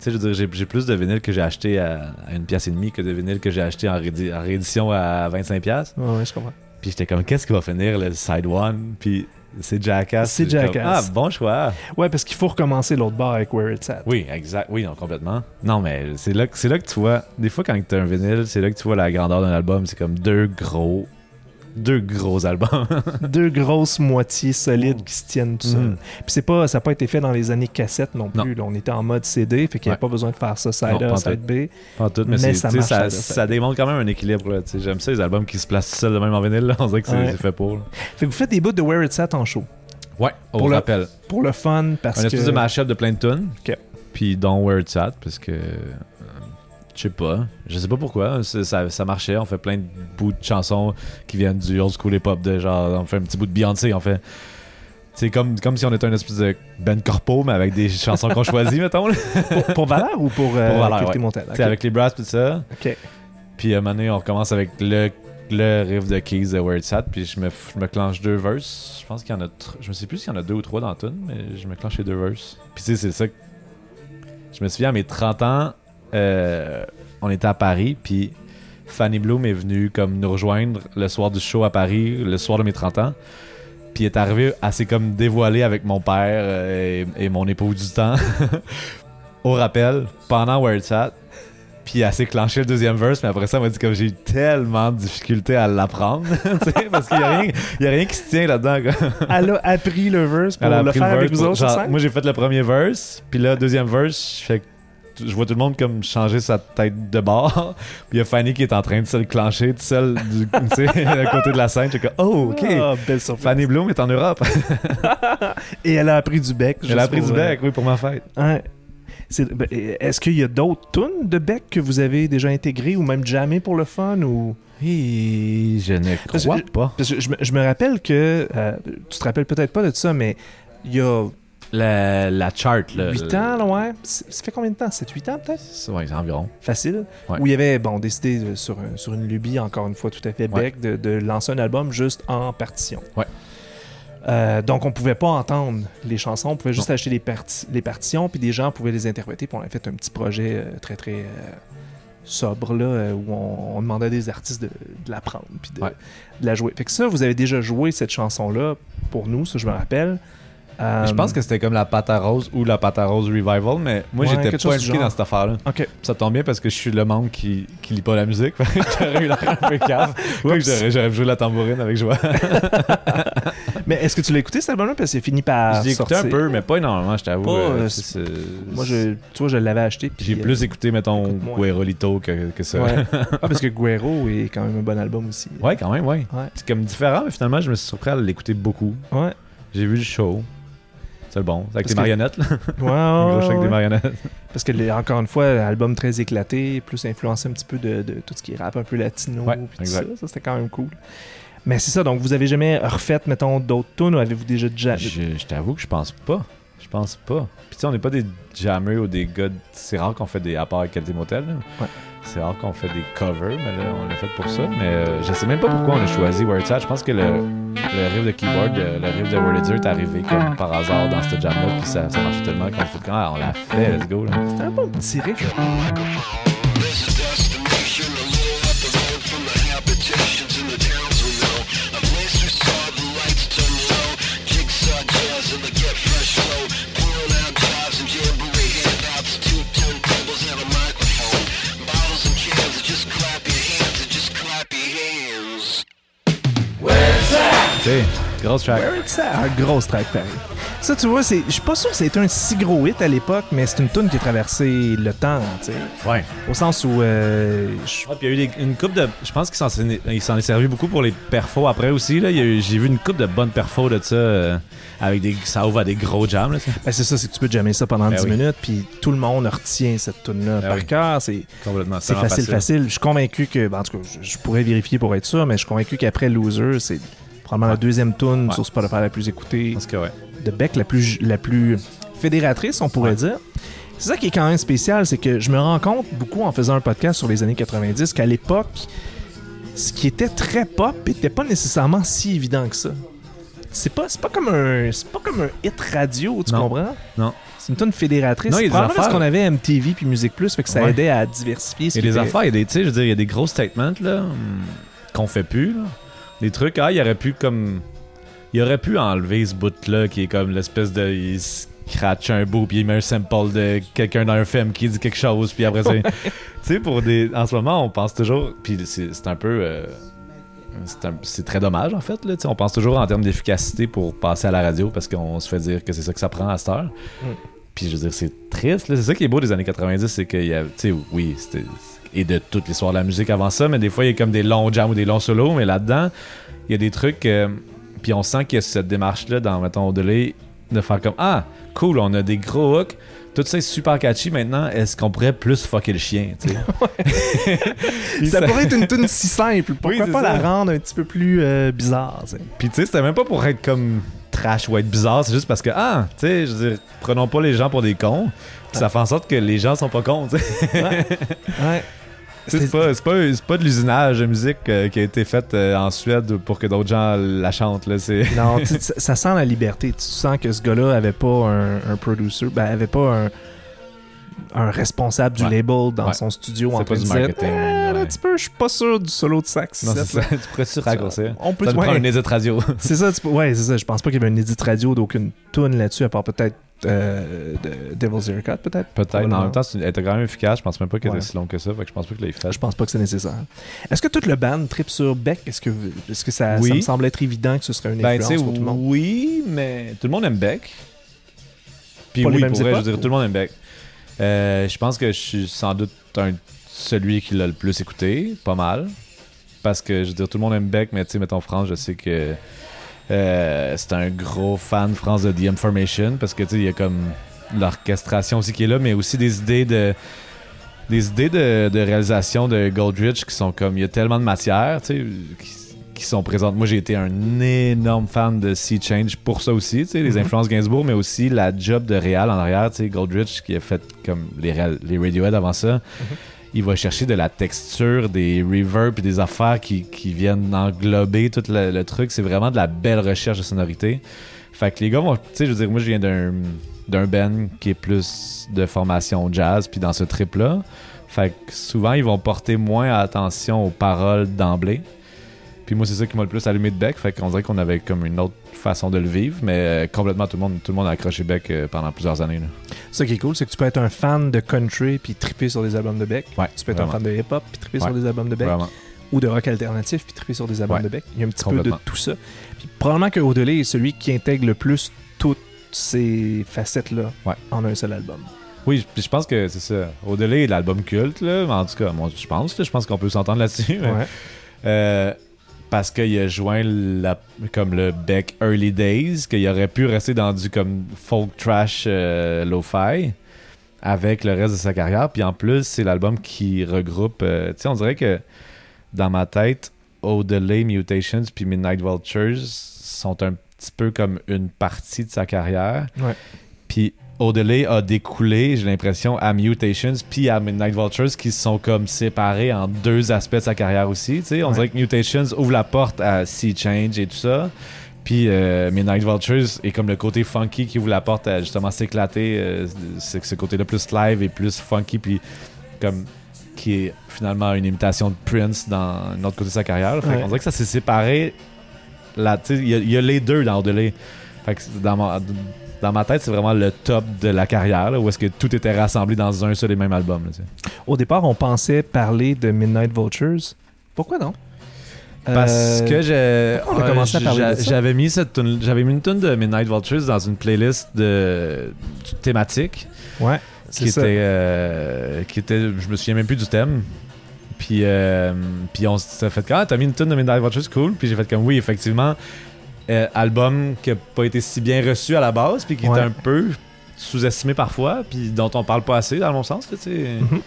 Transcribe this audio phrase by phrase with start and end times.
[0.00, 2.44] Tu sais, je veux dire, j'ai- plus de vinyle que j'ai acheté à, à une
[2.44, 5.60] pièce et demie que de vinyle que j'ai acheté en, rédi- en réédition à 25$.
[5.60, 5.94] pièces.
[5.96, 6.52] Ouais, ouais, je comprends.
[6.80, 8.94] Puis j'étais comme, qu'est-ce qui va finir le side one?
[8.98, 9.28] Puis
[9.60, 10.32] c'est Jackass.
[10.32, 11.08] C'est Jackass.
[11.08, 11.72] ah, bon choix.
[11.96, 14.02] Ouais, parce qu'il faut recommencer l'autre bar avec Where It's At.
[14.06, 14.68] Oui, exact.
[14.70, 15.42] Oui, non, complètement.
[15.62, 18.44] Non, mais c'est là, là que tu vois, des fois, quand tu as un vinyle,
[18.46, 19.84] c'est là que tu vois la grandeur d'un album.
[19.84, 21.06] C'est comme deux gros,
[21.76, 22.86] deux gros albums.
[23.22, 25.80] Deux grosses moitiés solides qui se tiennent tout seuls.
[25.80, 25.96] Mhm.
[25.96, 28.42] Puis c'est pas, ça n'a pas été fait dans les années cassettes non Non.
[28.42, 28.54] plus.
[28.54, 28.64] là.
[28.66, 29.98] On était en mode CD, fait qu'il n'y Ouais.
[29.98, 31.68] pas besoin de faire ça side A, side B.
[32.12, 34.62] Tout, mais, Mais ça marche, ça, démontre quand même un équilibre.
[34.78, 36.66] J'aime ça, les albums qui se placent seuls de même en vinyle.
[36.66, 36.76] là.
[36.78, 37.32] On dirait que c'est Ouais.
[37.32, 37.76] fait pour.
[37.76, 37.80] là.
[38.16, 39.64] Fait que vous faites des bouts de Where It's At en show.
[40.18, 41.06] Ouais, on Pour le- rappelle.
[41.28, 42.26] Pour le fun, parce Un que...
[42.28, 43.48] espèce de mashup de plein de tunes.
[43.66, 43.76] Ok.
[44.12, 45.52] Puis dont Where It's At, parce que.
[46.94, 47.46] Je sais pas.
[47.66, 48.42] Je sais pas pourquoi.
[48.42, 49.36] Ça, ça marchait.
[49.36, 49.84] On fait plein de
[50.18, 50.94] bouts de chansons
[51.26, 52.40] qui viennent du old school hip-hop.
[52.40, 54.20] De genre, on fait un petit bout de Beyoncé, on fait.
[55.14, 58.28] C'est comme, comme si on était un espèce de Ben Corpo, mais avec des chansons
[58.28, 59.08] qu'on choisit, mettons.
[59.12, 61.12] pour, pour Valère ou pour, euh, Pour Valère, ouais.
[61.64, 62.64] Avec les brasses et tout ça.
[62.72, 62.96] Ok.
[63.56, 65.10] Puis à un moment donné, on recommence avec le,
[65.50, 67.02] le riff de Keys de Where It's At.
[67.02, 68.98] Puis je me, je me clenche deux verses.
[69.02, 69.48] Je pense qu'il y en a.
[69.80, 71.56] Je me sais plus s'il y en a deux ou trois dans la tune, mais
[71.56, 72.56] je me clenche les deux verses.
[72.74, 73.28] Puis tu sais, c'est ça.
[73.28, 73.34] que-
[74.52, 75.72] Je me souviens à mes 30 ans,
[76.14, 76.84] euh,
[77.22, 77.96] on était à Paris.
[78.02, 78.32] Puis
[78.86, 82.58] Fanny Bloom est venue comme nous rejoindre le soir du show à Paris, le soir
[82.58, 83.14] de mes 30 ans.
[83.94, 87.88] Puis est arrivée assez comme dévoilée avec mon père euh, et, et mon époux du
[87.88, 88.14] temps.
[89.44, 91.12] Au rappel, pendant Where It's At.
[91.84, 94.04] Puis elle s'est clenché le deuxième verse, mais après ça, elle m'a dit comme j'ai
[94.06, 96.24] eu tellement de difficultés à l'apprendre.
[96.92, 98.92] parce qu'il n'y a, rien- a qui se tient là-dedans.
[99.28, 101.88] Elle a appris le verse pour Elle a le faire avec pour- autres genre?
[101.88, 104.62] Moi, j'ai fait le premier verse, puis là, deuxième verse, je fais
[105.26, 107.74] je vois tout le monde comme changer sa tête de bord.
[108.10, 110.14] Puis il y a Fanny qui est en train de se le clencher tout seul
[110.14, 111.90] du, tu sais, à côté de la scène.
[111.92, 112.64] J'étais comme, oh, ok.
[112.70, 113.44] Ah, belle surprise.
[113.44, 114.42] Fanny Bloom est en Europe.
[115.84, 116.78] Et elle a appris du bec.
[116.82, 118.22] Elle a juste pris du euh, bec, oui, pour ma fête.
[118.36, 118.62] Ouais.
[119.38, 123.02] Ben, Est-ce qu'il y a d'autres tunes de bec que vous avez déjà intégrées ou
[123.02, 124.56] même jamais pour le fun ou?
[124.82, 126.92] Et je ne crois pas.
[126.96, 128.72] Parce que je, me- je me rappelle que euh,
[129.08, 130.36] tu te rappelles peut-être pas de ça, mais
[130.84, 131.26] il y a
[131.72, 133.12] La, la chart, là.
[133.12, 133.92] 8 ans, là, ouais.
[134.02, 134.88] Ça fait combien de temps?
[134.88, 135.62] 7-8 ans peut-être?
[135.92, 136.48] Ouais, c'est environ.
[136.60, 137.04] Facile.
[137.28, 137.38] Ouais.
[137.40, 140.10] Où il y avait bon décidé euh, sur, un- sur une lubie encore une fois
[140.10, 140.62] tout à fait Ouais.
[140.72, 143.00] bec de, de lancer un album juste en partition.
[143.16, 143.26] Ouais.
[144.28, 147.80] Euh, donc on pouvait pas entendre les chansons, on pouvait juste acheter les, parti- les
[147.80, 149.46] partitions, puis des gens pouvaient les interpréter.
[149.46, 151.24] Puis on a fait un petit projet euh, très très euh,
[152.24, 154.66] sobre là, euh, où on, on demandait à des artistes de,
[155.06, 155.92] de la prendre puis de, Ouais.
[156.40, 156.72] de la jouer.
[156.76, 158.74] Fait que ça, vous avez déjà joué cette chanson là
[159.10, 160.18] pour nous, ça je me rappelle.
[160.80, 163.26] Euh, Je pense que c'était comme la pâte à rose ou la pâte à rose
[163.28, 165.56] revival, mais moi Ouais, j'étais pas impliqué dans cette affaire-là.
[165.66, 165.86] Ok.
[166.02, 168.54] Ça tombe bien parce que je suis le membre qui, qui lit pas la musique.
[168.98, 170.14] J'aurais eu l'air un peu cave.
[170.44, 170.90] Ouais, Oups.
[170.90, 172.16] J'aurais joué la tambourine avec joie.
[173.86, 174.94] Mais est-ce que tu l'as écouté cet album-là?
[174.94, 177.50] Parce que c'est fini par Je l'ai écouté un peu, mais pas énormément, je t'avoue.
[177.50, 178.26] Euh, euh,
[178.72, 180.10] Moi, je, tu vois, je l'avais acheté.
[180.10, 181.26] puis, J'ai euh, plus écouté, mettons.
[181.58, 182.80] Guerolito que, que ça.
[182.80, 182.94] Ouais.
[183.12, 185.48] ah, parce que Guero est quand même un bon album aussi.
[185.60, 186.26] Ouais, quand même, ouais.
[186.32, 186.46] Ouais.
[186.54, 188.94] C'est comme différent, mais finalement, je me suis surpris à l'écouter beaucoup.
[189.10, 189.32] Ouais.
[189.74, 190.42] J'ai vu le show.
[191.30, 191.64] C'est le bon.
[191.70, 192.44] C'est avec des marionnettes, là.
[192.80, 194.12] Ouais, avec des marionnettes.
[194.52, 198.02] Parce que, les- encore une fois, album très éclaté, plus influencé un petit peu de,
[198.02, 199.44] de tout ce qui est rap un peu latino.
[199.44, 200.88] Ouais, puis tout ça, ça c'était quand même cool.
[201.66, 204.96] Mais c'est ça, donc vous avez jamais refait, mettons, d'autres tunes ou avez-vous déjà déjà.
[204.96, 206.44] Je, je t'avoue que je pense pas.
[206.82, 207.46] Je pense pas.
[207.68, 209.48] Puis tu sais, on n'est pas des jammers ou des gars.
[209.72, 210.56] C'est rare qu'on fait des.
[210.56, 211.52] À part avec Qualité Motel, là.
[211.80, 211.86] Ouais.
[212.22, 214.62] C'est rare qu'on fait des covers, mais là, on l'a fait pour ça.
[214.78, 216.80] Mais euh, je sais même pas pourquoi on a choisi Where It's At.
[216.80, 219.86] Je pense que le, le riff de keyboard, euh, le riff de Word It est
[219.86, 221.76] arrivé comme par hasard dans ce jam-là.
[221.78, 224.24] Puis ça, ça marchait tellement qu'on fait quand ah, on l'a fait, let's go.
[224.24, 224.32] Là.
[224.48, 225.54] C'était un bon petit riff.
[248.50, 248.80] Grosse track.
[248.80, 250.28] Where it's at, un gros track pareil.
[250.80, 253.08] Ça, tu vois, c'est- je suis pas sûr que été un si gros hit à
[253.08, 256.08] l'époque, mais c'est une tune qui a traversé le temps, tu sais.
[256.08, 256.24] Ouais.
[256.50, 257.02] Au sens où.
[257.02, 259.08] euh, puis il y a eu des- une coupe de.
[259.24, 259.56] Je pense qu'il
[260.20, 262.20] s'en est- servi beaucoup pour les perfos après aussi.
[262.20, 262.30] là.
[262.30, 264.14] Eu- J'ai vu une coupe de bonnes perfos de ça.
[264.14, 264.58] euh,
[265.02, 266.52] avec des, ça ouvre à des gros jams.
[266.52, 266.58] Là.
[266.84, 268.30] Ben, c'est ça, c'est que tu peux jammer ça pendant Ben 10 oui.
[268.32, 270.84] minutes, puis tout le monde retient cette tune-là Ben par oui.
[270.84, 271.22] cœur.
[271.22, 271.98] C'est Complètement.
[272.00, 273.68] c'est facile, facile, Je suis convaincu que.
[273.68, 276.28] ben, en tout cas, je pourrais vérifier pour être sûr, mais je suis convaincu qu'après
[276.28, 277.00] Loser, c'est
[277.50, 278.54] probablement la deuxième tune Ouais.
[278.54, 280.12] sur Spotify la plus écoutée pense que ouais.
[280.44, 281.78] de Beck, la plus, la plus
[282.20, 283.16] fédératrice, on pourrait Ouais.
[283.16, 283.38] dire.
[283.98, 286.52] C'est ça qui est quand même spécial, c'est que je me rends compte beaucoup en
[286.52, 288.68] faisant un podcast sur les années 90 qu'à l'époque,
[289.74, 292.90] ce qui était très pop était pas nécessairement si évident que ça.
[293.72, 296.68] C'est pas, pas comme un c'est pas comme un hit radio, tu Non.
[296.68, 296.96] comprends?
[297.18, 297.32] Non.
[297.58, 298.52] C'est une tonne fédératrice.
[298.52, 299.18] Non, il y a des Probablement parce affaires.
[299.18, 300.90] qu'on avait MTV puis Musique Plus, fait que ça Ouais.
[300.90, 302.72] aidait à diversifier ce Il y a des était- affaires, il y a des, tu
[302.72, 304.32] sais, je veux dire, il y a des gros statements là, hum,
[305.12, 305.72] qu'on fait plus.
[305.74, 305.82] là.
[306.40, 307.80] Des trucs, ah, il aurait pu comme.
[308.52, 311.08] Il aurait pu enlever ce bout-là qui est comme l'espèce de.
[311.08, 314.88] Il scratch un bout, puis il met un sample de quelqu'un dans un film qui
[314.88, 315.92] dit quelque chose, puis après ça.
[316.02, 316.30] tu
[316.62, 317.30] sais, pour des.
[317.34, 318.52] En ce moment, on pense toujours.
[318.62, 319.60] Puis c'est un peu.
[319.62, 319.86] euh,
[321.22, 322.24] c'est très dommage en fait.
[322.24, 325.48] Là, on pense toujours en termes d'efficacité pour passer à la radio parce qu'on se
[325.48, 326.84] fait dire que c'est ça que ça prend à cette heure.
[327.22, 327.26] Mm.
[327.74, 328.86] Puis je veux dire, c'est triste.
[328.86, 331.64] C'est ça qui est beau des années 90, c'est a, tu sais, oui, c'était
[332.14, 334.16] et de toute l'histoire de la musique avant ça, mais des fois il y a
[334.16, 336.10] comme des longs jams ou des longs solos, mais là-dedans,
[336.68, 337.24] il y a des trucs.
[337.26, 337.48] euh,
[338.02, 340.32] puis on sent qu'il y a cette démarche-là dans, mettons, au-delà,
[340.72, 341.44] de faire comme Ah,
[341.74, 342.96] cool, on a des gros hooks.
[343.34, 344.68] Tout ça est super catchy maintenant.
[344.68, 346.30] Est-ce qu'on pourrait plus fucker le chien?
[348.18, 349.74] Puis Ça pourrait être une tune si simple.
[349.74, 350.32] Pourquoi c'est pas ça.
[350.32, 352.24] la rendre un petit peu plus euh, bizarre?
[352.58, 355.46] Puis tu sais, c'était même pas pour être comme trash ou être bizarre, c'est juste
[355.46, 358.30] parce que, ah, tu sais, je veux dire, prenons pas les gens pour des cons.
[358.70, 360.82] Puis ça fait en sorte que les gens sont pas cons, tu sais.
[360.82, 361.06] Ouais.
[361.52, 361.82] Tu sais,
[362.46, 363.14] C'est pas, pas,
[363.46, 366.66] pas de l'usinage de musique euh, qui a été faite euh, en Suède pour que
[366.66, 367.96] d'autres gens la chantent, là.
[368.36, 369.88] Non, tu ça, ça sent la liberté.
[369.92, 373.30] Tu sens que ce gars-là avait pas un, un producer, ben, avait pas un,
[374.54, 375.50] un responsable du Ouais.
[375.50, 376.12] label dans Ouais.
[376.14, 377.92] son studio en C'est train pas de du dire marketing, Eh, ouais.
[377.92, 379.84] là, je suis pas sûr du solo de sax.
[379.84, 380.22] Non, ça.
[380.22, 381.34] tu pourrais-tu raccourcir?
[381.38, 381.86] On peut Ça nous ouais.
[381.86, 382.58] prend un edit radio.
[382.78, 383.76] C'est ça, tu peux- ouais, c'est ça.
[383.76, 386.56] Je pense pas qu'il y avait un edit radio d'aucune tune là-dessus, à part peut-être
[386.86, 388.88] euh, de Devil's Haircut, peut-être?
[388.94, 390.58] Peut-être, mais en même temps, elle était quand même efficace.
[390.58, 391.18] Je pense même pas qu'elle Ouais.
[391.18, 391.72] était si longue que ça.
[391.74, 392.52] Fait que je pense pas qu'il l'ait fait.
[392.52, 393.34] Je pense pas que c'est nécessaire.
[393.90, 395.70] Est-ce que toute le band tripe sur Beck Est-ce que,
[396.10, 396.68] est-ce que ça, Oui.
[396.68, 398.66] ça me semble être évident que ce serait une Ben, influence sais, pour tout le
[398.66, 398.78] monde?
[398.82, 400.70] oui, mais tout le monde aime Beck.
[402.12, 403.50] Puis Pour les oui, pour vrai, je dirais, ou- tout le monde aime Beck.
[404.20, 406.32] Euh, je pense que je suis sans doute un,
[406.68, 408.88] celui qui l'a le plus écouté, pas mal.
[409.62, 411.68] Parce que, je veux dire, tout le monde aime Beck, mais tu sais, mettons France,
[411.68, 412.34] je sais que
[413.10, 416.68] euh, c'est un gros fan, France, de The Information, parce que, tu sais, il y
[416.68, 416.98] a comme
[417.58, 419.94] l'orchestration aussi qui est là, mais aussi des idées de
[420.88, 424.24] des idées de, de réalisation de Goldrich qui sont comme il y a tellement de
[424.24, 425.04] matière tu sais
[425.38, 425.50] qui,
[425.94, 426.56] qui sont présentes.
[426.56, 430.10] Moi j'ai été un énorme fan de Sea Change pour ça aussi tu sais les
[430.12, 430.18] Mhm.
[430.18, 433.60] influences Gainsbourg mais aussi la job de réal en arrière tu sais Goldrich qui a
[433.60, 435.80] fait comme les, les Radiohead avant ça
[436.54, 441.42] il va chercher de la texture des reverbs et des affaires qui, viennent englober tout
[441.48, 442.10] le, truc.
[442.10, 444.00] C'est vraiment de la belle recherche de sonorité
[444.60, 446.34] fait que les gars vont tu sais je veux dire moi je viens d'un
[446.86, 450.62] d'un band qui est plus de formation jazz puis dans ce trip là
[451.08, 454.82] fait que souvent ils vont porter moins attention aux paroles d'emblée.
[455.66, 457.58] Puis moi c'est ça qui m'a le plus allumé de Beck fait qu'on dirait qu'on
[457.58, 460.72] avait comme une autre façon de le vivre mais euh, complètement tout le monde tout
[460.72, 462.46] le monde a accroché Beck euh, pendant plusieurs années là.
[462.92, 465.48] Ce qui est cool, c'est que tu peux être un fan de country puis triper
[465.48, 466.26] sur des albums de Beck.
[466.36, 466.90] Ouais, tu peux être vraiment.
[466.92, 467.84] un fan de hip-hop puis triper Ouais.
[467.84, 468.48] sur des albums de Beck.
[468.48, 468.68] vraiment
[469.12, 471.04] Ou de rock alternatif puis triper sur des albums Ouais, de Beck.
[471.14, 472.12] Il y a un petit peu de tout ça.
[472.58, 475.38] Puis probablement que Audelay est celui qui intègre le plus toutes
[475.72, 477.12] ces facettes-là
[477.50, 478.20] en un seul album.
[478.66, 481.76] oui puis je pense que c'est ça au-delà de l'album culte là mais en tout
[481.76, 484.06] cas moi je pense là, je pense qu'on peut s'entendre là-dessus mais- Ouais.
[484.66, 485.14] Euh,
[485.70, 487.18] parce qu'il a joint la,
[487.52, 492.44] comme le Beck Early Days, qu'il aurait pu rester dans du comme folk trash euh,
[492.44, 493.12] lo-fi
[493.80, 495.08] avec le reste de sa carrière.
[495.10, 497.22] Puis en plus, c'est l'album qui regroupe.
[497.22, 498.18] euh, tu sais, on dirait que
[498.92, 505.04] dans ma tête, Odelay Mutations puis Midnight Vultures sont un petit peu comme une partie
[505.04, 505.86] de sa carrière.
[505.98, 506.14] Ouais.
[506.68, 511.86] Puis Odelay a découlé, j'ai l'impression, à Mutations puis à Midnight Vultures qui sont comme
[511.86, 514.20] séparés en deux aspects de sa carrière aussi.
[514.20, 514.42] tu sais.
[514.42, 514.54] On Ouais.
[514.54, 517.50] dirait que Mutations ouvre la porte à Sea Change et tout ça.
[518.04, 521.70] Puis euh, Midnight Vultures est comme le côté funky qui ouvre la porte à justement
[521.70, 522.38] s'éclater.
[522.40, 522.66] euh,
[522.98, 524.98] c'est ce côté-là plus live et plus funky.
[524.98, 525.20] Puis
[525.78, 526.06] comme
[526.56, 530.02] qui est finalement une imitation de Prince dans un autre côté de sa carrière.
[530.02, 530.20] Fait Ouais.
[530.22, 531.34] qu'on dirait que ça s'est séparé.
[532.16, 532.26] Il y,
[532.74, 533.92] a- il y a les deux dans Odelay.
[534.46, 534.96] Fait que dans
[535.82, 538.54] dans ma tête, c'est vraiment le top de la carrière, là, où est-ce que tout
[538.54, 540.22] était rassemblé dans un seul et même album.
[540.26, 540.44] là.
[540.86, 543.54] Au départ, on pensait parler de Midnight Vultures.
[543.94, 544.32] Pourquoi non?
[545.24, 550.04] Parce Euh, que j'ai, j'avais mis cette tune- j'avais mis une tune de Midnight Vultures
[550.06, 551.72] dans une playlist de
[552.22, 552.88] thématique
[553.20, 553.38] Ouais,
[553.70, 554.00] qui c'est ça.
[554.00, 556.82] était, euh, qui était, je me souviens même plus du thème.
[557.58, 558.32] Puis, euh,
[558.72, 560.94] puis on s'est fait quand ah, t'as mis une tune de Midnight Vultures, cool.
[560.94, 562.14] Puis j'ai fait comme oui, effectivement,
[562.90, 565.96] euh, album qui a pas été si bien reçu à la base, puis qui Ouais.
[565.98, 566.46] était un peu
[566.96, 569.78] sous-estimé parfois, puis dont on parle pas assez dans mon sens, là.
[569.86, 570.40] Mhm.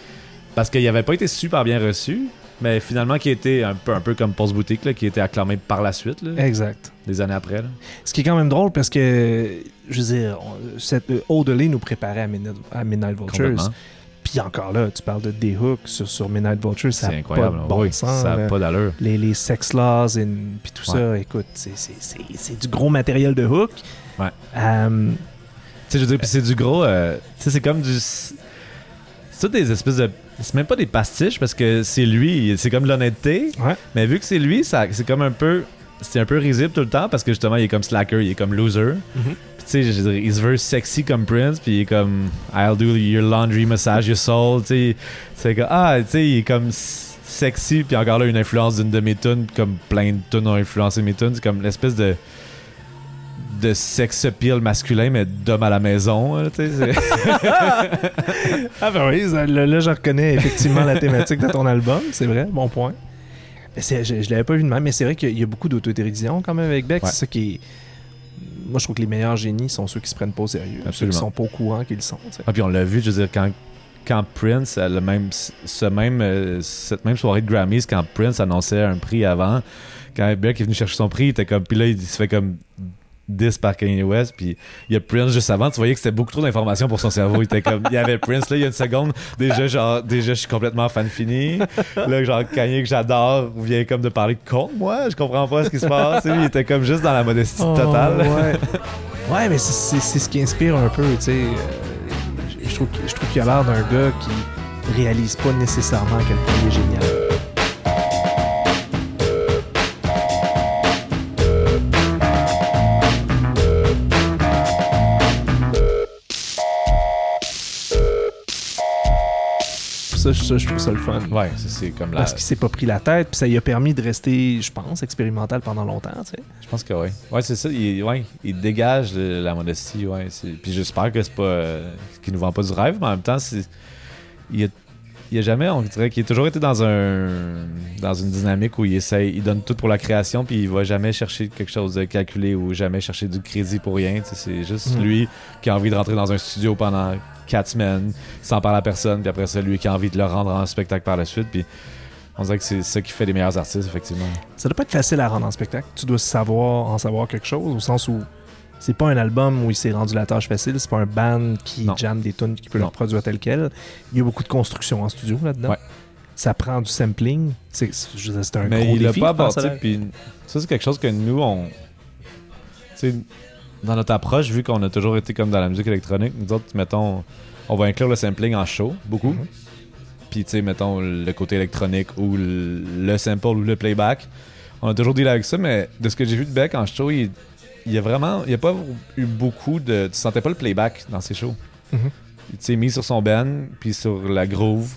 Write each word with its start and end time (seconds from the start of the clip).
parce 0.56 0.70
qu'il 0.70 0.88
avait 0.88 1.04
pas 1.04 1.14
été 1.14 1.26
super 1.28 1.64
bien 1.64 1.80
reçu. 1.80 2.22
Mais 2.62 2.80
finalement, 2.80 3.18
qui 3.18 3.30
était 3.32 3.64
un 3.64 3.74
peu, 3.74 3.94
un 3.94 4.00
peu 4.00 4.14
comme 4.14 4.32
Post 4.32 4.54
Boutique, 4.54 4.86
là, 4.86 4.94
qui 4.94 5.08
été 5.08 5.20
acclamé 5.20 5.58
par 5.58 5.82
la 5.82 5.92
suite, 5.92 6.22
là, 6.22 6.32
Exact. 6.46 6.92
des 7.08 7.20
années 7.20 7.34
après. 7.34 7.58
là. 7.58 7.68
Ce 8.06 8.14
qui 8.14 8.22
est 8.22 8.24
quand 8.24 8.38
même 8.38 8.48
drôle 8.48 8.72
parce 8.72 8.90
que, 8.90 9.50
je 9.90 10.02
veux 10.02 10.16
dire, 10.16 10.38
cette 10.78 11.10
euh, 11.10 11.20
Odelay 11.28 11.68
nous 11.68 11.80
préparait 11.80 12.22
à 12.22 12.28
Midnight, 12.28 12.56
à 12.72 12.84
Midnight 12.84 13.18
Vultures. 13.20 13.72
Puis 14.34 14.40
encore 14.40 14.72
là, 14.74 14.88
tu 14.90 15.04
parles 15.04 15.22
de 15.22 15.30
D-Hook 15.30 15.82
sur, 15.86 16.08
sur 16.08 16.28
Midnight 16.28 16.60
Vultures, 16.66 16.92
ça 16.92 17.10
C'est 17.10 17.18
n'a 17.18 17.22
pas 17.22 17.36
de 17.50 17.68
bon 17.70 17.82
oui, 17.84 17.94
sens. 17.94 18.24
ça 18.24 18.36
n'a 18.36 18.48
pas 18.48 18.58
d'allure. 18.58 18.92
les, 19.00 19.16
les 19.16 19.36
sex 19.36 19.74
laws 19.74 20.18
et 20.18 20.26
puis 20.64 20.72
tout 20.74 20.84
ça, 20.84 21.16
écoute, 21.20 21.46
c'est- 21.54 22.60
du 22.60 22.68
gros 22.68 22.90
matériel 22.90 23.36
de 23.36 23.46
Hook. 23.46 23.70
Ouais. 24.18 24.30
Euh, 24.58 25.12
Tu 25.12 25.14
sais, 25.90 26.00
je 26.00 26.04
veux 26.06 26.08
dire, 26.10 26.18
puis 26.18 26.28
c'est 26.28 26.42
du 26.42 26.56
gros. 26.56 26.84
euh, 26.84 27.18
tu 27.38 27.44
sais, 27.44 27.52
c'est 27.52 27.62
comme 27.62 27.82
du. 27.82 27.94
C'est 28.00 29.52
des 29.52 29.72
espèces 29.72 29.98
de. 29.98 30.10
C'est 30.40 30.56
même 30.56 30.66
pas 30.66 30.76
des 30.76 30.86
pastiches 30.88 31.40
parce 31.40 31.54
que 31.54 31.84
c'est 31.84 32.06
lui, 32.08 32.56
c'est 32.58 32.70
comme 32.72 32.86
l'honnêteté. 32.88 33.52
Ouais. 33.60 33.76
Mais 33.94 34.08
vu 34.08 34.18
que 34.20 34.26
c'est 34.26 34.40
lui, 34.40 34.64
c'est 34.64 35.06
comme 35.06 35.22
un 35.22 35.32
peu. 35.32 35.64
C'est 36.02 36.20
un 36.20 36.26
peu 36.26 36.38
risible 36.38 36.72
tout 36.72 36.82
le 36.82 36.90
temps 36.90 37.08
parce 37.08 37.24
que 37.24 37.32
justement, 37.32 37.56
il 37.56 37.64
est 37.64 37.68
comme 37.68 37.84
slacker, 37.84 38.20
il 38.26 38.32
est 38.32 38.36
comme 38.36 38.54
loser. 38.54 38.94
Puis 39.14 39.22
tu 39.66 39.84
sais, 39.84 39.90
il 40.20 40.34
se 40.34 40.42
veut 40.42 40.58
sexy 40.58 41.04
comme 41.04 41.26
Prince, 41.26 41.60
puis 41.60 41.78
il 41.78 41.82
est 41.82 41.86
comme 41.86 42.30
I'll 42.56 42.76
do 42.78 42.96
your 42.96 43.24
laundry, 43.24 43.66
massage 43.66 44.08
your 44.08 44.18
soul. 44.18 44.62
Tu 44.62 44.68
sais, 44.68 44.96
c'est 45.36 45.56
comme 45.56 45.68
Ah, 45.70 45.98
tu 46.02 46.10
sais, 46.10 46.28
il 46.28 46.38
est 46.40 46.44
comme 46.44 46.70
sexy, 46.72 47.84
puis 47.84 47.96
encore 47.96 48.20
là, 48.20 48.26
une 48.26 48.38
influence 48.38 48.78
d'une 48.78 48.92
de 48.92 49.00
mes 49.00 49.16
tunes, 49.16 49.48
comme 49.56 49.78
plein 49.90 50.12
de 50.12 50.20
tunes 50.30 50.48
ont 50.48 50.56
influencé 50.56 51.02
mes 51.02 51.14
tunes. 51.14 51.32
C'est 51.36 51.44
comme 51.44 51.62
l'espèce 51.62 51.96
de 51.96 52.16
de 53.62 53.74
sex 53.74 54.26
appeal 54.26 54.60
masculin, 54.60 55.10
mais 55.10 55.24
d'homme 55.26 55.64
à 55.64 55.70
la 55.70 55.80
maison. 55.80 56.36
hein, 56.36 56.50
Ah 58.82 58.92
ben 58.92 59.10
oui, 59.10 59.30
ça, 59.30 59.46
là, 59.46 59.66
là, 59.66 59.80
je 59.80 59.90
reconnais 59.90 60.34
effectivement 60.34 60.84
la 60.84 60.98
thématique 61.00 61.40
de 61.40 61.48
ton 61.48 61.66
album, 61.66 62.02
c'est 62.12 62.26
vrai, 62.26 62.46
bon 62.52 62.68
point. 62.68 62.94
Mais 63.76 63.82
je, 63.82 64.22
je 64.22 64.30
l'avais 64.30 64.44
pas 64.44 64.56
vu 64.56 64.64
de 64.64 64.68
même, 64.68 64.84
mais 64.84 64.92
c'est 64.92 65.06
vrai 65.06 65.16
qu'il 65.16 65.38
y 65.38 65.44
a 65.44 65.46
beaucoup 65.46 65.70
d'autodérision 65.70 66.42
quand 66.42 66.54
même 66.54 66.70
avec 66.70 66.86
Beck. 66.86 67.04
Ouais. 67.04 67.10
C'est 67.10 67.20
ça 67.22 67.28
qui 67.28 67.54
est... 67.54 67.60
Moi, 68.66 68.80
je 68.80 68.86
trouve 68.86 68.96
que 68.96 69.02
les 69.02 69.08
meilleurs 69.08 69.38
génies 69.38 69.70
sont 69.70 69.88
ceux 69.88 70.00
qui 70.00 70.10
se 70.10 70.16
prennent 70.16 70.34
pas 70.34 70.44
au 70.44 70.48
sérieux. 70.48 70.80
Ceux 70.84 70.90
Absolument. 70.90 71.12
qui 71.12 71.20
sont 71.20 71.32
pas 71.32 71.44
au 71.44 71.48
courant 71.48 71.84
qu'ils 71.84 71.98
le 71.98 72.02
sont. 72.02 72.18
Ah, 72.46 72.54
puis 72.54 72.62
on 72.62 72.68
l'a 72.68 72.84
vu, 72.84 73.02
je 73.02 73.12
veux 73.12 73.22
dire, 73.22 73.30
quand, 73.34 73.52
quand 74.06 74.24
Prince, 74.34 74.78
le 74.78 75.02
même, 75.02 75.30
ce 75.32 75.86
même, 75.86 76.22
euh, 76.22 76.62
cette 76.62 77.06
même 77.06 77.18
soirée 77.18 77.42
de 77.42 77.50
Grammys, 77.50 77.86
quand 77.88 78.04
Prince 78.14 78.40
annonçait 78.40 78.84
un 78.84 78.98
prix 78.98 79.26
avant, 79.26 79.62
quand 80.16 80.36
Beck 80.38 80.62
est 80.62 80.64
venu 80.64 80.76
chercher 80.76 80.96
son 80.96 81.10
prix, 81.10 81.26
il 81.26 81.30
était 81.30 81.46
comme, 81.46 81.64
puis 81.64 81.78
là, 81.78 81.88
il 81.88 82.00
se 82.00 82.18
fait 82.18 82.28
comme 82.28 82.58
10 83.30 83.58
par 83.58 83.76
Kanye 83.78 84.04
West, 84.04 84.34
puis 84.36 84.58
il 84.90 84.94
y 84.94 84.98
a 84.98 85.00
Prince 85.00 85.32
juste 85.32 85.50
avant, 85.50 85.70
tu 85.72 85.78
voyais 85.78 85.94
que 85.94 86.00
c'était 86.00 86.12
beaucoup 86.12 86.32
trop 86.32 86.42
d'informations 86.42 86.88
pour 86.88 87.00
son 87.00 87.10
cerveau. 87.10 87.38
Il 87.42 87.46
était 87.46 87.62
comme, 87.62 87.84
il 87.90 87.94
y 87.94 87.98
avait 87.98 88.18
Prince 88.18 88.50
là, 88.50 88.58
il 88.58 88.60
y 88.62 88.64
a 88.64 88.68
une 88.68 88.74
seconde, 88.74 89.14
déjà, 89.40 89.66
genre, 89.68 90.04
déjà, 90.04 90.34
je 90.34 90.40
suis 90.40 90.48
complètement 90.48 90.90
fan 90.90 91.08
fini. 91.08 91.60
Là, 91.96 92.24
genre, 92.24 92.42
Kanye 92.54 92.82
que 92.84 92.90
j'adore 92.90 93.50
vient 93.56 93.86
comme 93.86 94.02
de 94.02 94.10
parler 94.10 94.38
contre 94.50 94.74
moi, 94.78 95.10
je 95.10 95.16
comprends 95.16 95.48
pas 95.48 95.64
ce 95.64 95.70
qui 95.70 95.80
se 95.80 95.88
passe. 95.88 96.26
Il 96.26 96.44
était 96.44 96.64
comme 96.66 96.84
juste 96.84 97.02
dans 97.02 97.14
la 97.14 97.24
modestie 97.24 97.62
totale. 97.64 98.26
Oh, 98.28 98.36
ouais. 98.36 98.54
ouais, 99.36 99.50
mais 99.50 99.58
c'est- 99.58 99.72
c'est 99.96 100.02
c'est 100.02 100.20
ce 100.20 100.28
qui 100.30 100.42
inspire 100.42 100.76
un 100.76 100.90
peu, 100.90 101.04
tu 101.16 101.22
sais. 101.22 101.32
Euh, 101.32 101.46
je- 102.62 102.70
Je 102.70 102.76
trouve, 102.76 102.88
je 103.08 103.14
trouve 103.14 103.30
qu'il 103.30 103.42
a 103.42 103.46
l'air 103.46 103.64
d'un 103.64 103.82
gars 103.82 104.12
qui 104.22 105.02
réalise 105.02 105.36
pas 105.38 105.52
nécessairement 105.54 106.18
à 106.18 106.24
quel 106.28 106.36
point 106.38 106.54
il 106.64 106.68
est 106.68 106.72
génial. 106.72 107.23
Ça, 120.24 120.32
je- 120.32 120.44
ça, 120.44 120.58
je 120.58 120.66
trouve 120.68 120.80
ça 120.80 120.92
le 120.92 120.98
fun. 120.98 121.20
Ouais, 121.32 121.52
c'est 121.58 121.90
comme 121.92 122.12
la. 122.14 122.20
Parce 122.20 122.34
qu'il 122.34 122.42
s'est 122.44 122.56
pas 122.56 122.70
pris 122.70 122.86
la 122.86 123.00
tête, 123.02 123.28
puis 123.32 123.38
ça 123.38 123.46
lui 123.46 123.58
a 123.58 123.62
permis 123.62 123.94
de 123.94 124.02
rester, 124.02 124.62
je 124.62 124.72
pense, 124.72 125.04
expérimental 125.04 125.60
pendant 125.62 125.84
longtemps, 125.84 126.12
tu 126.24 126.32
sais. 126.32 126.40
Je 126.62 126.68
pense 126.70 126.84
que 126.84 126.94
oui. 126.94 127.10
Ouais, 127.32 127.42
c'est 127.42 127.56
ça. 127.58 127.70
Il, 127.70 128.02
ouais, 128.04 128.24
il 128.44 128.60
dégage 128.62 129.14
le- 129.14 129.42
la 129.44 129.54
modestie. 129.54 130.08
Ouais, 130.08 130.28
puis 130.62 130.72
j'espère 130.72 131.12
que 131.12 131.22
c'est 131.22 131.34
pas. 131.34 131.44
euh, 131.44 131.94
qu'il 132.22 132.32
nous 132.34 132.40
vend 132.40 132.52
pas 132.54 132.64
du 132.64 132.72
rêve, 132.72 132.98
mais 133.02 133.08
en 133.08 133.12
même 133.12 133.22
temps, 133.22 133.38
c'est. 133.40 133.68
Il 134.52 134.64
a, 134.64 134.68
il 135.32 135.40
a 135.40 135.42
jamais, 135.42 135.70
on 135.70 135.82
dirait 135.82 136.10
qu'il 136.10 136.24
a 136.24 136.28
toujours 136.28 136.48
été 136.48 136.60
dans 136.60 136.84
un 136.84 137.28
dans 138.02 138.14
une 138.14 138.30
dynamique 138.32 138.78
où 138.78 138.86
il 138.86 138.94
essaye, 138.94 139.34
il 139.36 139.44
donne 139.44 139.62
tout 139.62 139.74
pour 139.76 139.88
la 139.90 139.98
création, 139.98 140.46
puis 140.46 140.62
il 140.62 140.70
va 140.70 140.84
jamais 140.86 141.12
chercher 141.12 141.50
quelque 141.50 141.72
chose 141.72 141.96
de 141.96 142.04
calculé 142.06 142.54
ou 142.56 142.74
jamais 142.74 143.02
chercher 143.02 143.28
du 143.28 143.42
crédit 143.42 143.80
pour 143.80 143.96
rien. 143.96 144.22
C'est 144.24 144.64
juste 144.64 144.96
Mm. 144.98 145.02
lui 145.02 145.28
qui 145.62 145.70
a 145.70 145.76
envie 145.76 145.90
de 145.90 145.96
rentrer 145.96 146.16
dans 146.16 146.32
un 146.32 146.38
studio 146.38 146.76
pendant 146.76 147.16
quatre 147.46 147.68
semaines 147.70 148.12
sans 148.42 148.62
parler 148.62 148.78
à 148.78 148.82
personne, 148.82 149.22
puis 149.22 149.30
après 149.30 149.48
ça, 149.48 149.62
lui 149.62 149.78
qui 149.80 149.88
a 149.88 149.94
envie 149.94 150.10
de 150.10 150.18
le 150.18 150.26
rendre 150.26 150.52
en 150.52 150.66
spectacle 150.66 151.04
par 151.04 151.18
la 151.18 151.26
suite. 151.26 151.48
Puis 151.52 151.66
on 152.38 152.44
dirait 152.44 152.58
que 152.58 152.64
c'est 152.64 152.82
ça 152.84 153.02
qui 153.02 153.12
fait 153.12 153.26
les 153.26 153.34
meilleurs 153.34 153.58
artistes, 153.58 153.88
effectivement. 153.88 154.26
Ça 154.58 154.70
doit 154.70 154.76
pas 154.76 154.84
être 154.84 154.92
facile 154.92 155.20
à 155.20 155.28
rendre 155.28 155.46
en 155.46 155.52
spectacle. 155.52 155.88
Tu 155.96 156.06
dois 156.06 156.18
savoir 156.18 156.88
en 156.88 156.98
savoir 156.98 157.28
quelque 157.28 157.46
chose, 157.48 157.76
au 157.76 157.80
sens 157.80 158.08
où 158.08 158.20
c'est 158.80 158.98
pas 158.98 159.08
un 159.10 159.18
album 159.18 159.64
où 159.64 159.70
il 159.72 159.76
s'est 159.76 159.92
rendu 159.92 160.14
la 160.14 160.26
tâche 160.26 160.50
facile, 160.50 160.78
c'est 160.80 160.90
pas 160.90 160.98
un 160.98 161.06
band 161.06 161.54
qui 161.64 161.86
Non. 161.86 161.96
jamme 161.96 162.20
des 162.22 162.34
tunes 162.34 162.56
qui 162.56 162.68
peut 162.70 162.80
le 162.80 162.86
reproduire 162.86 163.24
tel 163.24 163.40
quel. 163.40 163.70
Il 164.12 164.18
y 164.18 164.22
a 164.22 164.24
beaucoup 164.26 164.44
de 164.44 164.48
construction 164.50 165.04
en 165.04 165.10
studio 165.10 165.40
là-dedans. 165.44 165.70
Ouais. 165.70 165.78
Ça 166.36 166.54
prend 166.54 166.82
du 166.82 166.90
sampling. 166.90 167.54
C'est 167.72 167.92
un 168.56 168.64
Mais 168.64 168.86
gros 168.86 168.96
il 168.96 169.04
l'a 169.04 169.14
pas 169.14 169.30
abordé. 169.30 169.70
Puis 169.80 170.00
ça, 170.48 170.60
c'est 170.60 170.68
quelque 170.68 170.84
chose 170.84 170.98
que 170.98 171.08
nous, 171.08 171.40
on. 171.42 171.68
Dans 173.84 173.96
notre 173.96 174.14
approche, 174.14 174.50
vu 174.50 174.64
qu'on 174.64 174.82
a 174.84 174.90
toujours 174.90 175.18
été 175.18 175.34
comme 175.34 175.50
dans 175.50 175.60
la 175.60 175.70
musique 175.70 175.88
électronique, 175.88 176.34
nous 176.40 176.54
autres, 176.54 176.66
mettons, 176.76 177.24
on 177.70 177.76
va 177.76 177.86
inclure 177.86 178.08
le 178.10 178.16
sampling 178.16 178.56
en 178.56 178.66
show, 178.66 178.94
beaucoup. 179.06 179.32
Mhm. 179.34 179.46
Puis, 180.30 180.44
tu 180.46 180.52
sais, 180.52 180.62
mettons, 180.62 181.00
le 181.00 181.32
côté 181.34 181.56
électronique 181.58 182.08
ou 182.18 182.36
le, 182.38 182.82
le 183.00 183.18
sample 183.18 183.48
ou 183.48 183.62
le 183.64 183.76
playback. 183.76 184.28
On 184.82 184.88
a 184.88 184.94
toujours 184.94 185.14
dealé 185.14 185.30
avec 185.30 185.46
ça, 185.46 185.58
mais 185.58 185.88
de 186.00 186.10
ce 186.10 186.16
que 186.16 186.26
j'ai 186.26 186.36
vu 186.36 186.46
de 186.46 186.50
Beck 186.52 186.74
en 186.76 186.86
show, 186.86 187.12
il, 187.12 187.30
il 187.86 187.92
y 187.94 187.98
a 187.98 188.02
vraiment. 188.02 188.42
Il 188.46 188.50
n'y 188.50 188.54
a 188.56 188.58
pas 188.58 188.74
eu 189.16 189.26
beaucoup 189.26 189.80
de. 189.80 190.08
Tu 190.12 190.18
sentais 190.18 190.42
pas 190.42 190.50
le 190.50 190.56
playback 190.56 191.06
dans 191.10 191.22
ses 191.22 191.34
shows. 191.36 191.56
Mhm. 191.92 192.00
Tu 192.50 192.56
sais, 192.60 192.76
mis 192.76 192.90
sur 192.92 193.04
son 193.04 193.22
band, 193.22 193.46
puis 193.80 193.94
sur 193.94 194.28
la 194.28 194.46
groove, 194.48 194.92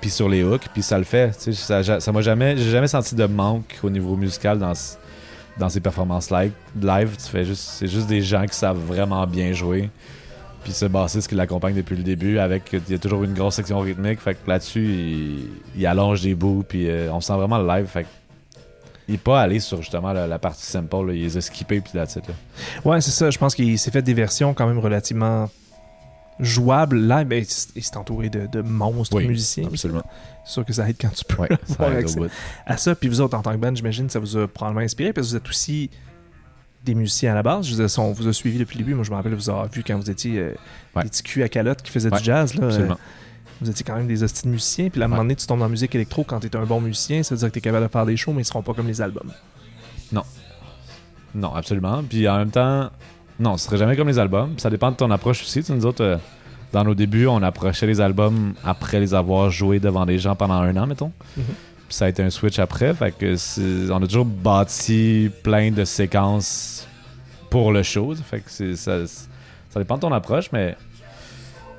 puis 0.00 0.10
sur 0.10 0.28
les 0.28 0.42
hooks, 0.44 0.68
puis 0.72 0.82
ça 0.82 0.96
le 0.96 1.04
fait. 1.04 1.36
Tu 1.42 1.52
sais, 1.52 1.82
ça 2.00 2.12
m'a 2.12 2.22
jamais, 2.22 2.56
j'ai 2.56 2.70
jamais 2.70 2.88
senti 2.88 3.14
de 3.14 3.24
manque 3.26 3.78
au 3.82 3.90
niveau 3.90 4.16
musical 4.16 4.58
dans, 4.58 4.74
ce- 4.74 4.94
dans 5.58 5.68
ses 5.68 5.80
performances 5.80 6.30
live. 6.30 6.52
live 6.80 7.14
c'est 7.18 7.86
juste 7.86 8.06
des 8.06 8.22
gens 8.22 8.44
qui 8.46 8.54
savent 8.54 8.78
vraiment 8.78 9.26
bien 9.26 9.52
jouer. 9.52 9.90
Puis 10.64 10.72
ce 10.72 10.86
bassiste 10.86 11.28
qui 11.28 11.34
l'accompagne 11.34 11.74
depuis 11.74 11.96
le 11.96 12.02
début, 12.02 12.38
avec 12.38 12.72
il 12.72 12.92
y 12.92 12.94
a 12.94 12.98
toujours 12.98 13.24
une 13.24 13.34
grosse 13.34 13.54
section 13.54 13.78
rythmique. 13.80 14.20
Fait 14.20 14.34
que 14.34 14.48
là-dessus, 14.48 15.46
il, 15.76 15.86
allonge 15.86 16.22
des 16.22 16.34
bouts, 16.34 16.64
puis 16.68 16.88
euh, 16.88 17.12
on 17.12 17.20
sent 17.20 17.34
vraiment 17.34 17.58
le 17.58 17.66
live. 17.66 17.86
Fait 17.86 18.04
que 18.04 18.08
il 19.08 19.14
est 19.14 19.18
pas 19.18 19.40
allé 19.40 19.58
sur 19.58 19.80
justement 19.80 20.12
la, 20.12 20.26
la 20.26 20.38
partie 20.38 20.66
simple, 20.66 21.06
là. 21.06 21.14
il 21.14 21.22
les 21.22 21.36
a 21.36 21.40
skippés, 21.40 21.80
puis 21.80 21.98
it, 21.98 22.16
là. 22.16 22.34
Ouais, 22.84 23.00
c'est 23.00 23.10
ça. 23.10 23.30
Je 23.30 23.38
pense 23.38 23.54
qu'il 23.54 23.78
s'est 23.78 23.90
fait 23.90 24.02
des 24.02 24.12
versions 24.12 24.52
quand 24.52 24.66
même 24.66 24.78
relativement 24.78 25.48
jouables. 26.40 26.96
Là, 26.98 27.24
ben, 27.24 27.44
il 27.76 27.82
s'est 27.84 27.96
entouré 27.96 28.28
de, 28.30 28.46
de 28.46 28.60
monstres 28.62 29.16
Oui, 29.16 29.26
musiciens. 29.26 29.66
absolument. 29.66 30.02
C'est 30.44 30.52
sûr 30.52 30.64
que 30.64 30.72
ça 30.72 30.88
aide 30.88 30.96
quand 31.00 31.10
tu 31.10 31.24
peux 31.24 31.42
Ouais, 31.42 31.48
ça 31.66 31.74
avoir 31.84 31.92
accès 31.98 32.20
à 32.66 32.76
ça. 32.76 32.94
Puis 32.94 33.08
vous 33.08 33.20
autres, 33.20 33.36
en 33.36 33.42
tant 33.42 33.52
que 33.52 33.58
band, 33.58 33.74
j'imagine, 33.74 34.08
ça 34.08 34.18
vous 34.18 34.36
a 34.36 34.46
probablement 34.48 34.84
inspiré 34.84 35.12
parce 35.12 35.26
que 35.26 35.30
vous 35.32 35.36
êtes 35.36 35.48
aussi 35.48 35.90
des 36.84 36.94
musiciens 36.94 37.32
à 37.32 37.34
la 37.34 37.42
base. 37.42 37.66
Je 37.66 37.74
veux 37.74 37.86
dire, 37.86 37.98
on 37.98 38.12
vous 38.12 38.28
a 38.28 38.32
suivi 38.32 38.58
depuis 38.58 38.78
le 38.78 38.84
début. 38.84 38.94
Moi, 38.94 39.04
je 39.04 39.10
me 39.10 39.16
rappelle 39.16 39.34
vous 39.34 39.50
avoir 39.50 39.68
vu 39.68 39.82
quand 39.86 39.98
vous 39.98 40.10
étiez 40.10 40.38
euh, 40.38 40.54
Ouais. 40.96 41.02
des 41.02 41.08
petits 41.10 41.22
culs 41.22 41.42
à 41.42 41.48
calotte 41.48 41.82
qui 41.82 41.90
faisaient 41.90 42.10
Ouais, 42.10 42.18
du 42.18 42.24
jazz. 42.24 42.54
Là, 42.54 42.66
Absolument. 42.66 42.94
Euh, 42.94 43.60
vous 43.60 43.68
étiez 43.70 43.84
quand 43.84 43.96
même 43.96 44.06
des 44.06 44.22
hosties 44.22 44.44
de 44.44 44.48
musiciens. 44.52 44.88
Puis 44.88 45.00
là, 45.00 45.04
à 45.04 45.06
un 45.06 45.08
moment 45.10 45.22
donné, 45.22 45.34
tu 45.36 45.46
tombes 45.46 45.58
dans 45.58 45.64
la 45.66 45.70
musique 45.70 45.94
électro 45.94 46.22
quand 46.24 46.38
tu 46.40 46.46
es 46.46 46.56
un 46.56 46.64
bon 46.64 46.80
musicien. 46.80 47.22
Ça 47.24 47.34
veut 47.34 47.40
dire 47.40 47.48
que 47.48 47.52
tu 47.54 47.58
es 47.58 47.62
capable 47.62 47.84
de 47.86 47.90
faire 47.90 48.06
des 48.06 48.16
shows, 48.16 48.32
mais 48.32 48.42
ils 48.42 48.44
seront 48.46 48.62
pas 48.62 48.72
comme 48.72 48.86
les 48.86 49.00
albums. 49.02 49.32
Non, 51.34 51.54
absolument. 51.54 52.02
Puis 52.08 52.26
en 52.28 52.38
même 52.38 52.50
temps, 52.50 52.90
non, 53.38 53.56
ce 53.56 53.66
serait 53.66 53.76
jamais 53.78 53.96
comme 53.96 54.08
les 54.08 54.18
albums. 54.18 54.54
Ça 54.58 54.70
dépend 54.70 54.90
de 54.90 54.96
ton 54.96 55.10
approche 55.10 55.42
aussi. 55.42 55.62
Tu 55.62 55.72
nous 55.72 55.86
autres, 55.86 56.02
euh, 56.04 56.16
dans 56.72 56.84
nos 56.84 56.94
débuts, 56.94 57.26
on 57.26 57.42
approchait 57.42 57.86
les 57.86 58.00
albums 58.00 58.54
après 58.64 59.00
les 59.00 59.14
avoir 59.14 59.50
joués 59.50 59.78
devant 59.80 60.04
des 60.06 60.18
gens 60.18 60.34
pendant 60.34 60.54
un 60.54 60.76
an, 60.76 60.86
mettons. 60.86 61.12
Mhm. 61.36 61.44
Puis 61.88 61.94
ça 61.96 62.04
a 62.04 62.08
été 62.08 62.22
un 62.22 62.30
switch 62.30 62.58
après. 62.58 62.92
Fait 62.94 63.12
que 63.12 63.36
c'est- 63.36 63.90
on 63.90 64.02
a 64.02 64.06
toujours 64.06 64.26
bâti 64.26 65.30
plein 65.42 65.70
de 65.70 65.84
séquences 65.84 66.86
pour 67.50 67.72
le 67.72 67.82
show. 67.82 68.14
Fait 68.16 68.40
que 68.40 68.50
c'est- 68.50 68.76
ça, 68.76 69.06
ça 69.06 69.80
dépend 69.80 69.96
de 69.96 70.00
ton 70.02 70.12
approche, 70.12 70.50
mais 70.52 70.76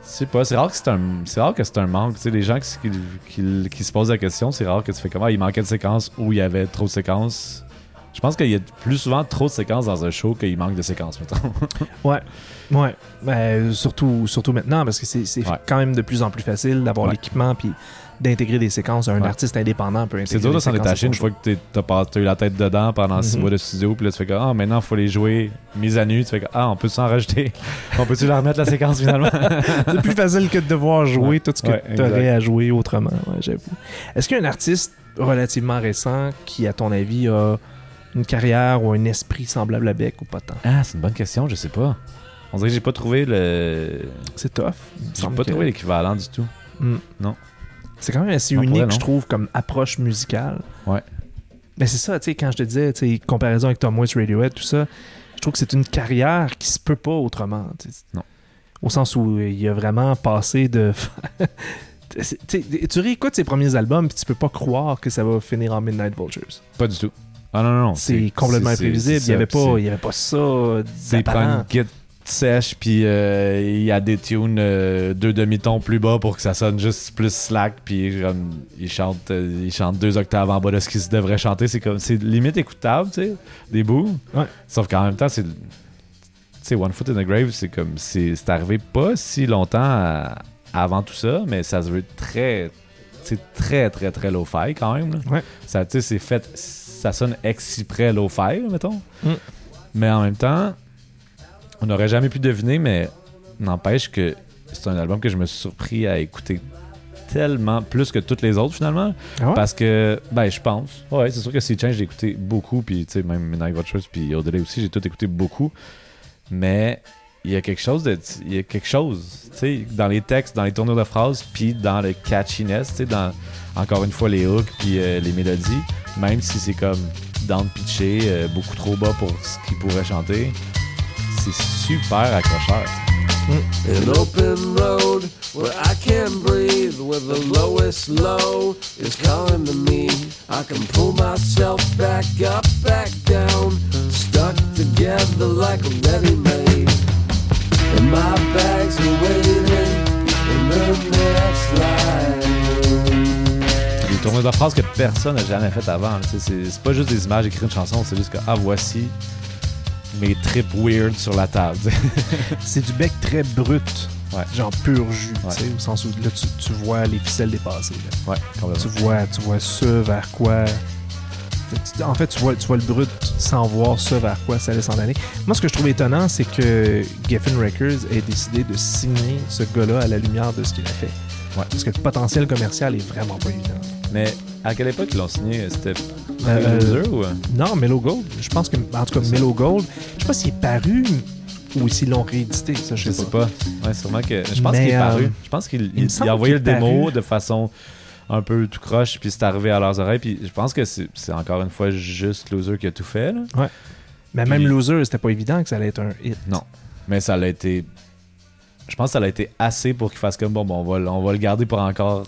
sais 0.02 0.26
pas, 0.26 0.44
c'est 0.44 0.56
rare 0.56 0.72
que 0.72 0.76
c'est 0.76 0.88
un, 0.88 1.00
c'est 1.26 1.40
rare 1.40 1.54
que 1.54 1.64
c'est 1.64 1.78
un 1.78 1.86
manque. 1.86 2.16
Tu 2.16 2.22
sais, 2.22 2.32
les 2.32 2.42
gens 2.42 2.58
qui, 2.60 2.90
qui- 3.28 3.70
qui 3.70 3.84
se 3.84 3.92
posent 3.92 4.10
la 4.10 4.18
question, 4.18 4.52
c'est 4.52 4.66
rare 4.66 4.84
que 4.84 4.92
tu 4.92 5.00
fais 5.00 5.10
comment 5.10 5.28
il 5.28 5.38
manquait 5.38 5.62
de 5.62 5.68
séquences 5.68 6.12
ou 6.18 6.34
il 6.34 6.38
y 6.38 6.42
avait 6.42 6.66
trop 6.66 6.86
de 6.86 6.90
séquences. 6.90 7.64
Je 8.20 8.22
pense 8.22 8.36
qu'il 8.36 8.48
y 8.50 8.56
a 8.56 8.60
plus 8.84 8.98
souvent 8.98 9.24
trop 9.24 9.46
de 9.46 9.50
séquences 9.52 9.86
dans 9.86 10.04
un 10.04 10.12
show 10.12 10.36
qu'il 10.38 10.58
manque 10.58 10.76
de 10.76 10.82
séquences, 10.82 11.18
mettons. 11.22 11.38
Ouais, 12.04 12.20
ouais. 12.70 12.94
Ben, 13.22 13.72
surtout, 13.72 14.28
surtout 14.28 14.52
maintenant, 14.52 14.84
parce 14.84 15.00
que 15.00 15.06
c'est 15.06 15.40
Ouais. 15.48 15.56
quand 15.66 15.78
même 15.78 15.96
de 15.96 16.02
plus 16.02 16.22
en 16.22 16.30
plus 16.30 16.44
facile 16.44 16.84
d'avoir 16.84 17.08
Ouais. 17.08 17.14
l'équipement 17.14 17.56
puis 17.56 17.72
d'intégrer 18.20 18.60
des 18.60 18.70
séquences. 18.70 19.08
Un 19.08 19.22
Ouais. 19.22 19.28
artiste 19.30 19.56
indépendant 19.56 20.06
peut 20.06 20.18
intégrer 20.18 20.34
C'est 20.34 20.40
dur 20.42 20.54
de 20.54 20.60
s'en 20.60 20.74
détacher 20.74 21.08
une 21.08 21.14
fois 21.14 21.30
que 21.30 21.56
t'as 21.72 22.20
eu 22.20 22.24
la 22.26 22.36
tête 22.36 22.58
dedans 22.58 22.92
pendant 22.92 23.22
six 23.22 23.36
Mhm. 23.38 23.42
mois 23.42 23.52
de 23.52 23.56
studio, 23.56 23.96
puis 23.96 24.04
là 24.06 24.12
tu 24.12 24.18
fais 24.18 24.26
comme, 24.26 24.42
ah, 24.42 24.54
maintenant 24.54 24.80
il 24.80 24.86
faut 24.86 24.96
les 24.98 25.08
jouer 25.08 25.50
mise 25.78 25.98
à 25.98 26.04
nu. 26.04 26.26
Tu 26.26 26.32
fais 26.32 26.42
comme, 26.42 26.50
ah, 26.54 26.70
on 26.70 26.76
peut 26.76 26.90
s'en 26.90 27.08
rajouter. 27.08 27.54
on 27.98 28.06
peut-tu 28.06 28.28
la 28.28 28.36
remettre 28.42 28.60
la 28.60 28.66
séquence 28.66 29.00
finalement? 29.00 29.30
C'est 29.88 30.02
plus 30.02 30.12
facile 30.12 30.50
que 30.50 30.58
de 30.58 30.68
devoir 30.68 31.06
jouer 31.06 31.28
Ouais. 31.30 31.40
tout 31.40 31.54
ce 31.56 31.62
que 31.62 31.70
Ouais, 31.72 31.84
tu 31.96 32.02
aurais 32.02 32.28
à 32.28 32.42
jouer 32.42 32.70
autrement, 32.72 33.12
j'avoue. 33.40 33.62
Est-ce 34.14 34.28
qu'il 34.28 34.36
y 34.36 34.42
a 34.42 34.44
un 34.44 34.50
artiste 34.50 34.92
relativement 35.18 35.80
récent 35.80 36.32
qui, 36.46 36.68
à 36.68 36.74
ton 36.74 36.92
avis, 36.92 37.30
a 37.30 37.58
une 38.16 38.26
carrière 38.26 38.84
ou 38.84 38.92
un 38.94 39.06
esprit 39.06 39.46
semblable 39.46 39.88
à 39.88 39.94
Beck 39.94 40.22
ou 40.22 40.26
pas 40.26 40.40
tant? 40.42 40.56
ah, 40.64 40.84
c'est 40.84 40.96
une 40.96 41.02
bonne 41.02 41.14
question, 41.14 41.48
je 41.48 41.56
sais 41.56 41.70
pas. 41.70 41.96
On 42.52 42.58
dirait 42.58 42.70
que 42.70 42.74
j'ai 42.74 42.80
pas 42.82 42.92
trouvé 42.94 43.26
le. 43.26 44.10
C'est 44.36 44.54
tough. 44.54 44.74
J'ai 45.16 45.28
pas 45.28 45.44
que- 45.44 45.52
trouvé 45.52 45.66
l'équivalent 45.66 46.16
du 46.16 46.28
tout. 46.30 46.46
Hmm. 46.80 46.98
Non. 47.20 47.36
C'est 48.00 48.12
quand 48.12 48.22
même 48.22 48.34
assez 48.34 48.56
unique, 48.56 48.92
je 48.92 48.98
trouve, 48.98 49.28
comme 49.28 49.50
approche 49.54 50.00
musicale. 50.00 50.62
Ouais. 50.88 51.04
Mais 51.78 51.86
c'est 51.86 51.98
ça, 51.98 52.20
tu 52.20 52.26
sais, 52.26 52.36
quand 52.36 52.50
je 52.52 52.58
te 52.58 52.64
disais, 52.64 52.92
tu 52.94 53.08
sais, 53.14 53.20
comparaison 53.20 53.68
avec 53.68 53.80
Tom 53.80 54.00
Waits, 54.00 54.14
Radiohead, 54.16 54.54
tout 54.54 54.64
ça, 54.64 54.88
je 55.36 55.42
trouve 55.42 55.54
que 55.54 55.60
c'est 55.60 55.74
une 55.74 55.86
carrière 55.86 56.58
qui 56.58 56.68
se 56.70 56.80
peut 56.80 56.96
pas 56.96 57.12
autrement. 57.12 57.68
tu 57.78 57.90
sais. 57.92 58.04
Non. 58.14 58.24
Au 58.82 58.90
sens 58.90 59.16
où 59.18 59.40
il 59.40 59.68
a 59.68 59.74
vraiment 59.74 60.16
passé 60.16 60.68
de. 60.70 60.94
Tu 62.48 63.00
réécoutes 63.02 63.36
ses 63.36 63.44
premiers 63.44 63.76
albums 63.76 64.08
puis 64.08 64.18
tu 64.18 64.26
peux 64.26 64.34
pas 64.34 64.50
croire 64.50 65.00
que 65.00 65.12
ça 65.12 65.24
va 65.24 65.40
finir 65.40 65.74
en 65.74 65.82
Midnight 65.82 66.18
Vultures. 66.18 66.48
Pas 66.78 66.88
du 66.88 66.98
tout. 66.98 67.12
Ah 67.54 67.64
non, 67.64 67.72
non, 67.72 67.82
non. 67.90 67.96
C'est 67.96 68.32
complètement 68.36 68.70
imprévisible. 68.70 69.22
Il 69.26 69.30
y 69.30 69.34
avait 69.34 69.46
pas, 69.46 69.74
puis 69.74 69.82
il 69.82 69.86
y 69.86 69.88
avait 69.90 69.98
pas 69.98 70.12
ça 70.12 70.38
c'est- 70.96 71.18
Il 71.18 71.24
prend 71.24 71.34
d'apparent. 71.34 71.60
une 71.60 71.66
kit 71.66 71.90
sèche, 72.24 72.76
puis 72.80 73.06
euh, 73.06 73.60
il 73.60 73.82
y 73.84 73.92
a 73.92 74.00
des 74.00 74.18
tunes 74.20 74.58
euh, 74.60 75.16
deux 75.16 75.34
demi-tons 75.34 75.80
plus 75.80 75.98
bas 75.98 76.20
pour 76.20 76.36
que 76.36 76.44
ça 76.44 76.54
sonne 76.54 76.78
juste 76.80 77.16
plus 77.16 77.34
slack, 77.34 77.78
puis 77.84 78.22
comme, 78.22 78.52
il 78.80 78.88
chante 78.92 79.32
euh, 79.32 79.64
il 79.66 79.74
chante 79.74 79.98
deux 79.98 80.16
octaves 80.16 80.48
en 80.52 80.60
bas 80.60 80.70
de 80.70 80.80
ce 80.80 80.90
qu'il 80.90 81.02
devrait 81.10 81.40
chanter. 81.40 81.68
C'est 81.68 81.80
comme 81.80 81.98
c'est 81.98 82.22
limite 82.22 82.56
écoutable, 82.58 83.10
tu 83.10 83.24
sais, 83.24 83.34
des 83.72 83.84
bouts. 83.84 84.16
Ouais. 84.36 84.46
Sauf 84.68 84.88
qu'en 84.88 85.06
même 85.06 85.16
temps, 85.16 85.30
c'est. 85.30 85.42
Tu 85.42 85.50
sais, 86.62 86.76
One 86.76 86.92
Foot 86.92 87.10
in 87.10 87.14
the 87.14 87.26
Grave, 87.26 87.50
c'est 87.50 87.70
comme. 87.70 87.94
C'est 87.98 88.36
c'est 88.36 88.50
arrivé 88.50 88.78
pas 88.78 89.16
si 89.16 89.48
longtemps 89.48 89.80
à- 89.82 90.38
avant 90.72 91.02
tout 91.02 91.16
ça, 91.16 91.42
mais 91.48 91.64
ça 91.64 91.82
se 91.82 91.90
veut 91.90 92.04
très. 92.16 92.70
C'est 93.24 93.40
très, 93.54 93.90
très, 93.90 94.12
très 94.12 94.30
low-fi 94.32 94.74
quand 94.78 94.94
même. 94.94 95.12
là. 95.14 95.20
Ouais. 95.32 95.44
Ça, 95.66 95.84
tu 95.86 95.94
sais, 95.94 96.02
c'est 96.02 96.20
fait. 96.20 96.48
Ça 97.00 97.14
sonne 97.14 97.38
exprès 97.46 98.12
low-fi, 98.12 98.60
mettons. 98.70 99.00
Mm. 99.24 99.34
Mais 99.96 100.10
en 100.10 100.22
même 100.22 100.36
temps, 100.36 100.74
on 101.80 101.86
n'aurait 101.86 102.10
jamais 102.10 102.28
pu 102.28 102.40
deviner, 102.40 102.78
mais 102.78 103.10
n'empêche 103.58 104.12
que 104.12 104.36
c'est 104.74 104.90
un 104.90 104.98
album 104.98 105.22
que 105.22 105.30
je 105.30 105.38
me 105.38 105.46
suis 105.46 105.58
surpris 105.58 106.08
à 106.08 106.20
écouter 106.20 106.60
tellement 107.32 107.82
plus 107.82 108.12
que 108.12 108.20
toutes 108.20 108.42
les 108.42 108.58
autres 108.58 108.76
finalement. 108.76 109.16
Ah 109.40 109.48
ouais? 109.48 109.54
Parce 109.54 109.74
que, 109.74 110.20
ben, 110.34 110.50
je 110.50 110.60
pense. 110.60 111.06
Ouais, 111.10 111.32
c'est 111.32 111.40
sûr 111.40 111.54
que 111.54 111.62
Sea 111.62 111.78
Change, 111.80 111.94
j'ai 111.94 112.04
écouté 112.04 112.36
beaucoup. 112.38 112.82
Puis, 112.82 113.06
tu 113.06 113.14
sais, 113.14 113.24
même 113.24 113.56
Night 113.58 113.78
Watchers, 113.78 114.06
puis 114.12 114.36
Au-delà 114.36 114.60
aussi, 114.60 114.82
j'ai 114.82 114.90
tout 114.90 115.08
écouté 115.08 115.26
beaucoup. 115.26 115.72
Mais 116.52 117.02
il 117.46 117.52
y 117.52 117.56
a 117.56 117.62
quelque 117.62 117.82
chose 117.82 118.04
de. 118.04 118.18
Il 118.46 118.54
y 118.54 118.58
a 118.58 118.64
quelque 118.64 118.88
chose, 118.88 119.50
tu 119.52 119.58
sais, 119.58 119.86
dans 119.92 120.08
les 120.08 120.22
textes, 120.22 120.56
dans 120.56 120.64
les 120.64 120.72
tournures 120.72 120.96
de 120.96 121.04
phrases, 121.04 121.44
puis 121.54 121.74
dans 121.74 122.02
le 122.02 122.14
catchiness, 122.14 122.90
tu 122.90 122.96
sais, 122.96 123.06
dans, 123.06 123.34
encore 123.76 124.04
une 124.04 124.12
fois, 124.12 124.30
les 124.30 124.46
hooks, 124.46 124.72
puis 124.80 125.00
euh, 125.00 125.20
les 125.20 125.32
mélodies. 125.32 125.82
Même 126.18 126.42
si 126.42 126.60
c'est 126.60 126.74
comme 126.74 127.00
down 127.44 127.68
pitché, 127.74 128.20
euh, 128.24 128.48
beaucoup 128.50 128.76
trop 128.76 128.96
bas 128.96 129.14
pour 129.20 129.32
ce 129.42 129.58
qu'il 129.68 129.78
pourrait 129.80 130.04
chanter, 130.04 130.52
c'est 131.40 131.54
super 131.54 132.34
accrocheur. 132.36 132.86
An 133.88 134.10
open 134.10 134.76
road 134.76 135.24
where 135.56 135.74
I 135.82 135.96
can 135.96 136.40
breathe, 136.42 137.00
where 137.00 137.20
the 137.20 137.40
lowest 137.52 138.08
low 138.08 138.76
is 139.00 139.16
calling 139.16 139.66
to 139.66 139.74
me. 139.74 140.08
I 140.50 140.62
can 140.64 140.86
pull 140.94 141.14
myself 141.14 141.82
back 141.98 142.26
up, 142.46 142.64
back 142.84 143.10
down, 143.26 143.72
stuck 144.12 144.56
together 144.76 145.48
like 145.48 145.84
a 145.84 145.90
ready 146.06 146.36
made. 146.36 146.69
And 148.10 148.16
my 148.16 148.54
bags 148.54 148.98
are 149.00 149.22
waiting 149.22 149.66
in 149.70 150.70
the 150.70 150.82
next 151.12 151.66
line. 151.80 152.42
Des 154.10 154.16
tournures 154.24 154.44
de 154.44 154.52
phrases 154.56 154.74
que 154.74 154.82
personne 154.98 155.36
n'a 155.36 155.46
jamais 155.46 155.70
fait 155.70 155.88
avant. 155.90 156.20
C'est 156.38 156.82
pas 156.82 156.94
juste 156.94 157.10
des 157.10 157.26
images, 157.26 157.46
écrire 157.46 157.64
une 157.66 157.72
chanson, 157.72 158.04
c'est 158.04 158.16
juste 158.18 158.32
que, 158.32 158.38
ah, 158.48 158.56
voici 158.56 159.08
mes 160.20 160.36
trips 160.44 160.74
weird 160.76 161.16
sur 161.16 161.34
la 161.36 161.46
table. 161.48 161.78
C'est 162.60 162.84
du 162.84 162.92
bec 162.94 163.12
très 163.22 163.44
brut. 163.44 164.10
Ouais. 164.34 164.44
Genre 164.56 164.72
pur 164.84 165.06
jus, 165.12 165.34
Ouais. 165.44 165.54
tu 165.56 165.64
sais, 165.64 165.72
au 165.76 165.80
sens 165.80 166.06
où 166.06 166.10
là, 166.24 166.30
tu, 166.36 166.46
tu 166.58 166.74
vois 166.84 167.06
les 167.06 167.20
ficelles 167.20 167.52
dépasser. 167.52 167.94
là. 167.94 168.32
ouais, 168.34 168.38
complètement. 168.60 168.92
Tu 168.96 169.02
vois, 169.02 169.24
tu 169.28 169.42
vois 169.42 169.60
ce 169.60 169.86
vers 169.86 170.30
quoi. 170.32 170.66
En 172.04 172.14
fait, 172.14 172.28
tu 172.28 172.40
vois, 172.40 172.56
tu 172.56 172.68
vois 172.68 172.78
le 172.78 172.84
brut 172.84 173.10
sans 173.38 173.64
voir 173.68 174.00
ce 174.00 174.16
vers 174.16 174.38
quoi 174.46 174.58
ça 174.60 174.72
allait 174.72 174.82
s'en 174.82 174.98
aller. 175.00 175.14
Moi, 175.48 175.56
ce 175.56 175.62
que 175.62 175.68
je 175.68 175.74
trouve 175.74 175.88
étonnant, 175.88 176.28
c'est 176.28 176.46
que 176.50 177.04
Geffen 177.30 177.58
Records 177.58 178.06
ait 178.12 178.22
décidé 178.22 178.64
de 178.64 178.76
signer 178.76 179.40
ce 179.50 179.64
gars-là 179.76 180.00
à 180.00 180.08
la 180.08 180.18
lumière 180.18 180.54
de 180.54 180.64
ce 180.64 180.74
qu'il 180.74 180.86
a 180.86 180.90
fait. 180.90 181.10
Ouais. 181.58 181.66
Parce 181.70 181.84
que 181.84 181.90
le 181.90 182.02
potentiel 182.02 182.48
commercial 182.48 182.96
est 182.96 183.08
vraiment 183.08 183.36
pas 183.36 183.50
évident. 183.50 183.70
Mais 184.14 184.34
à 184.64 184.74
quelle 184.76 184.88
époque 184.88 185.10
ils 185.12 185.18
l'ont 185.18 185.28
signé? 185.28 185.68
C'était 185.70 185.94
Euh, 186.48 186.80
Loser 186.80 187.10
ou? 187.10 187.24
euh? 187.24 187.34
Non, 187.56 187.76
Mellow 187.76 188.00
Gold, 188.00 188.24
je 188.40 188.50
pense 188.50 188.70
que, 188.70 188.78
en 188.94 189.06
tout 189.06 189.20
cas, 189.20 189.28
Mellow 189.30 189.54
Gold, 189.54 189.86
je 190.18 190.22
sais 190.22 190.28
pas 190.28 190.34
s'il 190.34 190.50
est 190.50 190.62
paru 190.62 191.04
ou 191.76 191.88
s'ils 191.90 192.10
l'ont 192.10 192.24
réédité, 192.24 192.76
ça, 192.76 192.96
je 192.96 193.04
Je 193.06 193.12
sais 193.12 193.20
sais 193.20 193.26
pas. 193.26 193.46
pas. 193.82 193.88
Ouais, 193.88 193.94
sûrement 193.94 194.22
que. 194.22 194.44
Je 194.54 194.62
pense 194.62 194.76
qu'il 194.78 194.88
est 194.90 194.98
paru. 194.98 195.24
euh, 195.26 195.30
je 195.44 195.50
pense 195.50 195.68
qu'il 195.68 195.92
il 195.96 196.06
il- 196.06 196.30
a 196.30 196.34
envoyé 196.34 196.54
le 196.56 196.60
démo 196.60 197.02
paru. 197.04 197.12
de 197.14 197.22
façon 197.22 197.70
un 198.30 198.42
peu 198.42 198.68
tout 198.68 198.80
croche, 198.80 199.20
puis 199.20 199.32
c'est 199.32 199.44
arrivé 199.44 199.72
à 199.72 199.80
leurs 199.80 200.00
oreilles. 200.00 200.20
Puis 200.20 200.40
je 200.44 200.52
pense 200.52 200.74
que 200.74 200.86
c'est 200.86 201.08
encore 201.34 201.62
une 201.62 201.70
fois 201.70 201.90
juste 201.90 202.52
Loser 202.52 202.78
qui 202.78 202.88
a 202.88 202.92
tout 202.92 203.04
fait. 203.04 203.32
Là. 203.34 203.42
Mais 204.34 204.44
Puis- 204.44 204.52
même 204.52 204.68
Loser, 204.68 205.04
c'était 205.06 205.18
pas 205.18 205.30
évident 205.30 205.62
que 205.64 205.70
ça 205.70 205.78
allait 205.78 205.88
être 205.88 206.00
un 206.02 206.10
hit. 206.24 206.38
Non. 206.48 206.62
Mais 207.08 207.20
ça 207.20 207.36
l'a 207.36 207.48
été. 207.48 207.84
Je 208.88 208.96
pense 208.96 209.12
que 209.14 209.20
ça 209.20 209.24
a 209.24 209.28
été 209.28 209.52
assez 209.60 209.94
pour 209.94 210.10
qu'il 210.10 210.18
fasse 210.20 210.36
comme 210.36 210.52
bon, 210.52 210.66
bon 210.66 210.78
on, 210.80 210.84
va, 210.84 210.98
le- 211.00 211.08
on 211.10 211.22
va 211.24 211.32
le 211.32 211.38
garder 211.38 211.66
pour 211.68 211.80
encore 211.80 212.26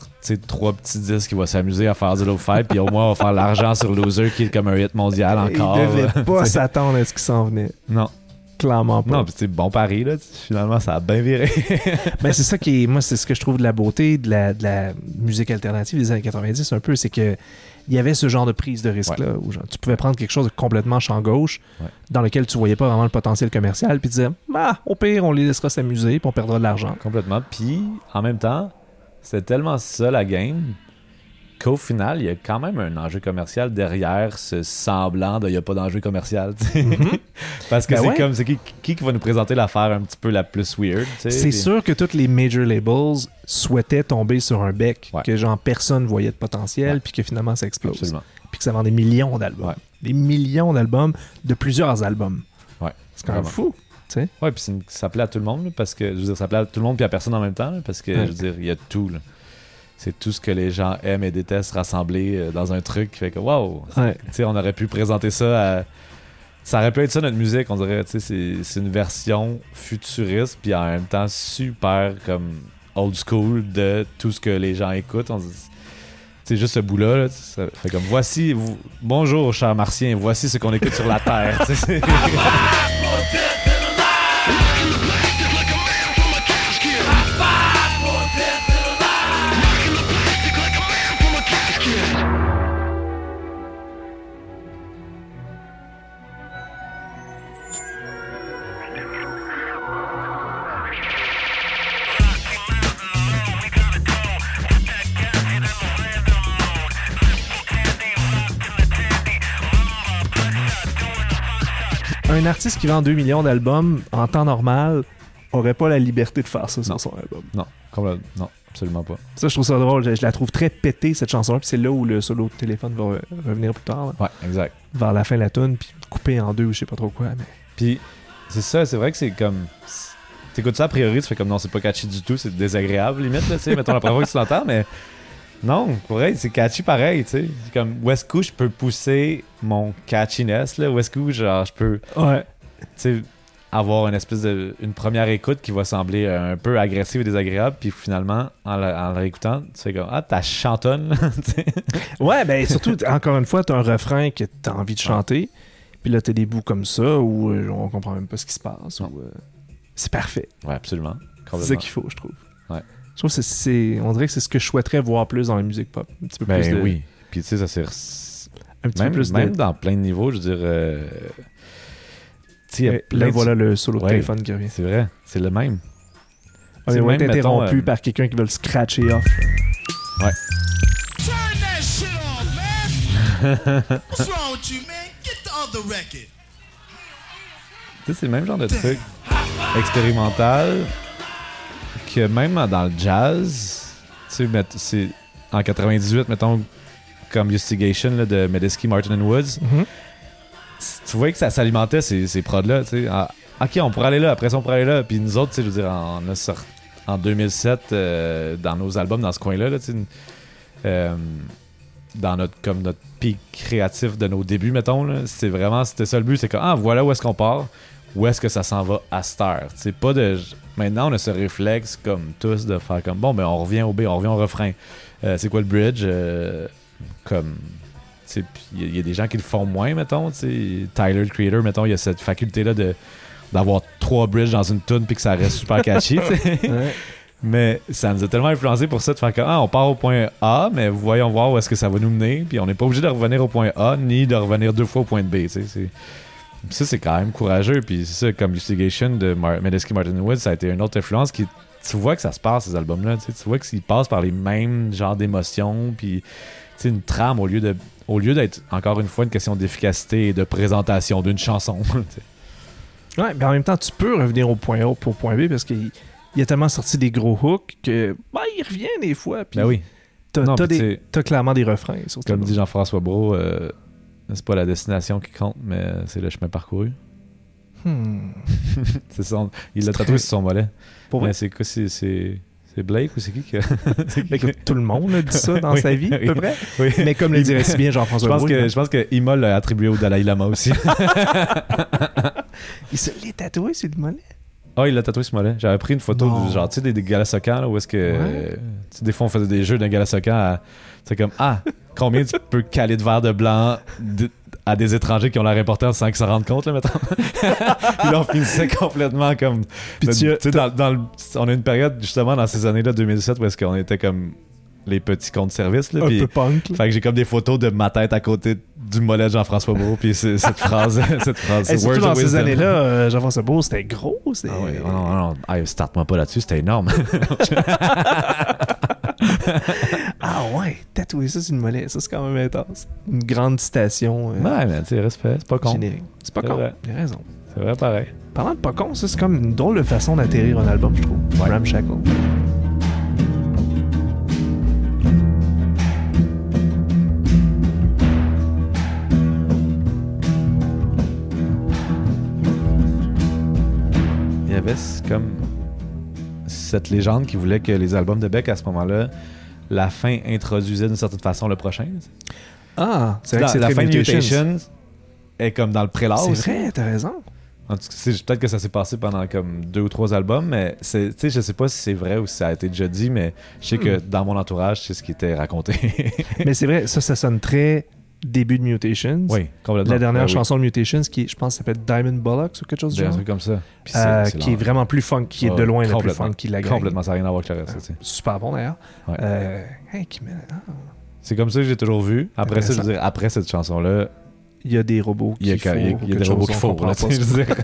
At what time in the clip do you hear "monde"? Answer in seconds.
55.46-55.66, 56.86-56.98, 284.82-285.14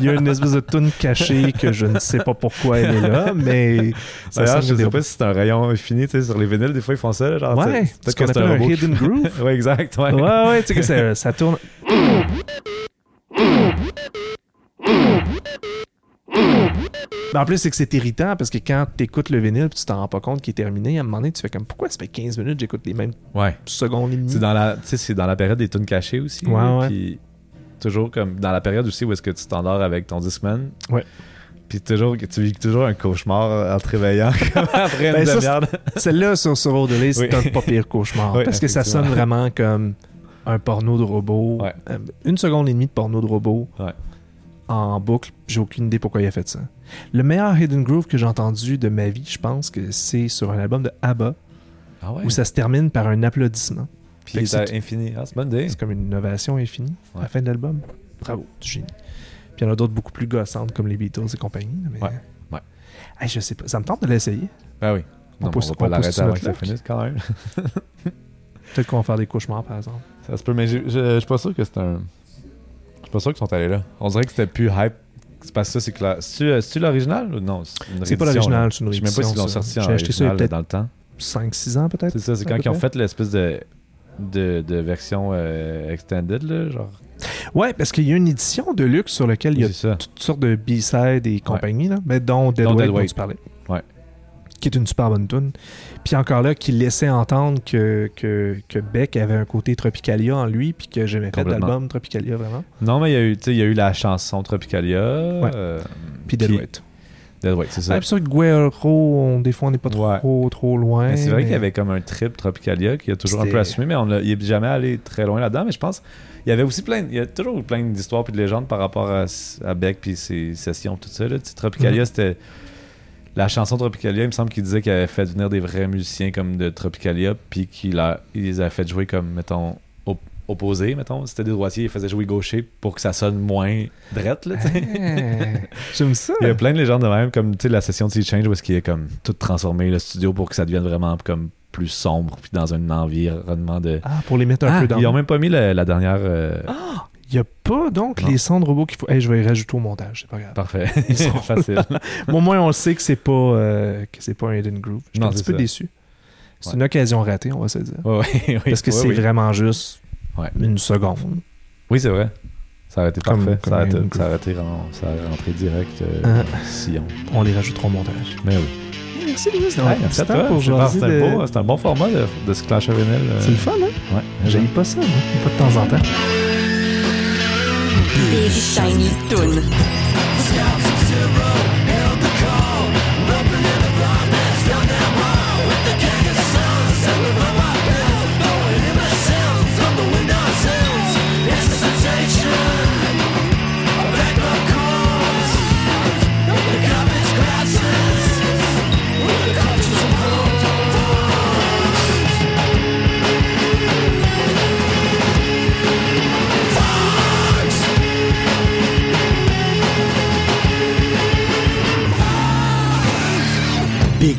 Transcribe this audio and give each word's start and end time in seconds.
Il 0.00 0.06
y 0.06 0.08
a 0.08 0.12
une 0.12 0.28
espèce 0.28 0.52
de 0.52 0.60
toune 0.60 0.90
cachée 0.98 1.52
que 1.52 1.72
je 1.72 1.86
ne 1.86 1.98
sais 1.98 2.18
pas 2.18 2.34
pourquoi 2.34 2.78
elle 2.78 2.94
est 2.96 3.00
là, 3.08 3.32
mais 3.34 3.92
ça 4.30 4.44
D'ailleurs, 4.44 4.62
je 4.62 4.72
des 4.74 4.78
sais 4.78 4.84
robots. 4.84 4.98
pas 4.98 5.02
si 5.02 5.14
c'est 5.18 5.24
un 5.24 5.32
rayon 5.32 5.64
infini, 5.68 6.04
tu 6.06 6.12
sais, 6.12 6.22
sur 6.22 6.38
les 6.38 6.46
vinyles, 6.46 6.72
des 6.72 6.80
fois 6.80 6.94
ils 6.94 6.98
font 6.98 7.12
ça, 7.12 7.36
genre, 7.38 7.58
Ouais, 7.58 7.84
c'est 8.00 8.10
ce 8.12 8.16
qu'on 8.16 8.26
appelle 8.28 8.42
un 8.44 8.52
robot 8.52 8.66
qui- 8.66 8.72
hidden 8.74 8.94
groove. 8.94 9.28
ouais, 9.42 9.54
exact, 9.54 9.96
ouais. 9.98 10.12
Ouais, 10.12 10.22
ouais, 10.48 10.60
tu 10.62 10.68
sais 10.68 10.74
que 10.76 10.82
ça, 10.82 11.14
ça 11.16 11.32
tourne. 11.32 11.56
Mais 16.34 17.38
en 17.38 17.44
plus, 17.44 17.58
c'est 17.58 17.70
que 17.70 17.76
c'est 17.76 17.92
irritant 17.94 18.34
parce 18.36 18.50
que 18.50 18.58
quand 18.58 18.86
tu 18.96 19.04
écoutes 19.04 19.30
le 19.30 19.38
vinyle 19.38 19.68
puis 19.68 19.78
tu 19.78 19.84
t'en 19.84 19.96
rends 19.98 20.08
pas 20.08 20.20
compte 20.20 20.40
qu'il 20.40 20.52
est 20.52 20.54
terminé, 20.54 20.98
à 20.98 21.00
un 21.00 21.04
moment 21.04 21.18
donné, 21.18 21.32
tu 21.32 21.40
fais 21.42 21.48
comme 21.48 21.64
pourquoi 21.66 21.88
ça 21.88 21.96
fait 22.00 22.08
15 22.08 22.38
minutes 22.38 22.58
j'écoute 22.60 22.82
les 22.86 22.94
mêmes 22.94 23.12
Ouais. 23.34 23.56
secondes 23.66 24.12
et 24.12 24.16
demie? 24.16 24.30
C'est 24.30 24.38
dans 24.38 24.52
la, 24.52 24.76
c'est 24.82 25.14
dans 25.14 25.26
la 25.26 25.36
période 25.36 25.58
des 25.58 25.68
tunes 25.68 25.84
cachées 25.86 26.20
aussi. 26.20 26.46
Ouais, 26.46 26.54
ouais. 26.78 26.86
Puis 26.88 27.18
toujours 27.80 28.10
comme 28.10 28.40
dans 28.40 28.50
la 28.50 28.60
période 28.60 28.86
aussi 28.86 29.04
où 29.04 29.12
est-ce 29.12 29.22
que 29.22 29.30
tu 29.30 29.46
t'endors 29.46 29.80
avec 29.82 30.06
ton 30.06 30.20
Discman. 30.20 30.70
Ouais. 30.90 31.04
Puis 31.68 31.80
toujours 31.82 32.16
tu 32.16 32.42
vis 32.42 32.52
toujours 32.54 32.86
un 32.86 32.94
cauchemar 32.94 33.74
en 33.76 33.78
te 33.78 33.88
réveillant 33.88 34.30
comme 34.54 34.66
après 34.72 35.12
Ben, 35.12 35.28
une 35.28 35.34
demi-heure. 35.34 35.60
Celle-là 35.96 36.34
sur 36.36 36.54
Road 36.72 36.90
Delay, 36.90 37.12
c'est 37.12 37.34
Oui. 37.34 37.46
un 37.48 37.50
pas 37.50 37.60
pire 37.62 37.86
cauchemar 37.88 38.34
Oui, 38.36 38.44
parce 38.44 38.58
que 38.58 38.68
ça 38.68 38.84
sonne 38.84 39.06
vraiment 39.06 39.50
comme 39.50 39.94
un 40.46 40.58
porno 40.58 40.96
de 40.96 41.02
robot. 41.02 41.58
Ouais. 41.62 41.74
Euh, 41.90 41.98
une 42.24 42.38
seconde 42.38 42.70
et 42.70 42.72
demie 42.72 42.86
de 42.86 42.90
porno 42.92 43.20
de 43.20 43.26
robot 43.26 43.68
Ouais. 43.78 43.92
En 44.68 45.00
boucle. 45.00 45.32
J'ai 45.46 45.60
aucune 45.60 45.86
idée 45.86 45.98
pourquoi 45.98 46.22
il 46.22 46.26
a 46.26 46.30
fait 46.30 46.46
ça. 46.48 46.60
Le 47.12 47.22
meilleur 47.22 47.58
Hidden 47.58 47.84
Groove 47.84 48.06
que 48.06 48.16
j'ai 48.18 48.26
entendu 48.26 48.78
de 48.78 48.88
ma 48.88 49.08
vie, 49.08 49.24
je 49.28 49.38
pense 49.38 49.70
que 49.70 49.90
c'est 49.90 50.28
sur 50.28 50.50
un 50.52 50.58
album 50.58 50.82
de 50.82 50.90
ABBA 51.02 51.34
Ah 52.02 52.12
ouais? 52.12 52.24
où 52.24 52.30
ça 52.30 52.44
se 52.44 52.52
termine 52.52 52.90
par 52.90 53.06
un 53.06 53.22
applaudissement. 53.22 53.88
Puis 54.24 54.46
c'est 54.46 54.74
infini. 54.74 55.12
Ah, 55.16 55.24
c'est 55.26 55.76
comme 55.78 55.90
une 55.90 56.02
innovation 56.06 56.56
infinie 56.56 56.94
à 57.16 57.22
la 57.22 57.28
fin 57.28 57.40
de 57.40 57.46
l'album. 57.46 57.80
Bravo, 58.20 58.44
du 58.60 58.68
génie. 58.68 58.86
Puis 59.56 59.64
il 59.64 59.64
y 59.64 59.68
en 59.68 59.72
a 59.72 59.76
d'autres 59.76 59.92
beaucoup 59.94 60.12
plus 60.12 60.26
gossantes 60.26 60.72
comme 60.72 60.86
les 60.86 60.96
Beatles 60.96 61.26
et 61.32 61.36
compagnie. 61.36 61.82
Mais... 61.90 62.00
Ouais, 62.02 62.10
ouais. 62.52 62.60
Hey, 63.20 63.28
je 63.28 63.40
sais 63.40 63.54
pas, 63.54 63.66
ça 63.68 63.80
me 63.80 63.84
tente 63.84 64.02
de 64.02 64.06
l'essayer. 64.06 64.48
Ben 64.80 64.94
oui. 64.94 65.00
On 65.40 65.46
Non, 65.46 65.50
pousse- 65.50 65.66
on 65.66 65.70
va 65.70 65.74
pas 65.76 65.86
on 65.86 65.88
l'arrêter 65.88 66.20
avant 66.20 66.34
que 66.34 66.40
ça 66.40 66.52
finisse 66.52 66.82
quand 66.86 67.02
même. 67.02 67.16
Peut-être 68.74 68.86
qu'on 68.86 68.98
va 68.98 69.02
faire 69.02 69.16
des 69.16 69.26
cauchemars 69.26 69.64
par 69.64 69.78
exemple. 69.78 70.00
Ça 70.26 70.36
se 70.36 70.42
peut, 70.42 70.52
mais 70.52 70.66
je 70.66 71.18
suis 71.18 71.26
pas 71.26 71.38
sûr 71.38 71.54
que 71.54 71.64
c'est 71.64 71.78
un. 71.78 72.02
Je 73.08 73.10
suis 73.10 73.12
pas 73.12 73.20
sûr 73.20 73.32
qu'ils 73.32 73.38
sont 73.38 73.52
allés 73.52 73.68
là. 73.68 73.82
On 74.00 74.08
dirait 74.08 74.24
que 74.24 74.30
c'était 74.30 74.46
plus 74.46 74.66
hype. 74.68 74.92
C'est 75.40 75.52
parce 75.54 75.68
que 75.68 75.72
ça, 75.74 75.80
c'est 75.80 75.92
que 75.92 76.02
la... 76.02 76.20
C'est-tu 76.20 76.50
euh, 76.50 76.60
l'original 76.80 77.34
ou 77.34 77.40
non? 77.40 77.62
C'est 77.64 78.16
pas 78.16 78.24
réédition, 78.26 78.50
l'original, 78.50 78.72
c'est 78.72 78.84
une 78.84 78.92
Je 78.92 78.96
sais 78.98 79.02
même 79.02 79.12
pas 79.12 79.20
réédition, 79.20 79.28
s'ils 79.30 79.38
l'ont 79.38 79.48
ça. 79.48 79.62
sorti 79.62 79.78
en 79.80 79.82
ça 79.84 79.90
original 79.92 80.36
peut-être 80.36 80.50
dans 80.50 80.58
le 80.58 80.64
temps. 80.64 80.88
5-6 81.18 81.78
ans 81.78 81.88
peut-être. 81.88 82.12
C'est 82.12 82.18
ça, 82.18 82.36
c'est 82.36 82.44
quand 82.44 82.56
ils 82.56 82.68
ont 82.68 82.74
fait 82.74 82.94
l'espèce 82.96 83.30
de, 83.30 83.60
de, 84.18 84.62
de 84.66 84.76
version 84.76 85.30
euh, 85.32 85.90
extended, 85.92 86.42
là, 86.42 86.70
genre. 86.70 86.90
Ouais, 87.54 87.72
parce 87.72 87.92
qu'il 87.92 88.04
y 88.08 88.12
a 88.12 88.16
une 88.16 88.28
édition 88.28 88.72
de 88.74 88.84
luxe 88.84 89.12
sur 89.12 89.26
laquelle 89.26 89.54
il 89.54 89.60
y 89.60 89.64
a 89.64 89.72
ça. 89.72 89.96
toutes 89.96 90.18
sortes 90.20 90.40
de 90.40 90.54
B-sides 90.56 91.26
et 91.26 91.40
compagnie, 91.40 91.88
là, 91.88 91.98
mais 92.04 92.20
dont 92.20 92.52
Dead 92.52 92.64
Dont 92.66 92.70
Weight 92.72 92.78
Dead 92.82 92.88
dont 92.88 92.96
Weight. 92.98 93.08
tu 93.08 93.14
parlais. 93.14 93.36
Ouais. 93.68 93.82
Qui 94.60 94.68
est 94.68 94.74
une 94.76 94.86
super 94.86 95.08
bonne 95.10 95.26
tune. 95.28 95.52
Puis 96.04 96.16
encore 96.16 96.42
là, 96.42 96.54
qui 96.54 96.72
laissait 96.72 97.08
entendre 97.08 97.60
que, 97.64 98.10
que, 98.16 98.56
que 98.68 98.78
Beck 98.78 99.16
avait 99.16 99.34
un 99.34 99.44
côté 99.44 99.76
Tropicalia 99.76 100.36
en 100.36 100.46
lui, 100.46 100.72
puis 100.72 100.88
que 100.88 101.06
j'aimais 101.06 101.30
Complètement. 101.30 101.66
l'album 101.66 101.88
Tropicalia 101.88 102.36
vraiment. 102.36 102.64
Non, 102.80 103.00
mais 103.00 103.10
il 103.10 103.14
y 103.14 103.16
a 103.16 103.22
eu, 103.22 103.36
tu 103.36 103.44
sais, 103.44 103.50
il 103.52 103.58
y 103.58 103.62
a 103.62 103.66
eu 103.66 103.74
la 103.74 103.92
chanson 103.92 104.42
Tropicalia. 104.42 104.98
euh, 104.98 105.80
Puis 106.26 106.36
Dead 106.36 106.50
Weight. 106.50 106.82
Dead 107.40 107.54
Weight, 107.54 107.70
c'est 107.70 107.82
ça. 107.82 107.92
Ouais, 107.94 108.00
puis 108.00 108.08
ça, 108.08 108.18
Guerrero, 108.18 109.20
on- 109.20 109.40
des 109.40 109.52
fois, 109.52 109.68
on 109.68 109.70
n'est 109.70 109.78
pas 109.78 109.90
trop, 109.90 110.08
Ouais. 110.10 110.18
trop, 110.18 110.48
trop 110.50 110.76
loin. 110.76 111.08
Mais 111.10 111.16
c'est 111.16 111.28
vrai 111.28 111.36
mais- 111.38 111.42
qu'il 111.44 111.52
y 111.52 111.56
avait 111.56 111.70
comme 111.72 111.90
un 111.90 112.00
trip 112.00 112.36
Tropicalia 112.36 112.96
qui 112.96 113.12
a 113.12 113.16
toujours 113.16 113.40
un 113.42 113.46
peu 113.46 113.58
assumé, 113.60 113.86
mais 113.86 113.94
on 113.94 114.08
il 114.18 114.32
est 114.32 114.44
jamais 114.44 114.66
allé 114.66 114.98
très 114.98 115.24
loin 115.24 115.38
là-dedans. 115.40 115.64
Mais 115.64 115.72
je 115.72 115.78
pense 115.78 116.02
il 116.46 116.50
y 116.50 116.52
avait 116.52 116.62
aussi 116.64 116.82
plein, 116.82 117.04
il 117.08 117.14
y 117.14 117.20
a 117.20 117.26
toujours 117.26 117.62
plein 117.62 117.82
d'histoires 117.82 118.24
puis 118.24 118.32
de 118.32 118.38
légendes 118.38 118.66
par 118.66 118.78
rapport 118.78 119.10
à, 119.10 119.26
à 119.64 119.74
Beck 119.74 119.98
puis 120.00 120.16
ses 120.16 120.54
sessions 120.54 120.96
tout 120.96 121.08
ça. 121.10 121.28
Là. 121.28 121.36
Tropicalia, 121.54 122.00
Mhm. 122.00 122.06
c'était 122.06 122.36
la 123.38 123.48
chanson 123.48 123.76
Tropicalia. 123.78 124.24
Il 124.24 124.26
me 124.26 124.32
semble 124.32 124.50
qu'il 124.50 124.62
disait 124.64 124.82
qu'il 124.82 124.92
avait 124.92 125.06
fait 125.06 125.24
venir 125.24 125.48
des 125.48 125.60
vrais 125.60 125.86
musiciens 125.88 126.30
comme 126.30 126.56
de 126.56 126.68
Tropicalia 126.68 127.34
puis 127.50 127.66
qu'il 127.66 127.98
a, 127.98 128.20
il 128.34 128.42
les 128.44 128.60
a 128.60 128.68
fait 128.68 128.86
jouer 128.86 129.06
comme 129.06 129.28
mettons 129.30 129.76
op- 130.06 130.18
opposés, 130.48 130.94
mettons. 130.94 131.24
C'était 131.24 131.44
des 131.44 131.52
droitiers, 131.52 131.84
il 131.84 131.88
faisait 131.88 132.08
jouer 132.08 132.26
gaucher 132.26 132.66
pour 132.80 132.94
que 132.96 133.00
ça 133.00 133.12
sonne 133.12 133.38
moins 133.38 133.84
drette. 134.12 134.44
Là, 134.46 134.60
sais. 134.60 134.82
Ah, 135.00 135.66
J'aime 135.94 136.14
ça. 136.14 136.34
Il 136.40 136.48
y 136.48 136.50
a 136.50 136.54
plein 136.54 136.72
de 136.72 136.78
légendes 136.78 137.02
de 137.02 137.08
même, 137.08 137.30
comme 137.30 137.52
tu 137.56 137.62
sais, 137.62 137.68
la 137.68 137.80
session 137.80 138.08
de 138.08 138.12
Sea 138.12 138.24
Change 138.24 138.46
où 138.46 138.52
est-ce 138.52 138.62
qu'il 138.62 138.74
est 138.74 138.82
comme 138.82 139.06
tout 139.22 139.32
transformé 139.32 139.90
le 139.90 139.98
studio 139.98 140.32
pour 140.32 140.48
que 140.48 140.54
ça 140.56 140.64
devienne 140.64 140.82
vraiment 140.84 141.16
comme 141.24 141.50
plus 141.70 141.88
sombre 141.88 142.36
puis 142.40 142.50
dans 142.52 142.72
un 142.74 142.90
environnement 142.90 143.78
de. 143.78 144.00
Ah, 144.02 144.20
pour 144.26 144.36
les 144.38 144.46
mettre 144.46 144.66
un 144.66 144.72
Ah, 144.72 144.80
peu 144.80 144.88
dans. 144.88 144.98
ils 144.98 145.06
ont 145.06 145.12
même 145.12 145.26
pas 145.26 145.38
mis 145.38 145.48
la 145.50 145.84
dernière. 145.84 146.16
euh, 146.18 146.60
Il 147.30 147.34
n'y 147.34 147.38
a 147.40 147.44
pas 147.64 147.90
donc 147.90 148.22
Non. 148.22 148.28
les 148.28 148.38
sons 148.38 148.58
de 148.60 148.64
robots 148.64 148.86
qu'il 148.86 148.96
faut. 148.98 149.08
Hey, 149.08 149.20
je 149.20 149.28
vais 149.28 149.42
les 149.42 149.46
rajouter 149.46 149.76
au 149.76 149.80
montage, 149.80 150.20
c'est 150.22 150.30
pas 150.30 150.38
grave. 150.38 150.54
Parfait. 150.54 150.86
Ils 151.08 151.16
seront 151.18 151.38
Facile. 151.42 151.80
Bon, 152.26 152.38
au 152.38 152.40
moins, 152.40 152.58
on 152.60 152.68
le 152.68 152.72
sait 152.72 152.94
que 152.94 153.02
c'est 153.02 153.16
pas, 153.16 153.32
euh, 153.32 154.04
que 154.10 154.22
c'est 154.22 154.34
pas 154.34 154.48
un 154.48 154.54
Hidden 154.56 154.78
Groove. 154.80 155.02
Je 155.06 155.10
suis 155.12 155.20
Non, 155.20 155.26
un 155.26 155.30
petit 155.30 155.44
peu 155.44 155.52
ça. 155.52 155.58
déçu. 155.58 155.88
C'est 156.60 156.70
Ouais. 156.70 156.76
une 156.76 156.82
occasion 156.84 157.22
ratée, 157.22 157.52
on 157.52 157.60
va 157.60 157.68
se 157.68 157.78
dire. 157.78 157.94
Ouais, 158.04 158.18
ouais, 158.18 158.24
oui, 158.48 158.58
Parce 158.64 158.82
que 158.82 158.90
c'est 158.90 159.12
vraiment 159.12 159.52
juste 159.52 160.00
une 160.58 160.78
seconde. 160.78 161.18
Oui, 161.90 162.00
c'est 162.00 162.08
vrai. 162.08 162.30
Ça 162.88 163.02
aurait 163.02 163.10
été 163.10 163.20
Comme- 163.20 163.44
parfait. 163.44 163.58
comme 163.62 163.70
ça, 163.72 163.76
aurait 163.76 163.86
été, 163.88 164.16
ça 164.18 164.26
aurait 164.26 164.36
été 164.36 164.52
ren- 164.54 164.86
ça 164.92 165.06
aurait 165.06 165.26
rentré 165.28 165.52
direct 165.52 166.02
euh, 166.02 166.22
Hein? 166.24 166.44
sillon. 166.64 167.04
On 167.34 167.42
les 167.42 167.52
rajoutera 167.52 167.86
au 167.86 167.90
montage. 167.90 168.36
Mais 168.46 168.56
oui. 168.56 168.64
Merci, 169.26 169.50
Louis. 169.52 169.70
C'est 169.70 169.80
à 170.30 171.58
un, 171.60 171.62
bon 171.64 171.76
format 171.76 172.08
de, 172.08 172.24
de 172.46 172.54
ce 172.54 172.64
Clash 172.64 172.88
of 172.88 172.96
Vinyl. 172.96 173.20
euh, 173.30 173.40
C'est 173.40 173.50
le 173.50 173.56
fun, 173.56 173.72
hein? 173.82 174.14
Ouais. 174.16 174.22
J'aille 174.46 174.64
pas 174.68 174.84
ça, 174.84 174.96
moi. 174.96 175.06
Pas 175.44 175.50
de 175.50 175.58
temps 175.70 175.80
en 175.82 175.86
temps. 175.86 176.02
Big 178.30 178.50
Shiny 178.52 179.10
Toon. 179.28 180.87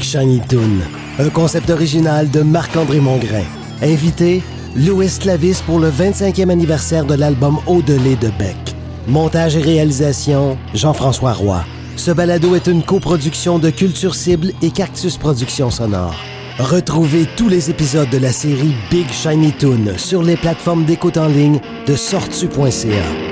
Shiny 0.09 0.41
Toon, 0.49 0.79
un 1.19 1.29
concept 1.29 1.69
original 1.69 2.31
de 2.31 2.41
Marc-André 2.41 2.99
Mongrain. 2.99 3.43
Invité, 3.83 4.41
Louis 4.75 5.11
Clavis 5.19 5.61
pour 5.63 5.77
le 5.77 5.91
25e 5.91 6.49
anniversaire 6.49 7.05
de 7.05 7.13
l'album 7.13 7.59
Au-delà 7.67 8.15
de 8.15 8.29
Beck. 8.39 8.57
Montage 9.07 9.55
et 9.55 9.61
réalisation, 9.61 10.57
Jean-François 10.73 11.33
Roy. 11.33 11.63
Ce 11.95 12.09
balado 12.09 12.55
est 12.55 12.65
une 12.65 12.81
coproduction 12.81 13.59
de 13.59 13.69
Culture 13.69 14.15
Cible 14.15 14.51
et 14.63 14.71
Cactus 14.71 15.15
Productions 15.15 15.69
Sonore. 15.69 16.15
Retrouvez 16.57 17.27
tous 17.37 17.47
les 17.47 17.69
épisodes 17.69 18.09
de 18.09 18.17
la 18.17 18.31
série 18.31 18.73
Big 18.89 19.11
Shiny 19.11 19.51
Toon 19.51 19.95
sur 19.97 20.23
les 20.23 20.37
plateformes 20.37 20.85
d'écoute 20.85 21.17
en 21.17 21.27
ligne 21.27 21.59
de 21.85 21.95
sortu.ca. 21.95 23.28